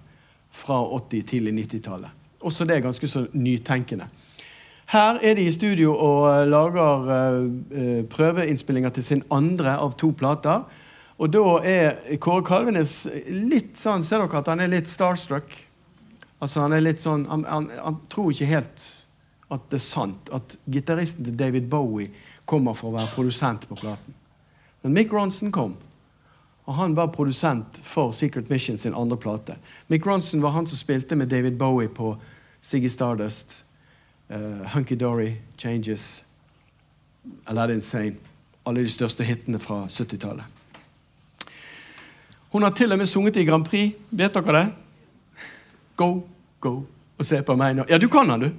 fra 0.54 0.80
80- 0.82 1.22
tidlig 1.30 1.54
90-tallet. 1.60 2.10
Også 2.44 2.66
det 2.66 2.76
er 2.76 2.86
ganske 2.88 3.08
så 3.08 3.26
nytenkende. 3.32 4.08
Her 4.90 5.20
er 5.22 5.38
de 5.38 5.46
i 5.46 5.52
studio 5.52 5.94
og 5.94 6.26
eh, 6.28 6.48
lager 6.48 7.06
uh, 7.08 8.02
prøveinnspillinger 8.10 8.92
til 8.92 9.04
sin 9.04 9.22
andre 9.32 9.78
av 9.80 9.94
to 9.96 10.10
plater. 10.12 10.66
Og 11.16 11.30
da 11.32 11.44
er 11.64 12.18
Kåre 12.20 12.42
Kalvenes 12.44 13.04
litt 13.30 13.78
sånn 13.78 14.02
Ser 14.04 14.20
dere 14.20 14.42
at 14.42 14.50
han 14.50 14.60
er 14.60 14.72
litt 14.72 14.90
starstruck? 14.90 15.46
Altså 16.42 16.64
Han 16.64 16.74
er 16.74 16.82
litt 16.82 17.04
sånn 17.04 17.22
han, 17.30 17.44
han, 17.46 17.68
han 17.78 18.00
tror 18.10 18.32
ikke 18.34 18.50
helt 18.50 18.82
at 19.54 19.68
det 19.70 19.78
er 19.78 19.84
sant 19.84 20.30
at 20.34 20.56
gitaristen 20.74 21.28
til 21.28 21.36
David 21.38 21.68
Bowie 21.70 22.10
kommer 22.44 22.76
for 22.76 22.90
å 22.90 22.96
være 22.98 23.12
produsent 23.14 23.68
på 23.68 23.78
platen. 23.78 24.14
Men 24.82 24.94
Mick 24.96 25.12
Ronson 25.12 25.52
kom. 25.52 25.76
Og 26.64 26.74
han 26.74 26.96
var 26.96 27.12
produsent 27.12 27.80
for 27.84 28.12
Secret 28.12 28.50
Mission 28.50 28.78
sin 28.78 28.94
andre 28.94 29.16
plate. 29.20 29.56
Mick 29.88 30.06
Ronson 30.06 30.42
var 30.42 30.50
han 30.56 30.66
som 30.66 30.78
spilte 30.80 31.16
med 31.16 31.28
David 31.28 31.58
Bowie 31.60 31.88
på 31.88 32.14
Siggy 32.64 32.88
Stardust, 32.88 33.64
uh, 34.30 34.64
Hunky 34.74 34.96
Dory, 34.96 35.34
Changes, 35.56 36.24
Aladdin 37.46 37.80
Sane. 37.80 38.16
Alle 38.64 38.80
de 38.80 38.88
største 38.88 39.24
hitene 39.24 39.58
fra 39.60 39.82
70-tallet. 39.92 40.44
Hun 42.52 42.62
har 42.62 42.70
til 42.70 42.92
og 42.92 42.98
med 42.98 43.06
sunget 43.06 43.36
i 43.36 43.44
Grand 43.44 43.66
Prix. 43.66 43.92
Vet 44.10 44.34
dere 44.34 44.56
det? 44.56 44.66
Go, 45.96 46.22
go 46.60 46.78
og 47.18 47.26
se 47.26 47.42
på 47.42 47.56
meg 47.58 47.76
nå. 47.76 47.84
Ja, 47.90 47.98
du 47.98 48.08
kan 48.08 48.30
den, 48.30 48.40
du. 48.40 48.50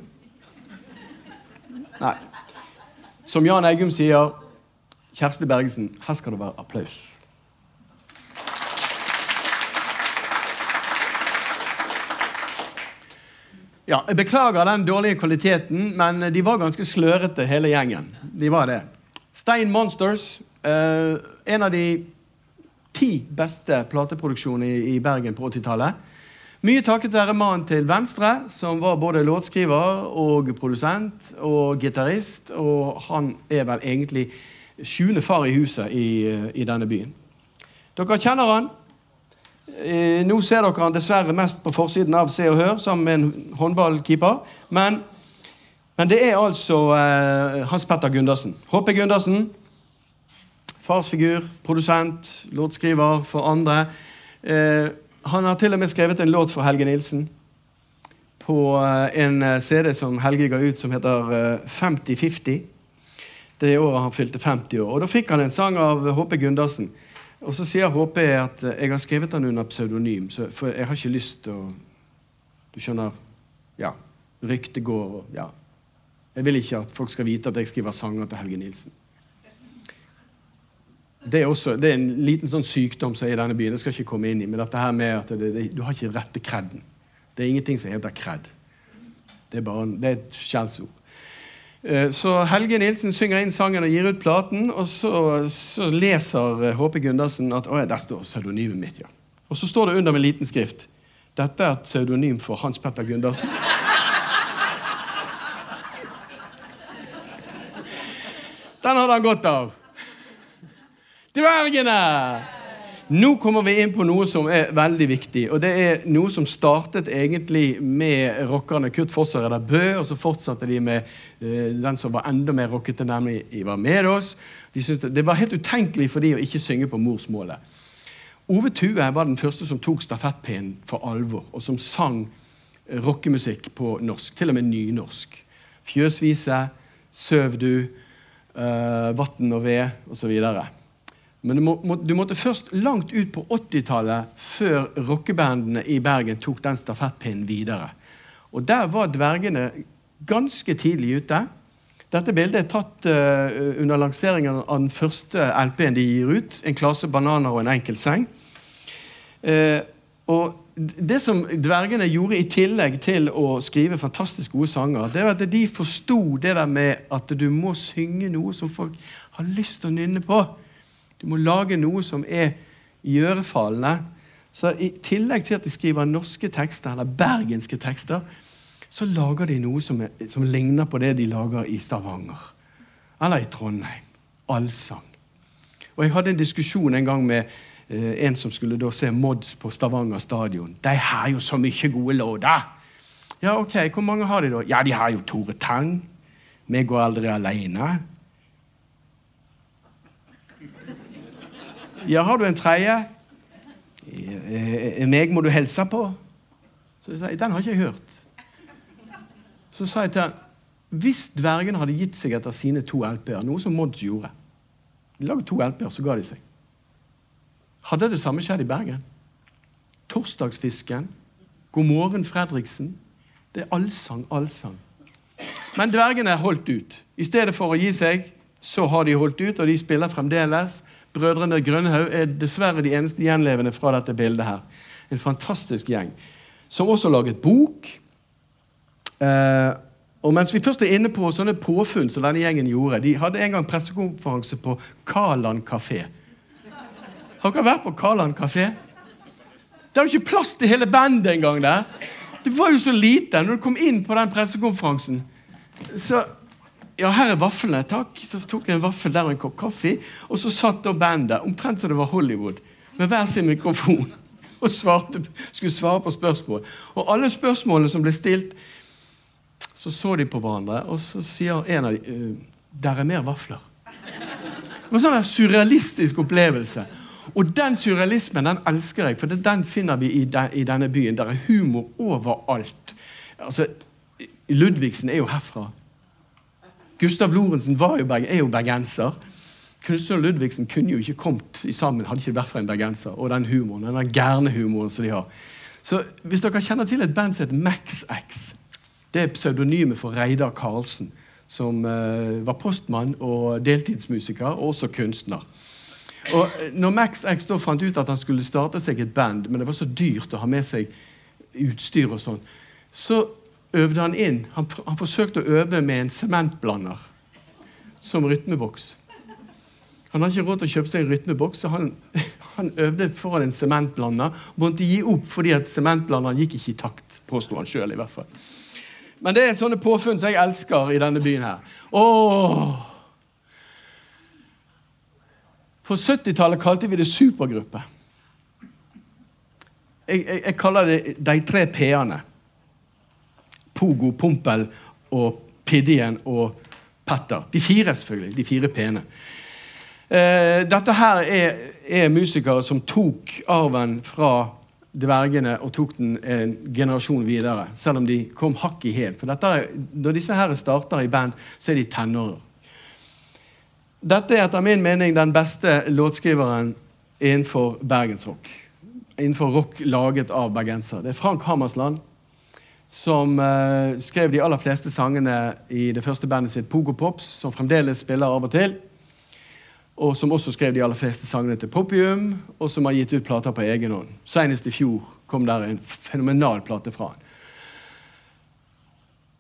Nei. 2.02 2.16
Som 3.26 3.46
Jan 3.46 3.66
Eggum 3.66 3.90
sier, 3.92 4.34
Kjersti 5.16 5.48
Bergesen, 5.50 5.90
her 6.06 6.18
skal 6.18 6.36
det 6.36 6.40
være 6.40 6.54
applaus. 6.62 7.00
Ja, 13.86 14.00
jeg 14.08 14.18
Beklager 14.18 14.66
den 14.66 14.86
dårlige 14.86 15.16
kvaliteten, 15.22 15.92
men 15.98 16.34
de 16.34 16.42
var 16.46 16.58
ganske 16.58 16.86
slørete, 16.86 17.46
hele 17.46 17.70
gjengen. 17.70 18.10
De 18.22 18.50
var 18.52 18.66
det. 18.70 18.82
Stein 19.34 19.72
Monsters, 19.72 20.42
eh, 20.64 21.18
en 21.46 21.64
av 21.64 21.72
de 21.72 22.06
ti 22.94 23.26
beste 23.30 23.84
plateproduksjonene 23.92 24.90
i, 24.90 25.00
Bergen 25.00 25.36
på 25.36 25.50
80-tallet. 25.50 25.94
Mye 26.66 26.82
takket 26.82 27.14
være 27.14 27.34
mannen 27.38 27.66
til 27.68 27.86
venstre, 27.86 28.48
som 28.50 28.80
var 28.82 28.96
både 28.98 29.22
låtskriver 29.22 30.08
og 30.18 30.48
produsent 30.58 31.28
og 31.38 31.78
gitarist. 31.78 32.50
Og 32.58 32.96
han 33.06 33.36
er 33.54 33.68
vel 33.68 33.84
egentlig 33.84 34.24
sjuende 34.82 35.22
far 35.22 35.46
i 35.46 35.54
huset 35.54 35.92
i, 35.94 36.08
i 36.56 36.66
denne 36.66 36.88
byen. 36.90 37.12
Dere 37.98 38.18
kjenner 38.18 38.50
han. 38.50 38.72
Eh, 39.84 40.26
nå 40.26 40.40
ser 40.42 40.66
dere 40.66 40.88
han 40.88 40.96
dessverre 40.96 41.38
mest 41.38 41.62
på 41.62 41.76
forsiden 41.76 42.18
av 42.18 42.34
Se 42.34 42.50
og 42.50 42.58
Hør 42.58 42.82
sammen 42.82 43.06
med 43.06 43.20
en 43.20 43.56
håndballkeeper. 43.62 44.42
Men, 44.74 45.04
men 46.00 46.10
det 46.10 46.24
er 46.32 46.40
altså 46.40 46.82
eh, 46.98 47.62
Hans 47.70 47.86
Petter 47.86 48.10
Gundersen. 48.10 48.58
HP 48.74 48.96
Gundersen. 49.04 49.52
Farsfigur, 50.82 51.46
produsent, 51.64 52.40
låtskriver 52.50 53.22
for 53.22 53.54
andre. 53.54 53.84
Eh, 54.42 55.05
han 55.26 55.44
har 55.44 55.58
til 55.60 55.74
og 55.74 55.82
med 55.82 55.90
skrevet 55.90 56.20
en 56.22 56.32
låt 56.32 56.54
for 56.54 56.66
Helge 56.66 56.86
Nilsen 56.86 57.26
på 58.46 58.78
eh, 58.78 59.24
en 59.26 59.42
eh, 59.44 59.60
CD 59.60 59.94
som 59.94 60.20
Helge 60.22 60.50
ga 60.52 60.60
ut, 60.62 60.80
som 60.80 60.94
heter 60.94 61.60
50-50. 61.66 62.52
Eh, 62.52 62.62
det 63.60 63.78
året 63.80 64.04
han 64.04 64.14
fylte 64.14 64.40
50 64.40 64.80
år. 64.84 64.92
Og 64.94 65.02
Da 65.02 65.10
fikk 65.10 65.32
han 65.34 65.42
en 65.42 65.54
sang 65.54 65.80
av 65.82 66.06
HP 66.18 66.38
Gundersen. 66.44 66.92
Og 67.46 67.54
så 67.56 67.66
sier 67.68 67.90
HP 67.94 68.20
at 68.36 68.64
jeg 68.68 68.92
har 68.92 69.02
skrevet 69.02 69.32
den 69.32 69.50
under 69.50 69.66
pseudonym, 69.70 70.30
for 70.30 70.70
jeg 70.72 70.88
har 70.88 70.98
ikke 70.98 71.14
lyst 71.14 71.44
til 71.46 71.54
å 71.54 71.74
Du 72.76 72.82
skjønner? 72.84 73.14
Ja. 73.80 73.94
Ryktet 74.44 74.84
går 74.84 75.22
og 75.22 75.26
Ja. 75.34 75.48
Jeg 76.36 76.44
vil 76.44 76.56
ikke 76.60 76.82
at 76.84 76.92
folk 76.92 77.10
skal 77.10 77.26
vite 77.26 77.48
at 77.48 77.56
jeg 77.56 77.68
skriver 77.68 77.92
sanger 77.96 78.26
til 78.28 78.38
Helge 78.38 78.58
Nilsen. 78.58 78.92
Det 81.26 81.42
er, 81.42 81.48
også, 81.50 81.74
det 81.82 81.90
er 81.90 81.96
en 81.98 82.10
liten 82.26 82.50
sånn 82.50 82.66
sykdom 82.66 83.16
som 83.18 83.28
er 83.28 83.34
i 83.34 83.40
denne 83.40 83.56
byen. 83.58 83.74
Det 83.74 83.82
skal 83.82 83.96
ikke 83.96 84.12
komme 84.12 84.30
inn 84.30 84.44
i, 84.44 84.50
men 84.50 84.62
dette 84.62 84.78
her 84.78 84.92
med 84.94 85.14
at 85.24 85.34
det, 85.34 85.50
det, 85.56 85.64
du 85.74 85.82
har 85.82 85.96
ikke 85.96 86.14
rette 86.14 86.42
kreden. 86.44 86.84
Det 87.34 87.44
er 87.44 87.50
ingenting 87.50 87.80
som 87.82 87.90
heter 87.92 88.14
kred. 88.14 88.46
Det 89.50 89.60
er, 89.60 89.66
bare, 89.66 89.88
det 89.90 90.12
er 90.12 90.20
et 90.20 90.38
skjellsord. 90.38 90.92
Eh, 91.86 92.12
så 92.14 92.36
Helge 92.50 92.78
Nilsen 92.82 93.14
synger 93.14 93.42
inn 93.42 93.54
sangen 93.54 93.86
og 93.86 93.90
gir 93.90 94.10
ut 94.10 94.22
platen, 94.22 94.70
og 94.70 94.86
så, 94.90 95.14
så 95.54 95.90
leser 95.90 96.74
Håpe 96.78 97.02
Gundersen 97.02 97.54
at 97.58 97.70
å, 97.70 97.82
der 97.90 98.02
står 98.02 98.26
pseudonymet 98.26 98.82
mitt. 98.82 99.02
ja. 99.02 99.10
Og 99.50 99.58
så 99.58 99.70
står 99.70 99.92
det 99.92 100.00
under 100.00 100.14
med 100.14 100.24
liten 100.26 100.50
skrift 100.50 100.88
dette 101.36 101.64
er 101.64 101.74
et 101.76 101.84
pseudonym 101.84 102.38
for 102.40 102.56
Hans 102.56 102.80
Petter 102.80 103.04
Gundersen. 103.04 103.50
Den 108.86 109.02
hadde 109.02 109.12
han 109.12 109.26
godt 109.26 109.46
av. 109.50 109.74
Dvergene! 111.36 111.94
Nå 113.12 113.34
kommer 113.44 113.66
vi 113.68 113.74
inn 113.84 113.92
på 113.92 114.06
noe 114.08 114.24
som 114.26 114.48
er 114.48 114.70
veldig 114.74 115.08
viktig. 115.10 115.42
og 115.52 115.60
Det 115.60 115.72
er 115.78 116.06
noe 116.08 116.30
som 116.32 116.46
startet 116.48 117.10
egentlig 117.12 117.82
med 117.84 118.38
rockerne 118.48 118.88
Kurt 118.90 119.12
Foss 119.12 119.34
og 119.36 119.44
Reidar 119.44 119.66
Bø, 119.68 119.82
og 120.00 120.06
så 120.08 120.16
fortsatte 120.16 120.66
de 120.70 120.78
med 120.80 121.04
uh, 121.44 121.74
den 121.76 122.00
som 122.00 122.14
var 122.14 122.24
enda 122.30 122.56
mer 122.56 122.72
rockete, 122.72 123.04
nemlig 123.06 123.42
Ivar 123.52 123.76
Medås. 123.76 124.38
De 124.74 124.80
det, 124.80 125.12
det 125.12 125.26
var 125.28 125.36
helt 125.36 125.54
utenkelig 125.54 126.08
for 126.14 126.24
de 126.24 126.38
å 126.38 126.40
ikke 126.40 126.62
synge 126.64 126.88
på 126.88 127.02
morsmålet. 127.04 127.76
Ove 128.48 128.72
Tue 128.72 128.96
var 128.96 129.28
den 129.28 129.38
første 129.38 129.68
som 129.68 129.82
tok 129.84 130.06
stafettpinnen 130.06 130.78
for 130.88 131.04
alvor, 131.04 131.44
og 131.52 131.62
som 131.62 131.76
sang 131.78 132.30
rockemusikk 132.88 133.74
på 133.76 133.98
norsk, 134.00 134.38
til 134.40 134.54
og 134.54 134.58
med 134.62 134.72
nynorsk. 134.72 135.36
Fjøsvise, 135.84 136.64
Søv 137.12 137.60
du, 137.60 137.70
uh, 138.56 139.12
Vatn 139.20 139.52
og 139.52 139.66
ved 139.68 140.10
osv. 140.16 140.40
Men 141.46 141.60
du, 141.60 141.62
må, 141.62 141.96
du, 142.02 142.16
måtte 142.18 142.38
først 142.38 142.72
langt 142.74 143.12
ut 143.14 143.30
på 143.36 143.44
80-tallet 143.54 144.32
før 144.42 144.88
rockebandene 144.98 145.84
i 145.94 146.00
Bergen 146.02 146.40
tok 146.42 146.64
den 146.66 146.80
stafettpinnen 146.80 147.46
videre. 147.46 147.92
Og 148.56 148.66
Der 148.66 148.88
var 148.90 149.12
dvergene 149.14 149.70
ganske 150.26 150.74
tidlig 150.74 151.22
ute. 151.22 151.44
Dette 152.14 152.34
bildet 152.34 152.64
er 152.64 152.70
tatt 152.72 153.06
uh, 153.10 153.78
under 153.82 154.00
lanseringen 154.00 154.64
av 154.64 154.80
den 154.80 154.90
første 154.94 155.46
LP-en 155.68 155.98
de 155.98 156.06
gir 156.06 156.34
ut. 156.40 156.60
En 156.66 156.78
klase 156.78 157.10
bananer 157.12 157.54
og 157.54 157.62
en 157.62 157.74
enkel 157.76 157.98
seng. 158.00 158.26
Uh, 159.46 159.84
og 160.32 160.62
det 160.76 161.22
som 161.22 161.44
dvergene 161.46 162.08
gjorde 162.10 162.40
i 162.40 162.48
tillegg 162.52 162.98
til 163.04 163.30
å 163.30 163.60
skrive 163.64 164.00
fantastisk 164.02 164.56
gode 164.58 164.72
sanger, 164.74 165.12
det 165.14 165.24
var 165.24 165.38
at 165.38 165.46
de 165.52 165.66
forsto 165.72 166.20
det 166.42 166.56
der 166.58 166.68
med 166.68 167.06
at 167.14 167.32
du 167.38 167.48
må 167.54 167.76
synge 167.78 168.32
noe 168.34 168.56
som 168.56 168.72
folk 168.72 168.98
har 169.38 169.52
lyst 169.56 169.84
til 169.84 169.94
å 169.94 169.96
nynne 170.00 170.24
på. 170.26 170.42
Du 171.26 171.32
må 171.34 171.40
lage 171.42 171.74
noe 171.82 172.04
som 172.06 172.22
er 172.30 172.52
iørefallende. 173.02 173.96
Så 174.54 174.76
I 174.78 174.92
tillegg 175.02 175.48
til 175.48 175.58
at 175.58 175.64
de 175.66 175.72
skriver 175.74 176.06
norske 176.06 176.52
tekster, 176.54 176.92
eller 176.92 177.10
bergenske 177.10 177.80
tekster, 177.82 178.22
så 178.94 179.08
lager 179.10 179.50
de 179.50 179.58
noe 179.60 179.82
som, 179.82 180.04
er, 180.06 180.14
som 180.30 180.46
ligner 180.46 180.86
på 180.86 181.02
det 181.02 181.16
de 181.18 181.26
lager 181.26 181.66
i 181.66 181.80
Stavanger. 181.82 182.46
Eller 183.26 183.42
i 183.42 183.50
Trondheim. 183.50 184.06
Allsang. 184.54 185.02
Og 185.96 186.04
Jeg 186.06 186.14
hadde 186.14 186.36
en 186.36 186.38
diskusjon 186.38 186.94
en 186.94 187.10
gang 187.10 187.26
med 187.26 187.50
eh, 187.90 188.28
en 188.28 188.38
som 188.38 188.54
skulle 188.54 188.78
da 188.78 188.94
se 188.94 189.10
Mods 189.10 189.56
på 189.58 189.74
Stavanger 189.74 190.22
stadion. 190.22 190.78
De 190.84 190.94
har 190.94 191.30
jo 191.34 191.42
så 191.42 191.58
mye 191.58 191.90
gode 191.90 192.22
låter! 192.22 192.72
Ja, 193.42 193.58
ok, 193.58 193.90
Hvor 193.94 194.02
mange 194.02 194.26
har 194.26 194.42
de, 194.42 194.54
da? 194.54 194.62
Ja, 194.68 194.84
De 194.84 194.94
har 194.94 195.10
jo 195.10 195.26
Tore 195.26 195.54
Tang. 195.54 196.10
Vi 196.68 196.84
går 196.84 197.02
aldri 197.02 197.28
alene. 197.28 197.96
Ja, 202.08 202.24
har 202.24 202.38
du 202.38 202.46
en 202.46 202.56
tredje? 202.56 202.96
Meg 205.10 205.34
må 205.34 205.42
du 205.42 205.50
hilse 205.50 205.86
på. 205.90 206.08
Så 207.02 207.12
jeg 207.12 207.20
sa, 207.20 207.32
Den 207.34 207.52
har 207.52 207.60
ikke 207.60 207.72
jeg 207.72 207.80
hørt. 207.80 208.18
Så 209.72 209.86
sa 209.86 210.06
jeg 210.06 210.12
til 210.12 210.22
han 210.22 210.42
hvis 210.96 211.30
dvergene 211.36 211.80
hadde 211.82 211.96
gitt 211.98 212.16
seg 212.16 212.36
etter 212.38 212.54
sine 212.56 212.80
to 212.86 213.02
LP-er, 213.04 213.42
noe 213.44 213.60
som 213.60 213.74
Mods 213.76 214.00
gjorde 214.00 214.30
De 215.20 215.28
laget 215.28 215.48
to 215.50 215.58
LP-er, 215.60 215.90
så 215.92 216.04
ga 216.06 216.16
de 216.16 216.24
seg. 216.24 216.40
Hadde 217.90 218.10
det 218.14 218.20
samme 218.22 218.44
skjedd 218.46 218.64
i 218.64 218.68
Bergen? 218.70 219.02
Torsdagsfisken, 220.10 221.10
God 221.72 221.86
morgen 221.90 222.26
Fredriksen. 222.26 222.94
Det 223.56 223.66
er 223.66 223.76
allsang, 223.76 224.24
allsang. 224.32 224.78
Men 225.76 225.92
dvergene 225.92 226.38
holdt 226.40 226.70
ut. 226.70 226.98
I 227.18 227.28
stedet 227.28 227.56
for 227.56 227.74
å 227.74 227.80
gi 227.80 227.92
seg, 227.96 228.30
så 228.62 228.88
har 228.92 229.04
de 229.08 229.18
holdt 229.20 229.42
ut, 229.42 229.60
og 229.60 229.68
de 229.68 229.78
spiller 229.78 230.12
fremdeles. 230.12 230.80
Brødrene 231.16 231.62
Grønhaug 231.64 232.12
er 232.12 232.28
dessverre 232.28 232.84
de 232.84 232.92
eneste 232.96 233.24
gjenlevende 233.24 233.72
fra 233.72 233.94
dette 233.96 234.14
bildet. 234.14 234.46
her. 234.46 234.60
En 235.12 235.20
fantastisk 235.20 235.88
gjeng. 235.90 236.12
Som 236.70 236.90
også 236.90 237.10
laget 237.10 237.40
bok. 237.42 237.88
Eh, 239.22 239.72
og 240.26 240.34
mens 240.34 240.54
vi 240.54 240.60
først 240.60 240.82
er 240.82 240.96
inne 240.96 241.10
på 241.14 241.30
sånne 241.32 241.54
påfunn 241.54 242.10
som 242.10 242.26
denne 242.26 242.42
gjengen 242.42 242.68
gjorde 242.68 243.00
De 243.04 243.14
hadde 243.18 243.40
en 243.40 243.52
gang 243.52 243.68
pressekonferanse 243.68 244.58
på 244.58 244.74
Kaland 245.08 245.62
kafé. 245.64 246.02
Har 247.40 247.54
dere 247.54 247.64
vært 247.64 247.84
på 247.86 247.94
Kaland 247.96 248.34
kafé? 248.36 248.72
Det 249.94 250.02
er 250.02 250.08
jo 250.08 250.18
ikke 250.18 250.32
plass 250.34 250.56
til 250.60 250.68
hele 250.68 250.88
bandet 250.90 251.38
engang 251.38 251.62
der. 251.62 251.86
Det 252.44 252.58
var 252.58 252.74
jo 252.74 252.80
så 252.82 252.92
lite. 252.92 253.44
Når 253.44 253.56
du 253.56 253.62
kom 253.62 253.78
inn 253.78 254.04
på 254.04 254.18
den 254.18 254.34
pressekonferansen, 254.34 255.22
så 255.98 256.26
ja, 257.00 257.12
her 257.12 257.34
er 257.34 257.40
vaflene, 257.40 257.84
takk. 257.88 258.20
Så 258.24 258.40
tok 258.48 258.70
jeg 258.70 258.78
en 258.78 258.86
vaffel 258.86 259.14
der 259.16 259.28
og 259.28 259.34
en 259.34 259.42
kopp 259.42 259.58
kaffe. 259.60 259.98
Og 260.30 260.40
så 260.40 260.52
satt 260.54 260.84
da 260.86 260.94
bandet, 260.96 261.44
omtrent 261.44 261.82
som 261.82 261.92
det 261.92 261.98
var 262.00 262.12
Hollywood, 262.12 262.62
med 262.96 263.12
hver 263.12 263.26
sin 263.30 263.50
mikrofon. 263.50 264.08
Og 264.64 264.72
svarte, 264.72 265.20
skulle 265.52 265.74
svare 265.74 266.00
på 266.02 266.14
spørsmål. 266.16 266.64
Og 266.96 267.10
alle 267.12 267.28
spørsmålene 267.30 267.92
som 267.92 268.02
ble 268.02 268.14
stilt, 268.16 268.56
så 269.76 269.92
så 269.92 270.16
de 270.16 270.26
på 270.26 270.40
hverandre, 270.42 270.80
og 270.90 270.98
så 271.04 271.20
sier 271.22 271.68
en 271.70 271.86
av 271.86 271.94
dem 271.94 272.06
«Eh, 272.08 272.54
Der 272.82 272.98
er 273.00 273.08
mer 273.08 273.22
vafler. 273.22 273.60
Det 273.86 274.90
var 274.90 274.98
en 274.98 275.04
sånn 275.04 275.28
surrealistisk 275.28 276.18
opplevelse. 276.24 276.86
Og 277.36 277.52
den 277.56 277.78
surrealismen 277.80 278.48
den 278.48 278.64
elsker 278.68 279.10
jeg, 279.10 279.20
for 279.20 279.28
den 279.28 279.64
finner 279.68 280.00
vi 280.02 280.10
i, 280.22 280.24
de, 280.26 280.48
i 280.54 280.64
denne 280.68 280.90
byen. 280.90 281.18
Der 281.18 281.32
er 281.32 281.40
humor 281.48 281.88
overalt. 282.00 282.96
Altså, 283.40 283.68
Ludvigsen 284.50 285.10
er 285.10 285.22
jo 285.22 285.30
herfra. 285.30 285.70
Gustav 287.00 287.34
Lorentzen 287.34 287.76
jo, 287.76 288.08
er 288.10 288.38
jo 288.38 288.48
bergenser. 288.48 289.18
Kunstner 289.86 290.18
Ludvigsen 290.18 290.68
kunne 290.68 290.92
jo 290.92 290.98
ikke 290.98 291.14
kommet 291.14 291.66
sammen 291.72 292.06
hadde 292.06 292.24
ikke 292.24 292.36
vært 292.36 292.50
for 292.50 292.60
en 292.60 292.68
bergenser. 292.68 293.12
Og 293.20 293.30
den 293.30 293.46
humoren, 293.46 293.84
den 293.84 294.12
gærne 294.12 294.52
humoren 294.52 294.90
som 294.90 295.06
de 295.06 295.12
har. 295.12 295.28
Så 295.84 296.04
Hvis 296.24 296.42
dere 296.42 296.62
kjenner 296.62 296.86
til 296.86 297.02
et 297.02 297.14
band 297.14 297.34
som 297.34 297.46
heter 297.46 297.62
MaxX 297.62 298.56
Det 299.14 299.22
er 299.22 299.28
pseudonymet 299.28 299.98
for 299.98 300.12
Reidar 300.12 300.50
Karlsen, 300.50 301.12
som 301.48 301.86
uh, 301.86 302.46
var 302.46 302.54
postmann 302.54 303.16
og 303.20 303.66
deltidsmusiker, 303.66 304.46
og 304.46 304.68
også 304.68 304.88
kunstner. 304.88 305.46
Og 306.34 306.50
eh, 306.60 306.74
når 306.74 306.90
MaxX 306.90 307.46
da 307.46 307.58
fant 307.62 307.84
ut 307.84 307.98
at 307.98 308.10
han 308.10 308.18
skulle 308.18 308.44
starte 308.44 308.82
seg 308.82 309.00
et 309.00 309.14
band, 309.14 309.48
men 309.48 309.62
det 309.62 309.68
var 309.68 309.78
så 309.78 309.86
dyrt 309.86 310.34
å 310.34 310.42
ha 310.42 310.50
med 310.50 310.66
seg 310.66 310.90
utstyr 311.54 312.12
og 312.12 312.20
sånn, 312.20 312.42
så 312.92 313.22
øvde 313.76 314.02
han 314.02 314.16
inn. 314.16 314.46
Han, 314.56 314.68
han 314.88 314.98
forsøkte 315.00 315.42
å 315.42 315.60
øve 315.60 315.82
med 315.82 316.06
en 316.06 316.14
sementblander 316.14 317.02
som 318.02 318.26
rytmeboks. 318.30 318.94
Han 320.16 320.24
hadde 320.24 320.38
ikke 320.38 320.48
råd 320.48 320.62
til 320.62 320.70
å 320.70 320.74
kjøpe 320.78 320.90
seg 320.92 321.04
en 321.04 321.10
rytmeboks, 321.12 321.62
så 321.64 321.70
han, 321.74 321.90
han 322.56 322.72
øvde 322.80 323.10
foran 323.20 323.48
en 323.48 323.56
sementblander. 323.56 324.36
Måtte 324.62 324.88
gi 324.88 325.02
opp 325.04 325.26
fordi 325.28 325.52
at 325.58 325.68
sementblanderen 325.72 326.40
gikk 326.40 326.56
ikke 326.60 326.72
i 326.72 326.78
takt, 326.86 327.18
påsto 327.28 327.58
han 327.60 327.68
sjøl. 327.68 327.92
Men 329.20 329.36
det 329.36 329.44
er 329.44 329.58
sånne 329.58 329.80
påfunn 329.82 330.20
som 330.22 330.32
jeg 330.32 330.40
elsker 330.40 330.94
i 330.96 331.02
denne 331.02 331.24
byen 331.24 331.44
her. 331.44 331.76
Åh. 331.96 332.94
På 335.86 335.98
70-tallet 336.00 336.62
kalte 336.62 336.88
vi 336.90 337.02
det 337.02 337.10
supergruppe. 337.10 337.82
Jeg, 340.08 340.22
jeg, 340.22 340.42
jeg 340.46 340.58
kaller 340.62 340.90
det 340.90 341.18
de 341.18 341.38
tre 341.46 341.66
p-ene. 341.74 342.22
Pogo, 343.76 344.12
Pompel 344.18 344.68
og 345.16 345.42
Piddien 345.66 346.18
og 346.26 346.56
Petter. 347.06 347.46
De 347.52 347.62
fire, 347.62 347.96
selvfølgelig. 347.96 348.38
De 348.38 348.46
fire 348.48 348.70
pene. 348.74 349.02
Eh, 350.10 350.62
dette 350.70 350.94
her 350.94 351.24
er, 351.24 351.58
er, 351.90 352.10
musikere 352.14 352.64
som 352.64 352.82
tok 352.86 353.40
arven 353.50 353.98
fra 354.06 354.48
dvergene 354.96 355.58
og 355.66 355.74
tok 355.76 355.96
den 355.98 356.16
en 356.22 356.56
generasjon 356.74 357.26
videre, 357.28 357.68
selv 357.76 358.00
om 358.00 358.08
de 358.08 358.20
kom 358.38 358.56
hakk 358.62 358.86
i 358.86 358.94
hæl. 358.96 359.16
For 359.20 359.34
er, 359.34 359.68
når 359.94 360.18
disse 360.18 360.38
her 360.38 360.54
starter 360.56 361.04
i 361.04 361.12
band, 361.12 361.34
så 361.60 361.74
er 361.74 361.82
de 361.82 361.88
tenårer. 361.92 362.42
Dette 364.06 364.38
er 364.38 364.46
etter 364.46 364.62
min 364.62 364.84
mening 364.86 365.16
den 365.18 365.34
beste 365.34 365.82
låtskriveren 365.90 366.76
innenfor 367.20 367.80
bergensrock. 367.82 368.50
Innenfor 369.18 369.50
rock 369.56 369.80
laget 369.82 370.30
av 370.30 370.54
bergensere. 370.54 371.02
Det 371.02 371.16
er 371.16 371.18
Frank 371.18 371.42
Hammersland 371.50 371.98
som 372.96 373.40
uh, 373.40 374.00
skrev 374.00 374.32
de 374.32 374.40
aller 374.40 374.60
fleste 374.62 374.92
sangene 374.92 375.54
i 375.68 375.90
det 375.92 376.04
første 376.04 376.30
bandet 376.32 376.54
sitt, 376.54 376.70
Pogo 376.72 376.94
Pops, 376.96 377.26
som 377.42 377.52
fremdeles 377.52 378.06
spiller 378.06 378.32
av 378.32 378.48
og 378.48 378.54
til. 378.54 378.78
Og 380.00 380.16
som 380.16 380.32
også 380.32 380.54
skrev 380.56 380.72
de 380.76 380.84
aller 380.84 380.96
fleste 380.96 381.28
sangene 381.28 381.58
til 381.60 381.72
Popium, 381.72 382.30
og 382.60 382.72
som 382.72 382.88
har 382.88 382.96
gitt 382.96 383.14
ut 383.18 383.28
plater 383.28 383.52
på 383.56 383.66
egen 383.68 383.92
hånd. 383.96 384.16
Senest 384.28 384.68
i 384.68 384.74
fjor 384.76 385.04
kom 385.28 385.48
der 385.48 385.68
en 385.68 385.80
fenomenal 385.84 386.64
plate 386.64 386.94
fra 386.96 387.12
han. 387.12 387.22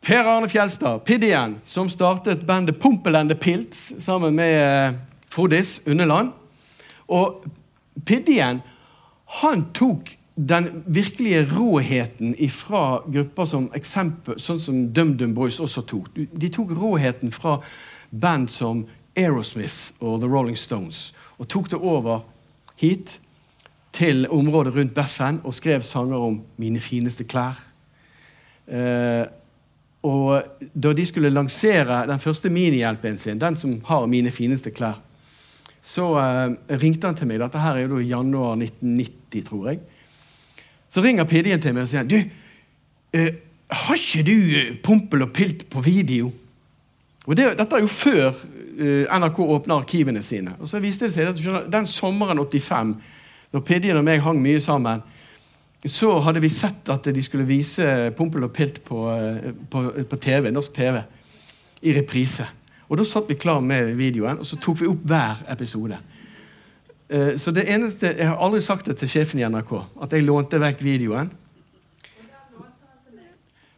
Per 0.05 0.27
Arne 0.29 0.51
Fjelstad, 0.51 0.99
Piddien, 1.07 1.57
som 1.65 1.87
startet 1.89 2.43
bandet 2.45 2.77
Pompelende 2.79 3.39
Pilts 3.39 3.93
sammen 4.03 4.35
med 4.35 4.59
uh, 4.59 4.99
Frodis 5.31 5.79
Underland. 5.87 6.35
Og 7.07 7.47
Piddien 8.05 8.59
han 9.39 9.65
tok 9.73 10.11
den 10.35 10.83
virkelige 10.85 11.45
råheten 11.55 12.35
fra 12.51 13.01
grupper 13.07 13.47
som 13.47 13.69
eksempel, 13.75 14.39
sånn 14.39 14.59
som 14.59 14.81
DumDum 14.93 15.33
Boys 15.33 15.61
også 15.63 15.85
tok. 15.87 16.09
De 16.15 16.49
tok 16.51 16.73
råheten 16.75 17.31
fra 17.31 17.61
band 18.11 18.51
som 18.51 18.83
Aerosmith 19.15 19.95
og 20.03 20.19
The 20.21 20.27
Rolling 20.27 20.57
Stones 20.59 21.13
og 21.39 21.47
tok 21.47 21.71
det 21.71 21.79
over 21.79 22.25
hit. 22.79 23.19
til 23.95 24.27
området 24.27 24.75
rundt 24.75 24.93
Beffen 24.93 25.37
og 25.43 25.53
skrev 25.53 25.81
sanger 25.81 26.17
om 26.17 26.41
'Mine 26.57 26.79
fineste 26.79 27.23
klær'. 27.23 27.61
Eh, 28.67 29.25
og 30.03 30.43
da 30.83 30.93
de 30.93 31.05
skulle 31.05 31.29
lansere 31.29 32.07
den 32.07 32.19
første 32.19 32.49
minihjelpen 32.49 33.17
sin, 33.17 33.39
den 33.39 33.55
som 33.55 33.81
har 33.85 34.05
'Mine 34.05 34.31
fineste 34.31 34.69
klær', 34.69 34.99
så 35.81 36.17
eh, 36.17 36.77
ringte 36.77 37.07
han 37.07 37.15
til 37.15 37.27
meg. 37.27 37.39
Dette 37.39 37.59
her 37.59 37.75
er 37.75 37.87
jo 37.87 37.97
i 37.97 38.09
januar 38.09 38.55
1990, 38.55 39.43
tror 39.45 39.67
jeg. 39.69 39.79
Så 40.95 41.03
ringer 41.03 41.27
Pidien 41.27 41.59
til 41.59 41.73
meg 41.75 41.83
og 41.83 41.91
sier 41.91 42.05
du, 42.07 42.21
eh, 43.11 43.33
har 43.67 43.97
ikke 43.99 44.21
du 44.23 44.35
eh, 44.55 44.69
Pompel 44.79 45.25
og 45.25 45.33
Pilt 45.35 45.65
på 45.67 45.81
video? 45.83 46.29
Og 47.25 47.35
det, 47.35 47.49
Dette 47.59 47.75
er 47.75 47.83
jo 47.83 47.89
før 47.91 48.29
eh, 48.31 49.03
NRK 49.11 49.41
åpner 49.43 49.81
arkivene 49.81 50.21
sine. 50.23 50.53
Og 50.61 50.71
så 50.71 50.79
viste 50.79 51.09
det 51.09 51.15
seg 51.17 51.33
at 51.33 51.67
Den 51.73 51.89
sommeren 51.89 52.39
85, 52.39 52.95
når 53.51 53.65
Pidien 53.67 53.99
og 53.99 54.07
meg 54.07 54.23
hang 54.23 54.39
mye 54.39 54.61
sammen, 54.63 55.03
så 55.85 56.13
hadde 56.23 56.39
vi 56.41 56.49
sett 56.49 56.87
at 56.89 57.11
de 57.11 57.21
skulle 57.21 57.45
vise 57.45 57.83
Pompel 58.15 58.47
og 58.47 58.55
Pilt 58.55 58.79
på, 58.87 59.03
eh, 59.11 59.51
på, 59.51 59.83
på 60.07 60.21
TV, 60.23 60.47
norsk 60.55 60.79
TV 60.79 61.01
i 61.83 61.99
reprise. 61.99 62.47
Og 62.87 63.01
Da 63.01 63.03
satt 63.03 63.27
vi 63.27 63.35
klar 63.35 63.59
med 63.59 63.97
videoen, 63.99 64.39
og 64.39 64.47
så 64.47 64.55
tok 64.55 64.79
vi 64.79 64.87
opp 64.87 65.03
hver 65.03 65.43
episode. 65.51 65.99
Eh, 67.09 67.35
så 67.37 67.51
det 67.51 67.67
eneste, 67.69 68.15
Jeg 68.17 68.27
har 68.27 68.37
aldri 68.37 68.61
sagt 68.61 68.85
det 68.85 68.97
til 68.97 69.07
sjefen 69.09 69.39
i 69.39 69.45
NRK, 69.45 69.73
at 70.01 70.11
jeg 70.11 70.23
lånte 70.25 70.59
vekk 70.59 70.81
videoen. 70.81 71.31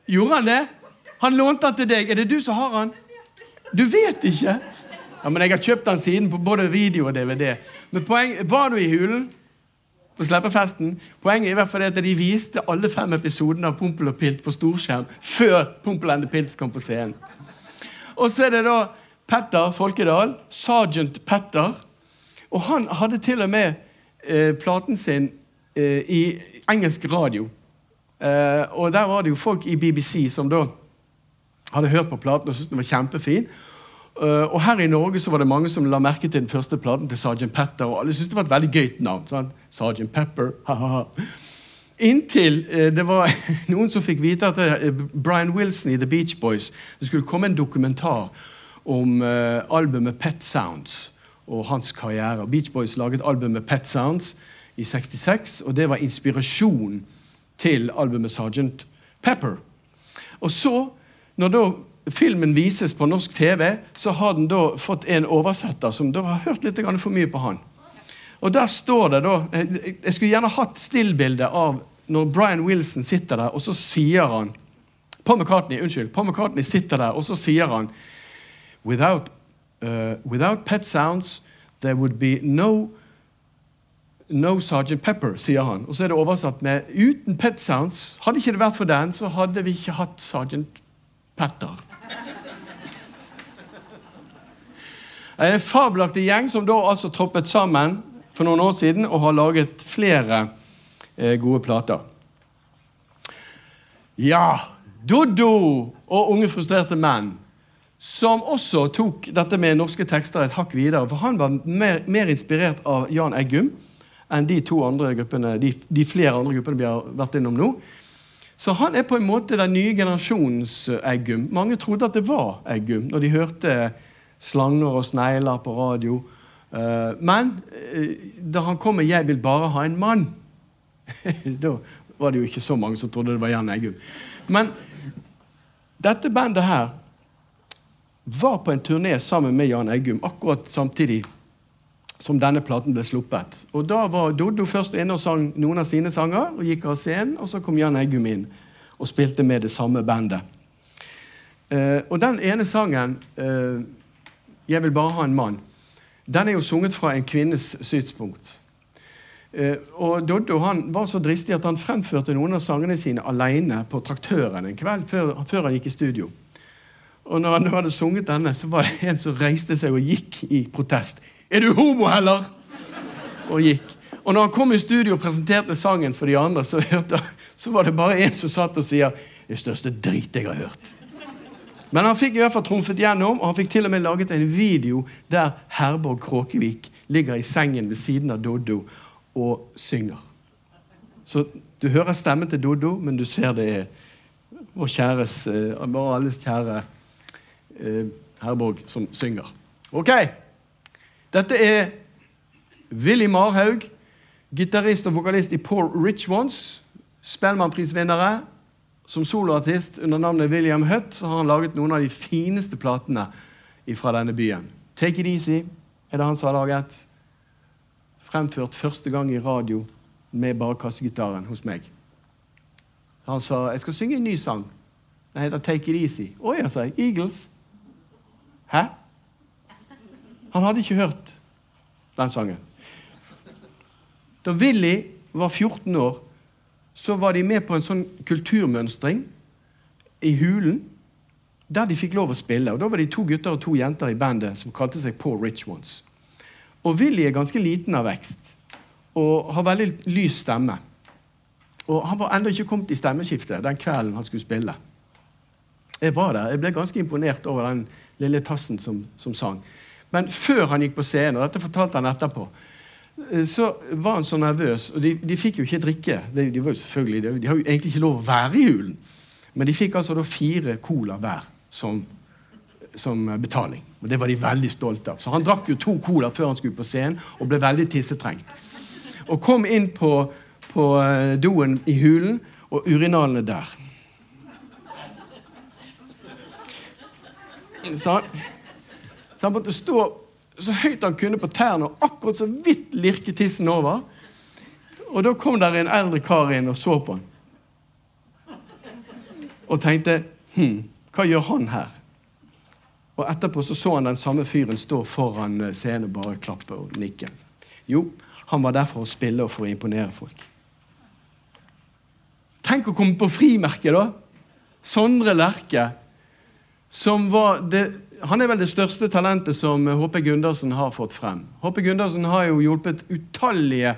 Gjorde 0.07 0.35
han 0.35 0.45
det? 0.45 0.67
Han 1.19 1.35
lånte 1.35 1.67
den 1.67 1.75
til 1.75 1.89
deg. 1.89 2.09
Er 2.09 2.15
det 2.15 2.29
du 2.29 2.39
som 2.41 2.55
har 2.55 2.71
den? 2.71 2.93
Du 3.75 3.83
vet 3.83 4.23
ikke? 4.23 4.59
Ja, 5.23 5.29
men 5.29 5.41
Jeg 5.41 5.49
har 5.51 5.57
kjøpt 5.57 5.85
den 5.85 5.99
siden 5.99 6.29
på 6.31 6.37
både 6.37 6.71
video 6.71 7.07
og 7.07 7.13
DVD. 7.15 7.57
Men 7.91 8.05
poeng, 8.05 8.37
Var 8.49 8.69
du 8.69 8.75
i 8.75 8.87
hulen 8.87 9.29
på 10.17 10.23
sleppefesten? 10.23 10.99
Poenget 11.21 11.47
er 11.47 11.51
i 11.51 11.53
hvert 11.59 11.69
fall 11.69 11.81
at 11.81 11.95
de 11.95 12.15
viste 12.15 12.61
alle 12.69 12.89
fem 12.89 13.13
episodene 13.13 13.67
av 13.67 13.77
Pompel 13.77 14.07
og 14.07 14.15
Pilt 14.15 14.43
på 14.43 14.51
storskjerm 14.51 15.05
før 15.19 15.65
Pompel 15.83 16.11
and 16.11 16.23
the 16.23 16.29
Pilt 16.29 16.55
kom 16.57 16.71
på 16.71 16.79
scenen. 16.79 17.15
Og 18.15 18.31
så 18.31 18.45
er 18.45 18.49
det 18.49 18.63
da 18.65 18.87
Petter 19.27 19.71
Folkedal, 19.71 20.37
sergeant 20.49 21.25
Petter. 21.25 21.73
Og 22.51 22.61
han 22.61 22.87
hadde 22.91 23.17
til 23.17 23.41
og 23.41 23.49
med 23.49 23.73
eh, 24.23 24.53
platen 24.55 24.97
sin 24.97 25.31
eh, 25.75 26.03
i 26.09 26.39
engelsk 26.71 27.05
radio. 27.11 27.49
Eh, 28.21 28.65
og 28.71 28.93
der 28.93 29.07
var 29.07 29.21
det 29.21 29.29
jo 29.29 29.35
folk 29.35 29.67
i 29.67 29.75
BBC 29.75 30.27
som 30.31 30.49
da 30.49 30.65
hadde 31.73 31.89
hørt 31.89 32.09
på 32.09 32.15
platen 32.15 32.49
og 32.49 32.55
syntes 32.55 32.69
den 32.69 32.77
var 32.77 32.83
kjempefin. 32.83 33.47
Uh, 34.21 34.53
og 34.53 34.61
her 34.61 34.79
i 34.79 34.87
Norge 34.87 35.19
så 35.19 35.31
var 35.31 35.37
det 35.37 35.47
mange 35.47 35.69
som 35.69 35.85
la 35.85 35.99
merke 35.99 36.27
til 36.27 36.41
den 36.41 36.49
første 36.49 36.77
platen 36.77 37.09
til 37.09 37.17
Sergeant 37.17 37.53
Petter. 37.53 37.85
Og 37.85 37.99
alle 37.99 38.13
syntes 38.13 38.31
det 38.31 38.35
var 38.35 38.47
et 38.47 38.49
veldig 38.49 38.69
gøyt 38.73 39.01
navn. 39.05 39.27
Sånn. 39.29 39.51
Sergeant 39.69 40.11
Pepper, 40.11 40.55
ha-ha-ha. 40.65 41.03
Inntil 41.99 42.63
uh, 42.71 42.87
det 42.93 43.05
var 43.05 43.29
noen 43.73 43.91
som 43.93 44.01
fikk 44.01 44.21
vite 44.21 44.49
at 44.49 44.57
uh, 44.57 45.03
Brian 45.13 45.53
Wilson 45.53 45.93
i 45.93 45.99
The 46.01 46.09
Beach 46.09 46.39
Boys 46.41 46.71
Det 46.99 47.07
skulle 47.09 47.25
komme 47.25 47.49
en 47.49 47.57
dokumentar 47.57 48.29
om 48.87 49.21
albumet 49.21 50.15
Pet 50.15 50.43
Sounds 50.43 51.11
og 51.47 51.65
hans 51.65 51.91
karriere. 51.91 52.47
Beach 52.47 52.71
Boys 52.71 52.97
laget 52.97 53.23
albumet 53.25 53.65
Pet 53.65 53.87
Sounds 53.87 54.35
i 54.77 54.83
66, 54.83 55.61
og 55.61 55.75
det 55.75 55.89
var 55.89 55.95
inspirasjon 56.03 57.01
til 57.57 57.91
albumet 57.97 58.31
Sergeant 58.31 58.87
Pepper. 59.23 59.57
Og 60.39 60.51
så, 60.51 60.89
når 61.35 61.47
da 61.53 61.63
filmen 62.11 62.55
vises 62.55 62.93
på 62.93 63.05
norsk 63.05 63.33
TV, 63.35 63.77
så 63.97 64.11
har 64.11 64.37
den 64.37 64.47
da 64.47 64.77
fått 64.77 65.07
en 65.09 65.25
oversetter 65.25 65.91
som 65.91 66.11
da 66.11 66.23
har 66.23 66.45
hørt 66.45 66.63
litt 66.63 66.79
for 66.99 67.09
mye 67.09 67.27
på 67.27 67.41
han. 67.41 67.59
Og 68.41 68.53
der 68.53 68.67
står 68.69 69.09
det 69.09 69.23
da 69.25 69.35
Jeg 69.51 70.13
skulle 70.13 70.29
gjerne 70.29 70.51
hatt 70.53 70.77
stillbilde 70.79 71.47
av 71.47 71.81
når 72.07 72.25
Brian 72.31 72.61
Wilson 72.63 73.03
sitter 73.03 73.35
der, 73.35 73.49
og 73.51 73.61
så 73.61 73.73
sier 73.75 74.27
han 74.31 74.53
Paul 75.25 75.41
McCartney, 75.41 75.81
unnskyld, 75.81 76.13
Paul 76.13 76.29
McCartney 76.29 76.63
sitter 76.63 76.97
der, 76.97 77.17
og 77.17 77.25
så 77.27 77.35
sier 77.35 77.67
han 77.67 77.89
Without, 78.87 79.27
uh, 79.81 80.15
without 80.23 80.65
pet 80.65 80.85
sounds, 80.85 81.41
there 81.81 81.95
would 81.95 82.19
be 82.19 82.39
no 82.41 82.89
No 84.29 84.59
Sergeant 84.59 85.01
Pepper, 85.01 85.37
sier 85.39 85.63
han. 85.63 85.85
Og 85.87 85.95
så 85.95 86.03
er 86.03 86.07
det 86.11 86.17
oversatt 86.19 86.61
med 86.61 86.89
Uten 86.91 87.37
Pet 87.37 87.61
Sounds. 87.61 88.17
Hadde 88.25 88.41
ikke 88.41 88.51
det 88.51 88.59
vært 88.59 88.75
for 88.75 88.89
den, 88.89 89.13
så 89.15 89.29
hadde 89.31 89.63
vi 89.63 89.71
ikke 89.71 89.95
hatt 89.95 90.19
Sergeant 90.19 90.81
Petter. 91.39 91.79
En 95.37 95.61
fabelaktig 95.61 96.25
gjeng 96.25 96.49
som 96.51 96.65
da 96.67 96.75
altså 96.89 97.11
troppet 97.13 97.47
sammen 97.47 97.99
for 98.35 98.47
noen 98.47 98.61
år 98.65 98.73
siden 98.73 99.05
og 99.05 99.21
har 99.21 99.35
laget 99.37 99.83
flere 99.85 100.47
eh, 101.15 101.37
gode 101.39 101.61
plater. 101.63 102.01
Ja 104.17 104.57
Doddo 105.07 105.51
og 106.09 106.31
Unge 106.33 106.49
frustrerte 106.49 106.97
menn, 106.97 107.35
som 108.07 108.43
også 108.47 108.85
tok 108.95 109.27
dette 109.35 109.59
med 109.59 109.77
norske 109.77 110.05
tekster 110.07 110.45
et 110.45 110.55
hakk 110.55 110.73
videre. 110.77 111.07
For 111.09 111.19
han 111.19 111.37
var 111.39 111.57
mer, 111.67 112.01
mer 112.07 112.31
inspirert 112.31 112.79
av 112.87 113.11
Jan 113.13 113.35
Eggum 113.35 113.73
enn 114.33 114.47
de 114.47 114.59
gruppene, 114.59 115.53
de, 115.59 115.71
de, 115.87 116.03
flere 116.03 116.35
andre 116.35 116.57
gruppene 116.57 116.79
vi 116.79 116.87
har 116.87 117.03
vært 117.19 117.37
innom 117.39 117.55
nå. 117.55 117.69
Så 118.57 118.73
han 118.75 118.95
er 118.95 119.05
på 119.07 119.19
en 119.19 119.27
måte 119.27 119.59
den 119.59 119.75
nye 119.75 119.93
generasjonens 119.95 120.89
Eggum. 121.03 121.47
Mange 121.51 121.77
trodde 121.79 122.07
at 122.07 122.15
det 122.17 122.25
var 122.27 122.61
Eggum 122.67 123.07
når 123.11 123.23
de 123.23 123.31
hørte 123.35 123.75
slanger 124.39 124.97
og 124.99 125.05
snegler 125.07 125.61
på 125.63 125.75
radio. 125.77 126.21
Uh, 126.71 127.15
men 127.23 127.53
uh, 127.71 128.15
da 128.39 128.63
han 128.67 128.79
kom 128.79 128.99
med 128.99 129.07
'Jeg 129.07 129.27
vil 129.27 129.37
bare 129.39 129.69
ha 129.69 129.85
en 129.85 129.99
mann', 129.99 130.27
da 131.63 131.77
var 132.19 132.31
det 132.31 132.39
jo 132.39 132.47
ikke 132.47 132.61
så 132.61 132.75
mange 132.75 132.97
som 132.97 133.09
trodde 133.09 133.31
det 133.31 133.41
var 133.41 133.53
Jan 133.53 133.69
Eggum. 133.69 133.95
Men 134.47 134.71
dette 136.03 136.29
bandet 136.29 136.63
her 136.63 136.89
var 138.27 138.57
på 138.57 138.71
en 138.71 138.81
turné 138.83 139.17
sammen 139.19 139.55
med 139.55 139.67
Jan 139.67 139.89
Eggum 139.89 140.19
akkurat 140.23 140.67
samtidig 140.67 141.23
som 142.19 142.39
denne 142.39 142.61
platen 142.61 142.93
ble 142.93 143.03
sluppet. 143.05 143.55
Og 143.71 143.87
Da 143.87 144.07
var 144.07 144.31
Doddo 144.31 144.65
først 144.65 144.97
inne 144.97 145.15
og 145.15 145.21
sang 145.21 145.51
noen 145.55 145.79
av 145.79 145.85
sine 145.85 146.11
sanger, 146.11 146.51
og 146.57 146.65
gikk 146.65 146.85
av 146.85 146.97
scenen, 146.97 147.37
og 147.37 147.49
så 147.49 147.61
kom 147.63 147.77
Jan 147.77 147.95
Eggum 147.95 148.25
inn 148.25 148.47
og 148.97 149.07
spilte 149.07 149.43
med 149.43 149.61
det 149.61 149.71
samme 149.71 150.03
bandet. 150.03 150.41
Uh, 151.71 152.01
og 152.09 152.19
den 152.21 152.39
ene 152.39 152.65
sangen 152.65 153.17
'Jeg 154.67 154.83
vil 154.83 154.91
bare 154.91 155.11
ha 155.11 155.23
en 155.23 155.35
mann', 155.35 155.59
den 156.33 156.47
er 156.47 156.51
jo 156.51 156.61
sunget 156.61 156.93
fra 156.93 157.15
en 157.15 157.23
kvinnes 157.23 157.77
synspunkt. 157.81 158.59
Eh, 159.53 159.75
og 159.93 160.27
Doddo 160.27 160.59
han 160.59 160.93
var 160.93 161.05
så 161.05 161.19
dristig 161.23 161.55
at 161.55 161.65
han 161.65 161.79
fremførte 161.79 162.33
noen 162.35 162.53
av 162.53 162.59
sangene 162.59 162.97
sine 162.99 163.23
alene 163.25 163.85
på 163.89 164.01
Traktøren 164.05 164.65
en 164.65 164.75
kveld 164.75 165.07
før, 165.07 165.31
før, 165.47 165.63
han 165.63 165.77
gikk 165.77 165.87
i 165.87 165.93
studio. 165.95 166.27
Og 167.27 167.41
når 167.41 167.57
han 167.57 167.67
hadde 167.73 167.91
sunget 167.91 168.27
denne, 168.27 168.53
så 168.55 168.69
var 168.71 168.87
det 168.87 169.09
en 169.09 169.19
som 169.19 169.35
reiste 169.35 169.75
seg 169.77 169.95
og 169.95 170.03
gikk 170.03 170.43
i 170.47 170.67
protest. 170.73 171.19
'Er 171.51 171.59
du 171.59 171.73
homo, 171.73 172.07
heller?' 172.07 172.45
Og 173.49 173.61
gikk. 173.61 173.95
Og 174.25 174.33
når 174.33 174.41
han 174.41 174.51
kom 174.51 174.71
i 174.71 174.77
studio 174.77 175.13
og 175.15 175.21
presenterte 175.23 175.75
sangen 175.75 176.13
for 176.13 176.25
de 176.25 176.37
andre, 176.37 176.63
så, 176.63 176.79
hørte, 176.79 177.19
så 177.55 177.71
var 177.71 177.83
det 177.83 177.95
bare 177.95 178.19
en 178.19 178.33
som 178.33 178.49
satt 178.49 178.77
og 178.77 178.83
sier 178.83 179.11
'Det 179.47 179.57
største 179.57 179.91
drit 179.91 180.35
jeg 180.35 180.45
har 180.47 180.55
hørt'. 180.55 180.93
Men 181.91 182.03
han 182.03 182.15
fikk 182.15 182.35
i 182.35 182.39
hvert 182.39 182.51
fall 182.51 182.63
trumfet 182.63 182.99
gjennom, 182.99 183.39
og 183.39 183.45
han 183.47 183.55
fikk 183.55 183.69
til 183.69 183.85
og 183.85 183.91
med 183.91 184.03
laget 184.03 184.31
en 184.31 184.47
video 184.57 185.05
der 185.31 185.51
Herborg 185.69 186.19
Kråkevik 186.19 186.91
ligger 187.07 187.35
i 187.35 187.41
sengen 187.41 187.89
ved 187.89 187.95
siden 187.95 188.31
av 188.31 188.41
Doddo 188.43 188.83
og 189.35 189.71
synger. 189.75 190.19
Så 191.23 191.45
du 191.81 191.87
hører 191.87 192.13
stemmen 192.13 192.49
til 192.49 192.59
Doddo, 192.63 192.97
men 192.99 193.17
du 193.17 193.23
ser 193.25 193.53
det 193.53 193.69
er 193.69 193.85
vår 194.75 194.87
kjæres, 194.87 195.47
uh, 195.47 196.15
alles 196.15 196.37
kjære 196.43 196.83
Herborg 198.41 198.83
som 198.87 199.07
synger. 199.11 199.53
Ok. 199.91 200.09
Dette 201.33 201.57
er 201.57 201.89
Willy 202.91 203.25
Marhaug, 203.25 203.81
gitarist 204.55 205.07
og 205.07 205.15
vokalist 205.15 205.51
i 205.51 205.57
Poor 205.57 205.91
Rich 206.05 206.29
Ones. 206.31 206.83
Spellemannprisvinnere. 207.21 208.41
Som 209.07 209.25
soloartist 209.25 209.99
under 210.03 210.17
navnet 210.17 210.51
William 210.51 210.83
Hutt 210.83 211.15
så 211.15 211.27
har 211.27 211.37
han 211.37 211.47
laget 211.47 211.75
noen 211.75 211.93
av 211.95 212.01
de 212.03 212.09
fineste 212.11 212.75
platene 212.75 213.29
fra 213.95 214.11
denne 214.11 214.33
byen. 214.35 214.67
'Take 214.95 215.21
It 215.21 215.27
Easy' 215.27 215.65
er 216.11 216.17
det 216.17 216.25
han 216.25 216.35
som 216.35 216.47
har 216.47 216.65
laget. 216.65 217.07
Fremført 218.19 218.75
første 218.75 219.09
gang 219.09 219.31
i 219.31 219.39
radio 219.39 219.85
med 220.31 220.59
bare 220.59 220.75
kassegitaren 220.75 221.45
hos 221.45 221.65
meg. 221.65 221.81
Han 223.27 223.41
sa 223.41 223.69
'Jeg 223.69 223.79
skal 223.79 223.93
synge 223.93 224.15
en 224.15 224.23
ny 224.23 224.35
sang'. 224.35 224.65
Den 225.33 225.41
heter 225.41 225.57
'Take 225.57 225.91
It 225.91 226.11
Easy'. 226.11 226.31
Å 226.39 226.53
ja, 226.53 226.67
sa 226.67 226.79
jeg. 226.79 226.93
Eagles. 226.97 227.49
Hæ? 228.71 228.83
Han 230.53 230.63
hadde 230.63 230.79
ikke 230.79 230.95
hørt 230.95 231.33
den 232.17 232.29
sangen. 232.29 232.57
Da 234.45 234.51
Willy 234.51 235.01
var 235.33 235.49
14 235.49 235.95
år, 235.95 236.23
så 236.93 237.15
var 237.15 237.31
de 237.31 237.43
med 237.43 237.61
på 237.67 237.75
en 237.75 237.83
sånn 237.85 238.05
kulturmønstring 238.25 239.21
i 240.25 240.31
Hulen. 240.39 240.79
Der 241.69 241.85
de 241.85 241.97
fikk 241.99 242.15
lov 242.15 242.31
å 242.31 242.37
spille. 242.37 242.71
Og 242.73 242.79
Da 242.79 242.87
var 242.87 242.97
de 242.97 243.05
to 243.11 243.25
gutter 243.27 243.53
og 243.53 243.61
to 243.61 243.75
jenter 243.75 244.09
i 244.09 244.15
bandet 244.17 244.57
som 244.57 244.71
kalte 244.71 245.01
seg 245.03 245.17
Poor 245.19 245.37
Rich 245.43 245.67
Ones. 245.67 246.01
Og 246.83 246.97
Willy 246.99 247.25
er 247.27 247.35
ganske 247.35 247.59
liten 247.59 247.95
av 247.95 248.05
vekst. 248.07 248.53
og 249.17 249.53
har 249.53 249.63
veldig 249.65 250.05
lys 250.05 250.35
stemme. 250.43 250.77
Og 251.87 252.07
Han 252.07 252.19
var 252.19 252.35
ennå 252.35 252.49
ikke 252.49 252.67
kommet 252.69 252.91
i 252.91 252.95
stemmeskiftet 252.95 253.63
den 253.63 253.77
kvelden 253.77 254.13
han 254.13 254.23
skulle 254.23 254.43
spille. 254.43 254.75
Jeg 256.01 256.15
var 256.15 256.33
der. 256.33 256.49
Jeg 256.49 256.59
ble 256.59 256.71
ganske 256.71 256.99
imponert 256.99 257.45
over 257.45 257.69
den 257.69 257.87
lille 258.23 258.41
tassen 258.45 258.79
som, 258.79 259.03
som 259.17 259.35
sang. 259.37 259.61
Men 260.13 260.29
før 260.31 260.65
han 260.71 260.83
gikk 260.85 260.97
på 260.97 261.05
scenen, 261.05 261.39
og 261.39 261.45
dette 261.47 261.61
fortalte 261.61 261.99
han 261.99 262.09
etterpå, 262.09 262.47
eh, 263.31 263.45
så 263.49 263.73
var 263.91 264.19
han 264.19 264.27
så 264.27 264.39
nervøs. 264.41 264.89
Og 264.95 265.03
de, 265.03 265.15
de 265.21 265.37
fikk 265.39 265.61
jo 265.61 265.67
ikke 265.67 265.83
drikke. 265.83 266.19
De, 266.35 266.49
de, 266.51 266.63
var 266.63 266.75
jo 266.75 266.81
selvfølgelig, 266.81 267.23
de, 267.23 267.33
de 267.43 267.51
har 267.51 267.59
jo 267.59 267.65
egentlig 267.65 267.93
ikke 267.93 268.05
lov 268.05 268.21
å 268.21 268.27
være 268.27 268.57
i 268.57 268.67
julen. 268.67 268.97
Men 269.57 269.67
de 269.67 269.75
fikk 269.75 269.97
altså 269.97 270.15
da 270.17 270.23
fire 270.27 270.77
cola 270.83 271.17
hver 271.21 271.45
som, 271.73 271.99
som 272.95 273.25
betaling. 273.41 273.83
Og 274.01 274.09
Det 274.09 274.19
var 274.19 274.29
de 274.29 274.41
veldig 274.41 274.71
stolte 274.71 275.13
av. 275.13 275.21
Så 275.21 275.33
han 275.33 275.45
drakk 275.45 275.71
jo 275.71 275.79
to 275.81 275.97
cola 276.03 276.29
før 276.33 276.51
han 276.51 276.59
skulle 276.59 276.77
på 276.77 276.85
scenen 276.85 277.17
og 277.39 277.49
ble 277.49 277.59
veldig 277.61 277.87
tissetrengt. 277.91 278.45
Og 279.27 279.41
kom 279.43 279.65
inn 279.65 279.89
på, 279.91 280.11
på 280.71 280.85
eh, 281.01 281.33
doen 281.41 281.79
i 281.89 281.97
hulen, 281.99 282.39
og 282.67 282.87
urinalene 282.87 283.45
der. 283.47 283.67
Så 287.95 288.19
så 289.37 289.45
han 289.45 289.53
måtte 289.53 289.73
stå 289.73 290.05
så 290.57 290.73
høyt 290.73 291.03
han 291.05 291.13
kunne 291.17 291.37
på 291.37 291.49
tærne, 291.53 291.85
og 291.85 292.01
akkurat 292.01 292.39
så 292.39 292.47
vidt 292.49 292.95
lirke 292.97 293.33
tissen 293.37 293.67
over. 293.69 294.01
Og 295.13 295.21
da 295.23 295.35
kom 295.37 295.59
der 295.61 295.75
en 295.77 295.91
eldre 295.93 296.19
kar 296.25 296.49
inn 296.55 296.71
og 296.71 296.77
så 296.79 296.97
på 296.97 297.17
han. 297.17 297.21
Og 299.67 299.77
tenkte 299.83 300.23
hm, 300.55 300.79
hva 301.13 301.27
gjør 301.27 301.45
han 301.51 301.67
her? 301.69 301.93
Og 303.17 303.25
etterpå 303.29 303.61
så, 303.65 303.77
så 303.77 303.95
han 303.97 304.09
den 304.09 304.17
samme 304.17 304.45
fyren 304.49 304.79
stå 304.81 305.03
foran 305.05 305.59
eh, 305.67 305.73
scenen 305.75 306.07
og 306.09 306.15
bare 306.17 306.41
klappe 306.41 306.73
og 306.73 306.97
nikke. 307.01 307.29
Jo, 307.89 308.07
han 308.49 308.65
var 308.65 308.73
der 308.77 308.89
for 308.89 309.05
å 309.05 309.09
spille 309.09 309.45
og 309.45 309.53
for 309.53 309.67
å 309.67 309.69
imponere 309.69 310.09
folk. 310.15 310.41
Tenk 312.65 312.89
å 312.89 312.95
komme 312.97 313.17
på 313.19 313.29
frimerke, 313.31 313.93
da! 313.93 314.09
Sondre 314.87 315.33
Lerche 315.35 315.89
som 316.89 317.31
var 317.31 317.61
det, 317.71 317.91
Han 318.23 318.41
er 318.41 318.47
vel 318.49 318.57
det 318.57 318.69
største 318.71 319.07
talentet 319.13 319.53
som 319.55 319.83
HP 319.85 320.23
Gundersen 320.25 320.71
har 320.73 320.89
fått 320.89 321.13
frem. 321.13 321.43
HP 321.61 321.83
Gundersen 321.85 322.25
har 322.25 322.47
jo 322.47 322.63
hjulpet 322.63 323.03
utallige 323.13 323.91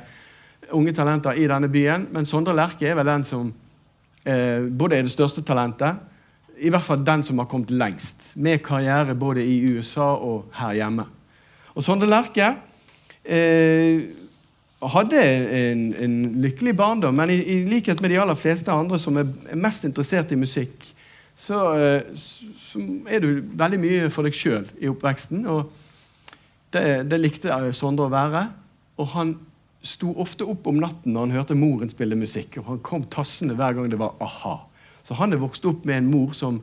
unge 0.75 0.91
talenter 0.93 1.39
i 1.39 1.47
denne 1.47 1.69
byen, 1.71 2.07
men 2.11 2.27
Sondre 2.27 2.53
Lerche 2.57 2.89
er 2.89 2.97
vel 2.99 3.07
den 3.07 3.23
som 3.23 3.53
eh, 4.27 4.67
både 4.67 4.97
er 4.97 5.07
det 5.07 5.13
største 5.13 5.43
talentet, 5.47 6.01
i 6.59 6.67
hvert 6.67 6.83
fall 6.83 7.05
den 7.07 7.23
som 7.23 7.39
har 7.39 7.47
kommet 7.47 7.71
lengst, 7.71 8.33
med 8.35 8.59
karriere 8.63 9.15
både 9.15 9.45
i 9.45 9.61
USA 9.71 10.11
og 10.15 10.49
her 10.59 10.75
hjemme. 10.81 11.05
Og 11.75 11.85
Sondre 11.85 12.09
Lerche 12.09 12.49
eh, 13.23 14.03
hadde 14.79 15.23
en, 15.23 15.83
en, 15.95 16.15
lykkelig 16.43 16.75
barndom, 16.77 17.15
men 17.15 17.31
i, 17.33 17.39
i, 17.39 17.59
likhet 17.69 18.01
med 18.01 18.13
de 18.13 18.19
aller 18.19 18.39
fleste 18.39 18.71
andre 18.71 18.99
som 18.99 19.17
er 19.19 19.31
mest 19.59 19.87
interessert 19.87 20.31
i 20.31 20.39
musikk, 20.39 20.91
så, 21.39 21.59
eh, 21.79 22.01
så 22.15 22.81
er 23.07 23.23
du 23.23 23.29
veldig 23.41 23.79
mye 23.79 24.09
for 24.11 24.27
deg 24.27 24.35
sjøl 24.35 24.67
i 24.81 24.89
oppveksten. 24.91 25.45
Og 25.47 25.69
det, 26.73 26.83
det 27.09 27.19
likte 27.21 27.55
Sondre 27.77 28.09
å 28.09 28.13
være. 28.13 28.43
Og 28.99 29.13
han 29.15 29.37
sto 29.85 30.11
ofte 30.19 30.43
opp 30.49 30.67
om 30.67 30.81
natten 30.81 31.15
når 31.15 31.27
han 31.27 31.37
hørte 31.37 31.57
moren 31.57 31.91
spille 31.91 32.19
musikk. 32.19 32.59
Og 32.59 32.73
han 32.73 32.83
kom 32.83 33.07
tassende 33.07 33.55
hver 33.57 33.77
gang 33.77 33.91
det 33.91 34.01
var 34.01 34.19
a-ha. 34.19 34.57
Så 35.03 35.15
han 35.17 35.33
er 35.33 35.41
vokst 35.41 35.65
opp 35.69 35.87
med 35.87 36.01
en 36.01 36.11
mor 36.11 36.35
som 36.37 36.59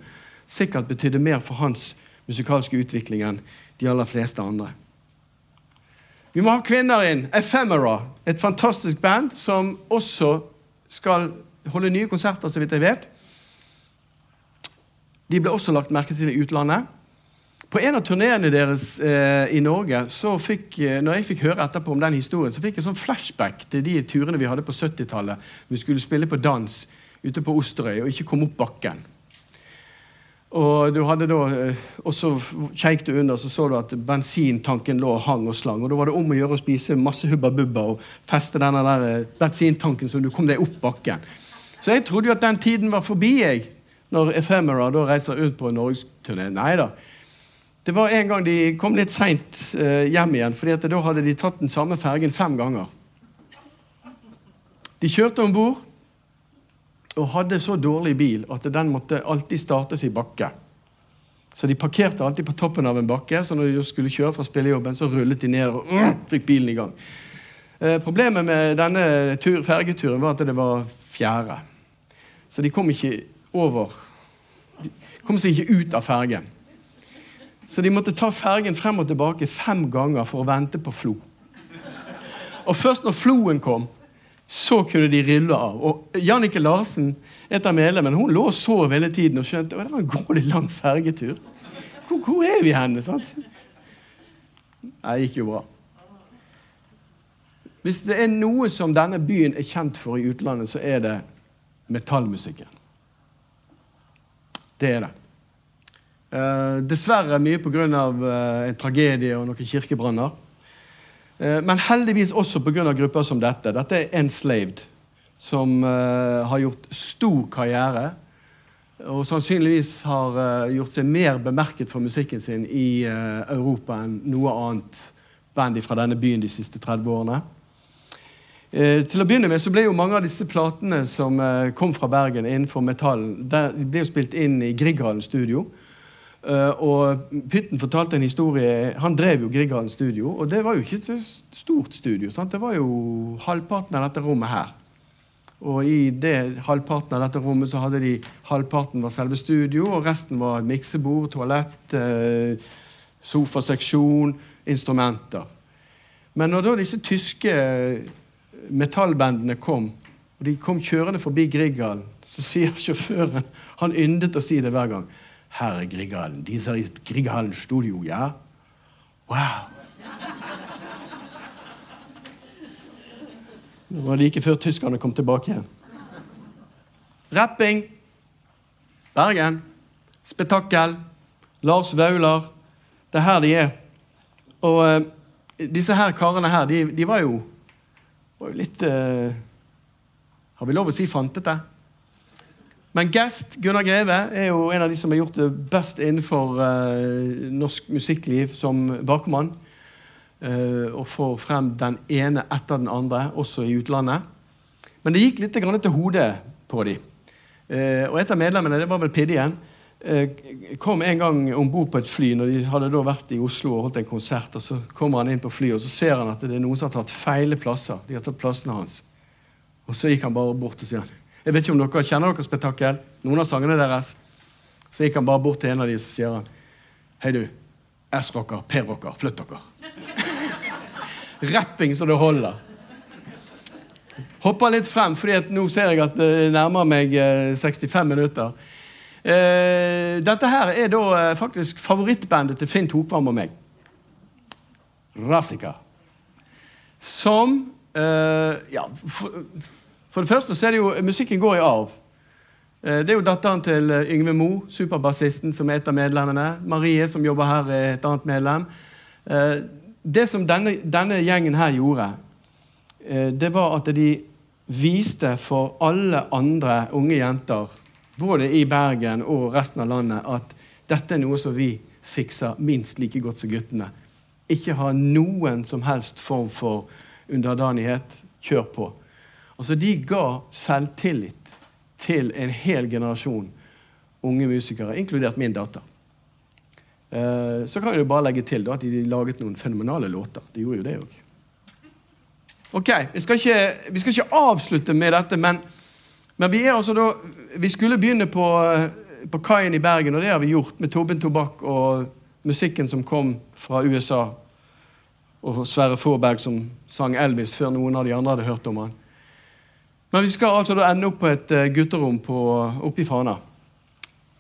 sikkert 0.46 0.90
betydde 0.90 1.18
mer 1.18 1.40
for 1.42 1.58
hans 1.58 1.94
musikalske 2.28 2.78
utvikling 2.78 3.24
enn 3.24 3.40
de 3.80 3.88
aller 3.90 4.06
fleste 4.06 4.44
andre. 4.44 4.68
Vi 6.36 6.44
må 6.44 6.52
ha 6.52 6.60
kvinner 6.60 7.00
inn. 7.08 7.26
Ephemera, 7.34 8.02
et 8.28 8.40
fantastisk 8.40 9.00
band 9.00 9.32
som 9.32 9.78
også 9.88 10.34
skal 10.92 11.30
holde 11.72 11.90
nye 11.90 12.10
konserter, 12.10 12.52
så 12.52 12.60
vidt 12.60 12.74
jeg 12.76 12.84
vet. 12.84 13.08
De 15.30 15.40
ble 15.42 15.50
også 15.50 15.74
lagt 15.74 15.94
merke 15.94 16.14
til 16.14 16.30
i 16.30 16.38
utlandet. 16.42 16.86
På 17.66 17.80
en 17.82 17.98
av 17.98 18.04
turneene 18.06 18.50
deres 18.52 19.00
eh, 19.02 19.50
i 19.56 19.60
Norge, 19.64 20.04
så 20.12 20.36
fikk, 20.38 20.78
eh, 20.86 21.00
når 21.02 21.18
jeg 21.18 21.26
fikk 21.32 21.42
høre 21.48 21.64
etterpå 21.64 21.96
om 21.96 22.02
den 22.02 22.14
historien, 22.14 22.54
så 22.54 22.62
fikk 22.62 22.78
jeg 22.78 22.86
sånn 22.86 22.98
flashback 22.98 23.66
til 23.72 23.82
de 23.82 23.98
turene 24.06 24.38
vi 24.38 24.46
hadde 24.46 24.62
på 24.66 24.74
70-tallet. 24.76 25.42
Vi 25.72 25.80
skulle 25.82 26.02
spille 26.02 26.30
på 26.30 26.38
dans 26.38 26.78
ute 27.26 27.42
på 27.42 27.56
Osterøy 27.58 28.04
og 28.04 28.10
ikke 28.12 28.28
komme 28.30 28.46
opp 28.46 28.54
bakken. 28.60 29.02
Og 30.56 30.94
du 30.94 31.02
hadde 31.08 31.26
da, 31.26 31.38
eh, 31.50 31.86
og 32.06 32.14
så 32.14 32.30
kjekk 32.38 33.08
du 33.08 33.16
under, 33.18 33.36
så 33.36 33.50
så 33.50 33.66
du 33.68 33.74
at 33.80 33.96
bensintanken 34.08 35.02
lå 35.02 35.16
hang 35.26 35.48
og 35.50 35.58
slang. 35.58 35.82
Og 35.82 35.90
da 35.90 35.98
var 35.98 36.06
det 36.06 36.14
om 36.16 36.30
å 36.30 36.38
gjøre 36.38 36.54
å 36.54 36.60
spise 36.60 36.96
masse 36.96 37.26
Hubba 37.28 37.50
Bubba 37.50 37.82
og 37.92 38.04
feste 38.30 38.62
denne 38.62 38.84
der 38.86 39.08
eh, 39.08 39.26
bensintanken 39.40 40.12
så 40.12 40.22
du 40.22 40.30
kom 40.30 40.46
deg 40.46 40.62
opp 40.62 40.78
bakken. 40.84 41.26
Så 41.82 41.92
jeg 41.92 42.06
trodde 42.06 42.30
jo 42.30 42.36
at 42.36 42.46
den 42.46 42.62
tiden 42.62 42.94
var 42.94 43.02
forbi. 43.02 43.40
jeg 43.42 43.66
når 44.14 44.34
Ephemera 44.38 44.90
da 44.94 45.07
reiser 45.09 45.40
ut 45.40 45.57
på 45.59 45.70
en 45.70 45.78
norgesturné. 45.80 46.48
Nei 46.54 46.74
da. 46.78 46.90
Det 47.86 47.94
var 47.94 48.11
en 48.11 48.28
gang 48.30 48.44
de 48.46 48.74
kom 48.78 48.96
litt 48.98 49.12
seint 49.14 49.61
eh, 49.78 50.09
hjem 50.11 50.34
igjen, 50.34 50.54
for 50.59 50.70
da 50.74 51.02
hadde 51.04 51.22
de 51.22 51.34
tatt 51.38 51.61
den 51.62 51.70
samme 51.70 51.98
fergen 52.00 52.34
fem 52.34 52.57
ganger. 52.59 52.88
De 54.98 55.11
kjørte 55.12 55.44
om 55.44 55.52
bord 55.54 55.82
og 57.16 57.28
hadde 57.32 57.61
så 57.62 57.76
dårlig 57.80 58.16
bil 58.18 58.46
at 58.52 58.66
den 58.72 58.90
måtte 58.92 59.22
alltid 59.22 59.62
startes 59.62 60.02
i 60.04 60.11
bakke. 60.12 60.50
Så 61.57 61.68
de 61.70 61.76
parkerte 61.78 62.24
alltid 62.24 62.44
på 62.48 62.57
toppen 62.59 62.86
av 62.86 62.98
en 62.98 63.07
bakke, 63.09 63.40
så 63.44 63.57
når 63.57 63.70
de 63.72 63.84
skulle 63.86 64.12
kjøre 64.12 64.34
fra 64.36 64.44
spillejobben, 64.44 64.96
så 64.98 65.09
rullet 65.09 65.40
de 65.40 65.48
ned 65.48 65.70
og 65.70 65.88
uh, 65.88 66.11
fikk 66.28 66.44
bilen 66.48 66.68
i 66.68 66.76
gang. 66.76 66.90
Eh, 67.78 67.96
problemet 68.04 68.44
med 68.44 68.76
denne 68.76 69.36
tur, 69.40 69.62
fergeturen 69.64 70.20
var 70.20 70.34
at 70.34 70.44
det 70.44 70.57
var 70.57 70.84
fjære. 71.14 71.57
Så 72.48 72.64
de 72.64 72.72
kom 72.74 72.90
ikke 72.92 73.14
over 73.57 73.94
De 74.82 74.90
kom 75.26 75.38
seg 75.40 75.57
ikke 75.57 75.80
ut 75.80 75.94
av 75.96 76.04
fergen. 76.04 76.44
Så 77.66 77.82
de 77.82 77.90
måtte 77.90 78.14
ta 78.14 78.28
fergen 78.30 78.76
frem 78.78 79.00
og 79.02 79.09
tilbake 79.09 79.48
fem 79.50 79.86
ganger 79.90 80.26
for 80.28 80.44
å 80.44 80.46
vente 80.46 80.78
på 80.78 80.92
Flo. 80.94 81.16
Og 82.66 82.76
først 82.76 83.07
når 83.07 83.14
Floen 83.16 83.61
kom, 83.62 83.88
så 84.46 84.82
kunne 84.86 85.11
de 85.11 85.22
rille 85.26 85.54
av. 85.54 85.78
Og 85.82 86.18
Jannike 86.22 86.62
Larsen, 86.62 87.16
et 87.50 87.66
av 87.66 87.74
medlemmene, 87.74 88.16
hun 88.16 88.30
lå 88.34 88.46
og 88.50 88.54
sov 88.54 88.92
hele 88.94 89.11
tiden 89.11 89.42
og 89.42 89.46
skjønte 89.46 89.74
at 89.74 89.88
det 89.88 89.94
var 89.94 90.04
en 90.04 90.11
grådig 90.11 90.44
lang 90.46 90.68
fergetur. 90.70 91.34
Hvor, 92.07 92.20
hvor, 92.22 92.44
er 92.46 92.62
vi 92.62 92.74
henne? 92.74 93.02
sant? 93.02 93.34
Det 94.82 95.16
gikk 95.24 95.40
jo 95.40 95.48
bra. 95.50 95.64
Hvis 97.86 98.02
det 98.07 98.18
er 98.18 98.30
noe 98.30 98.70
som 98.70 98.94
denne 98.94 99.18
byen 99.22 99.54
er 99.54 99.66
kjent 99.66 99.98
for 99.98 100.18
i 100.18 100.26
utlandet, 100.30 100.70
så 100.70 100.82
er 100.82 101.02
det 101.02 101.16
metallmusikken. 101.90 102.70
Det 104.80 104.90
er 104.92 105.06
det. 105.06 105.12
Uh, 106.36 106.82
dessverre 106.84 107.38
mye 107.40 107.60
pga. 107.62 107.86
Uh, 107.86 108.66
en 108.68 108.76
tragedie 108.78 109.36
og 109.38 109.46
noen 109.48 109.70
kirkebranner. 109.70 110.34
Uh, 111.40 111.61
men 111.64 111.80
heldigvis 111.80 112.34
også 112.34 112.61
pga. 112.64 112.92
grupper 112.92 113.24
som 113.24 113.40
dette. 113.40 113.72
Dette 113.72 114.03
er 114.03 114.14
Enslaved, 114.20 114.84
som 115.38 115.82
uh, 115.84 116.44
har 116.50 116.64
gjort 116.64 116.88
stor 116.90 117.42
karriere. 117.53 118.07
Og 119.07 119.26
sannsynligvis 119.28 120.00
har 120.08 120.70
gjort 120.72 120.94
seg 120.96 121.04
mer 121.04 121.36
bemerket 121.44 121.90
for 121.90 122.00
musikken 122.00 122.40
sin 122.40 122.62
i 122.64 123.04
Europa 123.04 123.98
enn 124.00 124.14
noe 124.32 124.54
annet 124.57 125.03
band 125.53 125.76
fra 125.84 125.98
denne 126.00 126.16
byen 126.16 126.40
de 126.40 126.48
siste 126.48 126.80
30 126.80 127.12
årene. 127.12 127.42
Eh, 128.75 129.05
til 129.07 129.22
å 129.22 129.26
begynne 129.29 129.47
med 129.47 129.63
så 129.63 129.71
ble 129.71 129.84
jo 129.84 129.95
Mange 129.95 130.17
av 130.18 130.25
disse 130.25 130.43
platene 130.51 131.05
som 131.07 131.38
eh, 131.38 131.72
kom 131.79 131.93
fra 131.95 132.09
Bergen 132.11 132.49
innenfor 132.49 132.83
metallen, 132.83 133.45
de 133.47 133.87
ble 133.87 134.03
jo 134.03 134.09
spilt 134.09 134.34
inn 134.34 134.59
i 134.64 134.72
Grieghallen 134.76 135.22
studio. 135.22 135.68
Uh, 136.47 136.71
og 136.79 137.30
Pytten 137.51 137.80
fortalte 137.80 138.14
en 138.14 138.22
historie 138.22 138.93
Han 139.03 139.17
drev 139.18 139.41
jo 139.43 139.49
Grieghallen 139.51 139.88
studio, 139.91 140.30
og 140.38 140.47
det 140.53 140.61
var 140.63 140.76
jo 140.76 140.84
ikke 140.84 141.01
et 141.01 141.30
stort 141.57 141.97
studio. 141.97 142.30
Sant? 142.30 142.53
Det 142.53 142.61
var 142.63 142.76
jo 142.76 143.38
halvparten 143.43 143.97
av 143.99 144.05
dette 144.05 144.22
rommet 144.22 144.53
her. 144.53 144.71
Og 145.67 145.88
i 145.88 146.13
det 146.14 146.61
halvparten 146.68 147.17
av 147.17 147.25
dette 147.25 147.43
rommet 147.43 147.72
så 147.72 147.80
hadde 147.83 147.99
de 148.05 148.13
halvparten 148.47 149.03
var 149.03 149.14
selve 149.14 149.38
studio, 149.41 149.88
og 149.97 150.07
resten 150.07 150.38
var 150.38 150.63
miksebord, 150.63 151.33
toalett, 151.34 151.97
sofaseksjon, 153.26 154.37
instrumenter. 154.71 155.49
Men 156.38 156.55
når 156.55 156.68
da 156.68 156.76
disse 156.79 157.01
tyske 157.03 157.57
metallbandene 158.71 159.57
kom, 159.61 159.91
og 160.38 160.47
de 160.47 160.57
kom 160.61 160.80
kjørende 160.83 161.21
forbi 161.22 161.47
Grieghallen, 161.53 162.05
så 162.30 162.43
sier 162.45 162.75
sjåføren 162.87 163.45
Han 163.80 163.95
yndet 163.97 164.37
å 164.37 164.43
si 164.45 164.61
det 164.61 164.72
hver 164.75 164.91
gang. 164.91 165.07
'Her 165.57 165.80
er 165.80 165.88
Grieghallen. 165.88 166.43
Disse 166.45 166.75
i 166.76 166.84
Grieghallen 167.07 167.55
studio, 167.55 168.03
ja?' 168.05 168.34
Wow! 169.29 169.72
Det 173.88 174.03
var 174.03 174.17
like 174.17 174.43
før 174.43 174.55
tyskerne 174.55 174.99
kom 174.99 175.13
tilbake 175.14 175.51
igjen. 175.51 175.67
Rapping. 177.33 177.84
Bergen. 179.14 179.63
Spetakkel. 180.25 180.97
Lars 181.63 181.97
Vaular. 181.97 182.51
Det 183.13 183.18
er 183.18 183.25
her 183.25 183.41
de 183.41 183.55
er. 183.55 183.68
Og 184.61 184.79
uh, 184.84 185.07
disse 185.75 185.95
her 185.95 186.11
karene 186.11 186.51
her, 186.51 186.67
de, 186.67 186.84
de 186.93 187.07
var 187.09 187.22
jo 187.22 187.41
var 188.38 188.53
jo 188.53 188.58
litt 188.58 188.83
uh, 188.84 189.33
Har 190.57 190.68
vi 190.68 190.76
lov 190.76 190.91
å 190.91 190.95
si 190.95 191.07
fantete? 191.08 191.57
Men 192.96 193.11
Guest, 193.13 193.58
Gunnar 193.61 193.84
Greve, 193.84 194.17
er 194.33 194.49
jo 194.49 194.71
en 194.72 194.87
av 194.87 194.88
de 194.88 194.96
som 194.96 195.13
har 195.13 195.21
gjort 195.21 195.37
det 195.37 195.50
best 195.72 196.00
innenfor 196.00 196.57
uh, 196.57 197.49
norsk 197.53 197.91
musikkliv 197.92 198.54
som 198.57 198.87
bakmann. 199.04 199.53
Uh, 200.41 200.92
og 200.96 201.04
får 201.08 201.37
frem 201.41 201.75
den 201.80 201.99
ene 202.13 202.46
etter 202.53 202.80
den 202.80 202.88
andre, 202.92 203.26
også 203.37 203.67
i 203.68 203.76
utlandet. 203.76 204.25
Men 205.04 205.13
det 205.13 205.26
gikk 205.26 205.45
litt 205.45 205.57
til 205.57 205.92
hodet 205.92 206.30
på 206.68 206.84
dem. 206.88 207.04
Og 207.67 208.17
et 208.21 208.30
av 208.30 208.38
medlemmene, 208.38 208.79
det 208.79 208.87
var 208.87 209.00
vel 209.03 209.11
Pidde 209.11 209.34
eh, 209.42 209.54
kom 210.78 211.02
en 211.02 211.18
gang 211.18 211.38
om 211.56 211.70
bord 211.72 211.88
på 211.90 211.98
et 211.98 212.08
fly 212.08 212.34
når 212.36 212.50
de 212.52 212.64
hadde 212.68 212.90
da 212.92 213.00
vært 213.06 213.32
i 213.34 213.38
Oslo 213.42 213.72
og 213.74 213.86
holdt 213.86 214.00
en 214.02 214.08
konsert. 214.08 214.54
og 214.54 214.62
Så 214.62 214.78
kommer 214.94 215.22
han 215.22 215.32
inn 215.32 215.42
på 215.42 215.50
flyet 215.50 215.78
og 215.78 215.82
så 215.82 215.90
ser 215.90 216.16
han 216.20 216.30
at 216.30 216.44
det 216.44 216.58
er 216.58 216.62
noen 216.62 216.78
som 216.78 216.90
har 216.90 216.98
tatt 216.98 217.14
feile 217.14 217.58
plasser. 217.58 217.98
De 218.06 218.14
har 218.18 218.24
tatt 218.24 218.38
plassene 218.38 218.76
hans. 218.76 219.00
Og 219.86 219.96
så 219.96 220.10
gikk 220.10 220.26
han 220.26 220.36
bare 220.36 220.54
bort 220.58 220.82
og 220.82 220.88
sier 220.88 221.02
han, 221.02 221.14
jeg 221.46 221.54
vet 221.54 221.62
ikke 221.62 221.74
om 221.76 221.78
dere 221.78 222.02
kjenner 222.02 222.32
dere 222.34 222.42
spetakkel, 222.42 222.96
noen 223.22 223.38
av 223.38 223.46
sangene 223.46 223.76
deres. 223.78 224.16
Så 224.90 225.04
gikk 225.06 225.20
han 225.20 225.28
bare 225.28 225.42
bort 225.44 225.60
til 225.62 225.70
en 225.70 225.84
av 225.84 225.86
de 225.86 225.94
og 225.94 226.02
sier 226.02 226.32
han, 226.34 226.48
hei 227.22 227.30
du, 227.36 227.44
S-rocker, 228.18 228.64
P-rocker, 228.66 229.14
flytt 229.20 229.38
dere. 229.38 229.60
Rapping 231.54 231.94
så 231.94 232.08
det 232.08 232.16
holder. 232.18 232.58
Hopper 234.42 234.74
litt 234.74 234.88
frem, 234.90 235.14
fordi 235.18 235.36
at 235.38 235.52
nå 235.52 235.68
ser 235.70 235.92
jeg 235.92 236.02
at 236.02 236.18
det 236.18 236.50
nærmer 236.54 236.88
meg 236.88 237.14
eh, 237.14 237.54
65 237.54 238.10
minutter. 238.10 238.74
Eh, 239.26 240.22
dette 240.22 240.46
her 240.46 240.70
er 240.70 240.90
da 240.92 241.03
eh, 241.18 241.32
faktisk 241.34 241.80
favorittbandet 241.82 242.61
til 242.61 242.68
Finn 242.70 242.86
Tokvam 242.86 243.26
og 243.26 243.34
meg. 243.34 243.54
Rassika. 245.18 245.72
Som 247.03 247.57
eh, 247.96 248.54
Ja, 248.70 248.84
for, 249.03 249.40
for 250.14 250.22
det 250.22 250.30
første 250.30 250.54
så 250.54 250.68
er 250.68 250.76
det 250.76 250.78
jo 250.78 250.92
Musikken 251.03 251.40
går 251.42 251.57
i 251.57 251.64
arv. 251.64 251.94
Det 252.86 253.11
er 253.11 253.16
jo 253.16 253.24
datteren 253.24 253.58
til 253.64 253.90
Yngve 254.14 254.30
Mo, 254.36 254.48
superbassisten, 254.70 255.50
som 255.53 255.70
er 255.72 255.80
et 255.80 255.88
av 255.90 255.94
medlemmene. 255.96 256.61
Marie, 256.70 257.08
som 257.11 257.24
jobber 257.24 257.48
her, 257.48 257.70
er 257.72 257.94
et 257.96 258.04
annet 258.07 258.28
medlem. 258.28 258.66
Det 260.04 260.26
som 260.30 260.44
denne, 260.46 260.76
denne 260.84 261.18
gjengen 261.24 261.57
her 261.58 261.72
gjorde, 261.74 262.07
det 263.40 263.50
var 263.57 263.74
at 263.80 263.90
de 263.96 264.07
viste 264.70 265.32
for 265.42 265.74
alle 265.82 266.20
andre 266.36 266.84
unge 266.94 267.18
jenter, 267.18 267.74
både 268.17 268.49
i 268.57 268.64
Bergen 268.68 269.22
og 269.22 269.55
resten 269.55 269.84
av 269.84 269.91
landet, 269.91 270.25
at 270.25 270.55
dette 270.88 271.17
er 271.17 271.22
noe 271.22 271.38
som 271.41 271.55
vi 271.57 271.75
fikser 272.07 272.59
minst 272.63 273.01
like 273.03 273.21
godt 273.21 273.43
som 273.43 273.51
guttene. 273.51 273.91
Ikke 274.53 274.76
ha 274.79 274.93
noen 274.95 275.64
som 275.67 275.83
helst 275.87 276.22
form 276.22 276.49
for 276.53 276.87
underdanighet. 277.29 278.22
Kjør 278.47 278.67
på. 278.75 278.93
Altså, 279.59 279.75
De 279.75 279.97
ga 280.07 280.41
selvtillit 280.55 281.57
til 281.99 282.30
en 282.37 282.53
hel 282.53 282.87
generasjon 282.91 283.49
unge 284.26 284.47
musikere, 284.47 284.97
inkludert 284.99 285.37
min 285.37 285.55
datter. 285.55 285.83
Eh, 287.11 287.67
så 287.67 287.80
kan 287.80 287.95
jeg 287.95 288.03
jo 288.03 288.11
bare 288.11 288.26
legge 288.29 288.43
til 288.47 288.64
da, 288.67 288.75
at 288.75 288.83
de 288.83 289.05
laget 289.07 289.41
noen 289.41 289.57
fenomenale 289.59 290.11
låter. 290.11 290.45
De 290.55 290.64
gjorde 290.64 290.83
jo 290.83 290.87
det 290.87 290.97
òg. 291.01 291.22
Ok, 292.76 292.91
vi 293.13 293.22
skal, 293.22 293.38
ikke, 293.38 293.93
vi 293.95 294.03
skal 294.03 294.13
ikke 294.13 294.37
avslutte 294.37 294.95
med 294.95 295.14
dette, 295.14 295.38
men, 295.41 295.61
men 296.37 296.53
vi 296.53 296.67
er 296.67 296.75
altså 296.75 296.95
da 296.96 297.13
Vi 297.57 297.68
skulle 297.72 297.96
begynne 297.99 298.26
på, 298.29 298.46
på 299.30 299.38
kaien 299.38 299.75
i 299.75 299.80
Bergen, 299.80 300.14
og 300.14 300.22
det 300.22 300.29
har 300.29 300.41
vi 300.42 300.53
gjort 300.53 300.80
med 300.80 300.91
Tobin 300.92 301.21
Tobakk 301.21 301.63
og 301.63 302.07
musikken 302.45 302.88
som 302.88 303.04
kom 303.04 303.38
fra 303.54 303.80
USA. 303.83 304.34
Og 305.41 305.63
Sverre 305.67 305.96
Forberg 305.96 306.41
som 306.42 306.58
sang 306.88 307.17
Elvis 307.17 307.54
før 307.57 307.72
noen 307.72 307.96
av 307.96 308.04
de 308.04 308.13
andre 308.13 308.34
hadde 308.34 308.49
hørt 308.50 308.68
om 308.68 308.83
han. 308.83 308.92
Men 310.13 310.26
vi 310.26 310.30
skal 310.34 310.58
altså 310.58 310.76
da 310.76 310.91
ende 310.91 311.08
opp 311.08 311.18
på 311.22 311.30
et 311.30 311.50
eh, 311.54 311.71
gutterom 311.72 312.18
på, 312.22 312.37
oppe 312.84 313.03
i 313.03 313.08
Fana. 313.08 313.38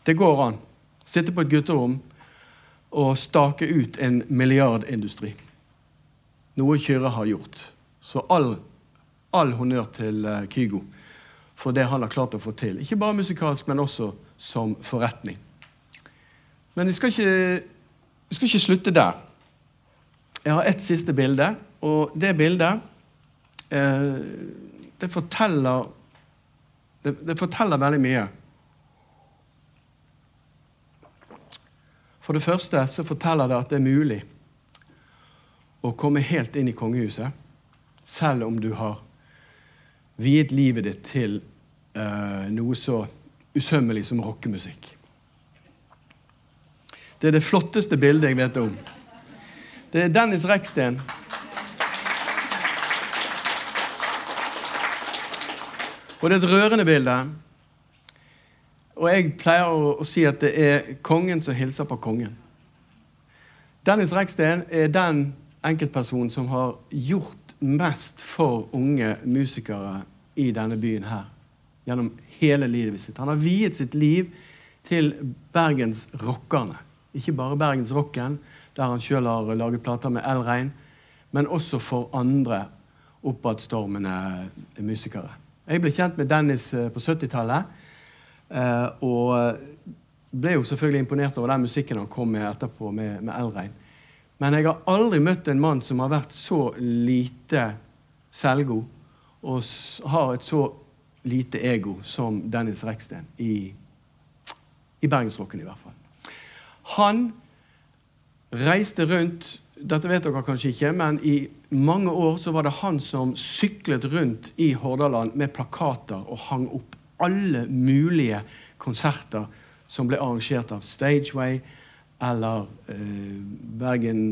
Det 0.04 0.14
går 0.14 0.42
an. 0.44 0.58
Sitte 1.06 1.32
på 1.32 1.46
et 1.46 1.50
gutterom 1.50 1.96
og 2.96 3.16
stake 3.18 3.66
ut 3.66 3.96
en 4.02 4.20
milliardindustri. 4.28 5.32
Noe 6.60 6.78
Kyrre 6.80 7.10
har 7.16 7.32
gjort. 7.32 7.58
Så 8.00 8.22
all, 8.32 8.54
all 9.34 9.56
honnør 9.58 9.88
til 9.96 10.22
uh, 10.24 10.44
Kygo 10.52 10.84
for 11.56 11.72
det 11.72 11.86
han 11.88 12.04
har 12.04 12.12
klart 12.12 12.36
å 12.36 12.42
få 12.42 12.52
til. 12.52 12.80
Ikke 12.84 12.98
bare 13.00 13.16
musikalsk, 13.16 13.68
men 13.68 13.80
også 13.80 14.10
som 14.36 14.76
forretning. 14.84 15.38
Men 16.76 16.86
vi 16.86 16.92
skal 16.92 17.08
ikke, 17.08 17.62
vi 18.28 18.36
skal 18.36 18.48
ikke 18.50 18.64
slutte 18.66 18.92
der. 18.92 19.16
Jeg 20.44 20.52
har 20.52 20.68
ett 20.68 20.82
siste 20.84 21.14
bilde, 21.16 21.54
og 21.80 22.12
det 22.14 22.36
bildet 22.36 22.84
eh, 23.70 24.18
det 25.00 25.08
forteller 25.12 25.88
det, 27.02 27.14
det 27.26 27.38
forteller 27.38 27.80
veldig 27.80 28.00
mye. 28.02 28.26
For 32.20 32.34
det 32.34 32.42
første 32.42 32.82
så 32.90 33.04
forteller 33.06 33.46
det 33.46 33.58
at 33.60 33.70
det 33.70 33.78
er 33.78 33.84
mulig 33.84 34.20
å 35.86 35.92
komme 35.94 36.24
helt 36.26 36.56
inn 36.58 36.72
i 36.72 36.74
kongehuset, 36.74 37.30
selv 38.02 38.48
om 38.48 38.58
du 38.58 38.72
har 38.74 38.98
viet 40.16 40.52
livet 40.52 40.86
ditt 40.86 41.02
til 41.06 41.40
eh, 41.96 42.46
noe 42.52 42.76
så 42.78 43.02
usømmelig 43.56 44.06
som 44.08 44.20
rockemusikk. 44.24 44.92
Det 47.20 47.28
er 47.30 47.38
det 47.38 47.44
flotteste 47.44 47.96
bildet 47.96 48.32
jeg 48.32 48.38
vet 48.38 48.58
om. 48.60 48.74
Det 49.92 50.02
er 50.02 50.12
Dennis 50.12 50.44
Reksten. 50.48 51.00
Og 56.20 56.30
det 56.30 56.36
er 56.36 56.42
et 56.42 56.50
rørende 56.50 56.84
bilde. 56.84 57.16
Og 58.96 59.08
jeg 59.12 59.32
pleier 59.40 59.68
å, 59.68 59.96
å 60.00 60.04
si 60.08 60.24
at 60.28 60.40
det 60.40 60.52
er 60.56 60.92
kongen 61.04 61.42
som 61.44 61.56
hilser 61.56 61.88
på 61.88 61.98
kongen. 62.00 62.36
Dennis 63.86 64.12
Reksten 64.16 64.64
er 64.72 64.88
den 64.92 65.28
enkeltpersonen 65.64 66.30
som 66.32 66.48
har 66.50 66.74
gjort 66.90 67.45
mest 67.58 68.20
for 68.20 68.68
unge 68.76 69.16
musikere 69.24 70.02
i 70.36 70.50
denne 70.52 70.76
byen 70.76 71.06
her. 71.08 71.24
Gjennom 71.86 72.10
hele 72.40 72.68
livet 72.68 73.00
sitt. 73.00 73.18
Han 73.18 73.28
har 73.28 73.40
viet 73.40 73.78
sitt 73.78 73.94
liv 73.94 74.32
til 74.86 75.12
Bergens 75.54 76.06
rockerne. 76.22 76.76
Ikke 77.16 77.32
bare 77.32 77.56
Bergens 77.56 77.92
Rocken, 77.96 78.38
der 78.76 78.90
han 78.90 79.00
sjøl 79.00 79.24
har 79.24 79.54
laget 79.56 79.82
plater 79.82 80.12
med 80.12 80.26
L-Rein, 80.28 80.72
men 81.32 81.46
også 81.48 81.78
for 81.80 82.10
andre 82.12 82.66
oppadstormende 83.26 84.50
musikere. 84.84 85.30
Jeg 85.66 85.80
ble 85.82 85.90
kjent 85.90 86.18
med 86.20 86.28
Dennis 86.30 86.68
eh, 86.74 86.90
på 86.92 87.00
70-tallet. 87.00 87.64
eh, 88.50 88.86
Og 89.02 89.56
ble 90.30 90.52
jo 90.58 90.62
selvfølgelig 90.66 91.00
imponert 91.06 91.38
over 91.38 91.54
den 91.54 91.64
musikken 91.66 91.98
han 91.98 92.10
kom 92.12 92.28
med 92.28 92.44
etterpå 92.50 92.90
med, 92.92 93.22
med 93.24 93.34
L-Rein. 93.40 93.72
Men 94.42 94.56
jeg 94.56 94.66
har 94.68 94.82
aldri 94.90 95.20
møtt 95.22 95.48
en 95.48 95.60
mann 95.60 95.80
som 95.84 96.02
har 96.04 96.12
vært 96.12 96.34
så 96.36 96.68
lite 96.80 97.70
selvgod 98.36 98.84
og 99.46 100.08
har 100.12 100.34
et 100.34 100.44
så 100.44 100.62
lite 101.26 101.60
ego 101.66 101.96
som 102.06 102.42
Dennis 102.50 102.82
Reksten 102.86 103.26
i, 103.42 103.70
i 105.00 105.08
bergensrocken, 105.08 105.62
i 105.62 105.66
hvert 105.66 105.80
fall. 105.80 105.94
Han 106.96 107.30
reiste 108.54 109.06
rundt 109.08 109.56
Dette 109.76 110.08
vet 110.08 110.24
dere 110.24 110.40
kanskje 110.40 110.70
ikke, 110.72 110.90
men 110.96 111.18
i 111.20 111.34
mange 111.76 112.08
år 112.08 112.38
så 112.40 112.48
var 112.54 112.64
det 112.64 112.78
han 112.78 112.96
som 112.96 113.34
syklet 113.36 114.06
rundt 114.08 114.48
i 114.56 114.70
Hordaland 114.72 115.34
med 115.36 115.52
plakater 115.52 116.22
og 116.24 116.40
hang 116.46 116.64
opp 116.72 116.96
alle 117.20 117.66
mulige 117.68 118.40
konserter 118.80 119.44
som 119.84 120.08
ble 120.08 120.16
arrangert 120.16 120.72
av 120.72 120.80
Stageway 120.80 121.60
eller 122.22 122.66
eh, 122.88 123.40
Bergen 123.78 124.22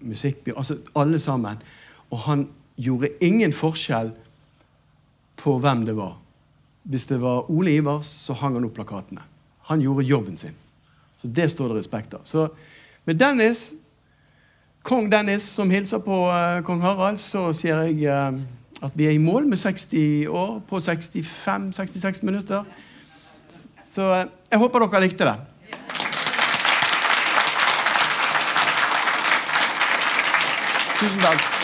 Musikkby. 0.00 0.52
Altså 0.56 0.78
alle 0.94 1.18
sammen. 1.18 1.60
Og 2.10 2.18
han 2.18 2.48
gjorde 2.76 3.12
ingen 3.20 3.52
forskjell 3.52 4.12
på 5.40 5.58
hvem 5.58 5.84
det 5.86 5.96
var. 5.96 6.16
Hvis 6.82 7.06
det 7.06 7.20
var 7.20 7.50
Ole 7.50 7.74
Ivars, 7.76 8.06
så 8.06 8.32
hang 8.32 8.56
han 8.56 8.64
opp 8.64 8.74
plakatene. 8.74 9.22
Han 9.70 9.80
gjorde 9.80 10.06
jobben 10.08 10.36
sin. 10.36 10.56
Så 11.20 11.28
det 11.28 11.50
står 11.52 11.68
det 11.68 11.82
respekt 11.82 12.14
av. 12.14 12.24
Så 12.24 12.48
med 13.04 13.18
Dennis, 13.20 13.72
kong 14.82 15.10
Dennis, 15.12 15.42
som 15.42 15.70
hilser 15.70 16.00
på 16.04 16.22
eh, 16.32 16.62
kong 16.64 16.80
Harald, 16.84 17.20
så 17.20 17.50
sier 17.56 17.84
jeg 17.88 18.08
eh, 18.08 18.40
at 18.80 18.96
vi 18.96 19.06
er 19.06 19.16
i 19.16 19.20
mål 19.20 19.48
med 19.48 19.60
60 19.60 20.26
år 20.28 20.58
på 20.68 20.80
65-66 20.80 22.24
minutter. 22.24 22.64
Så 23.92 24.08
eh, 24.16 24.26
jeg 24.50 24.62
håper 24.62 24.86
dere 24.86 25.04
likte 25.04 25.28
det. 25.28 25.36
Tusen 31.00 31.18
takk. 31.18 31.59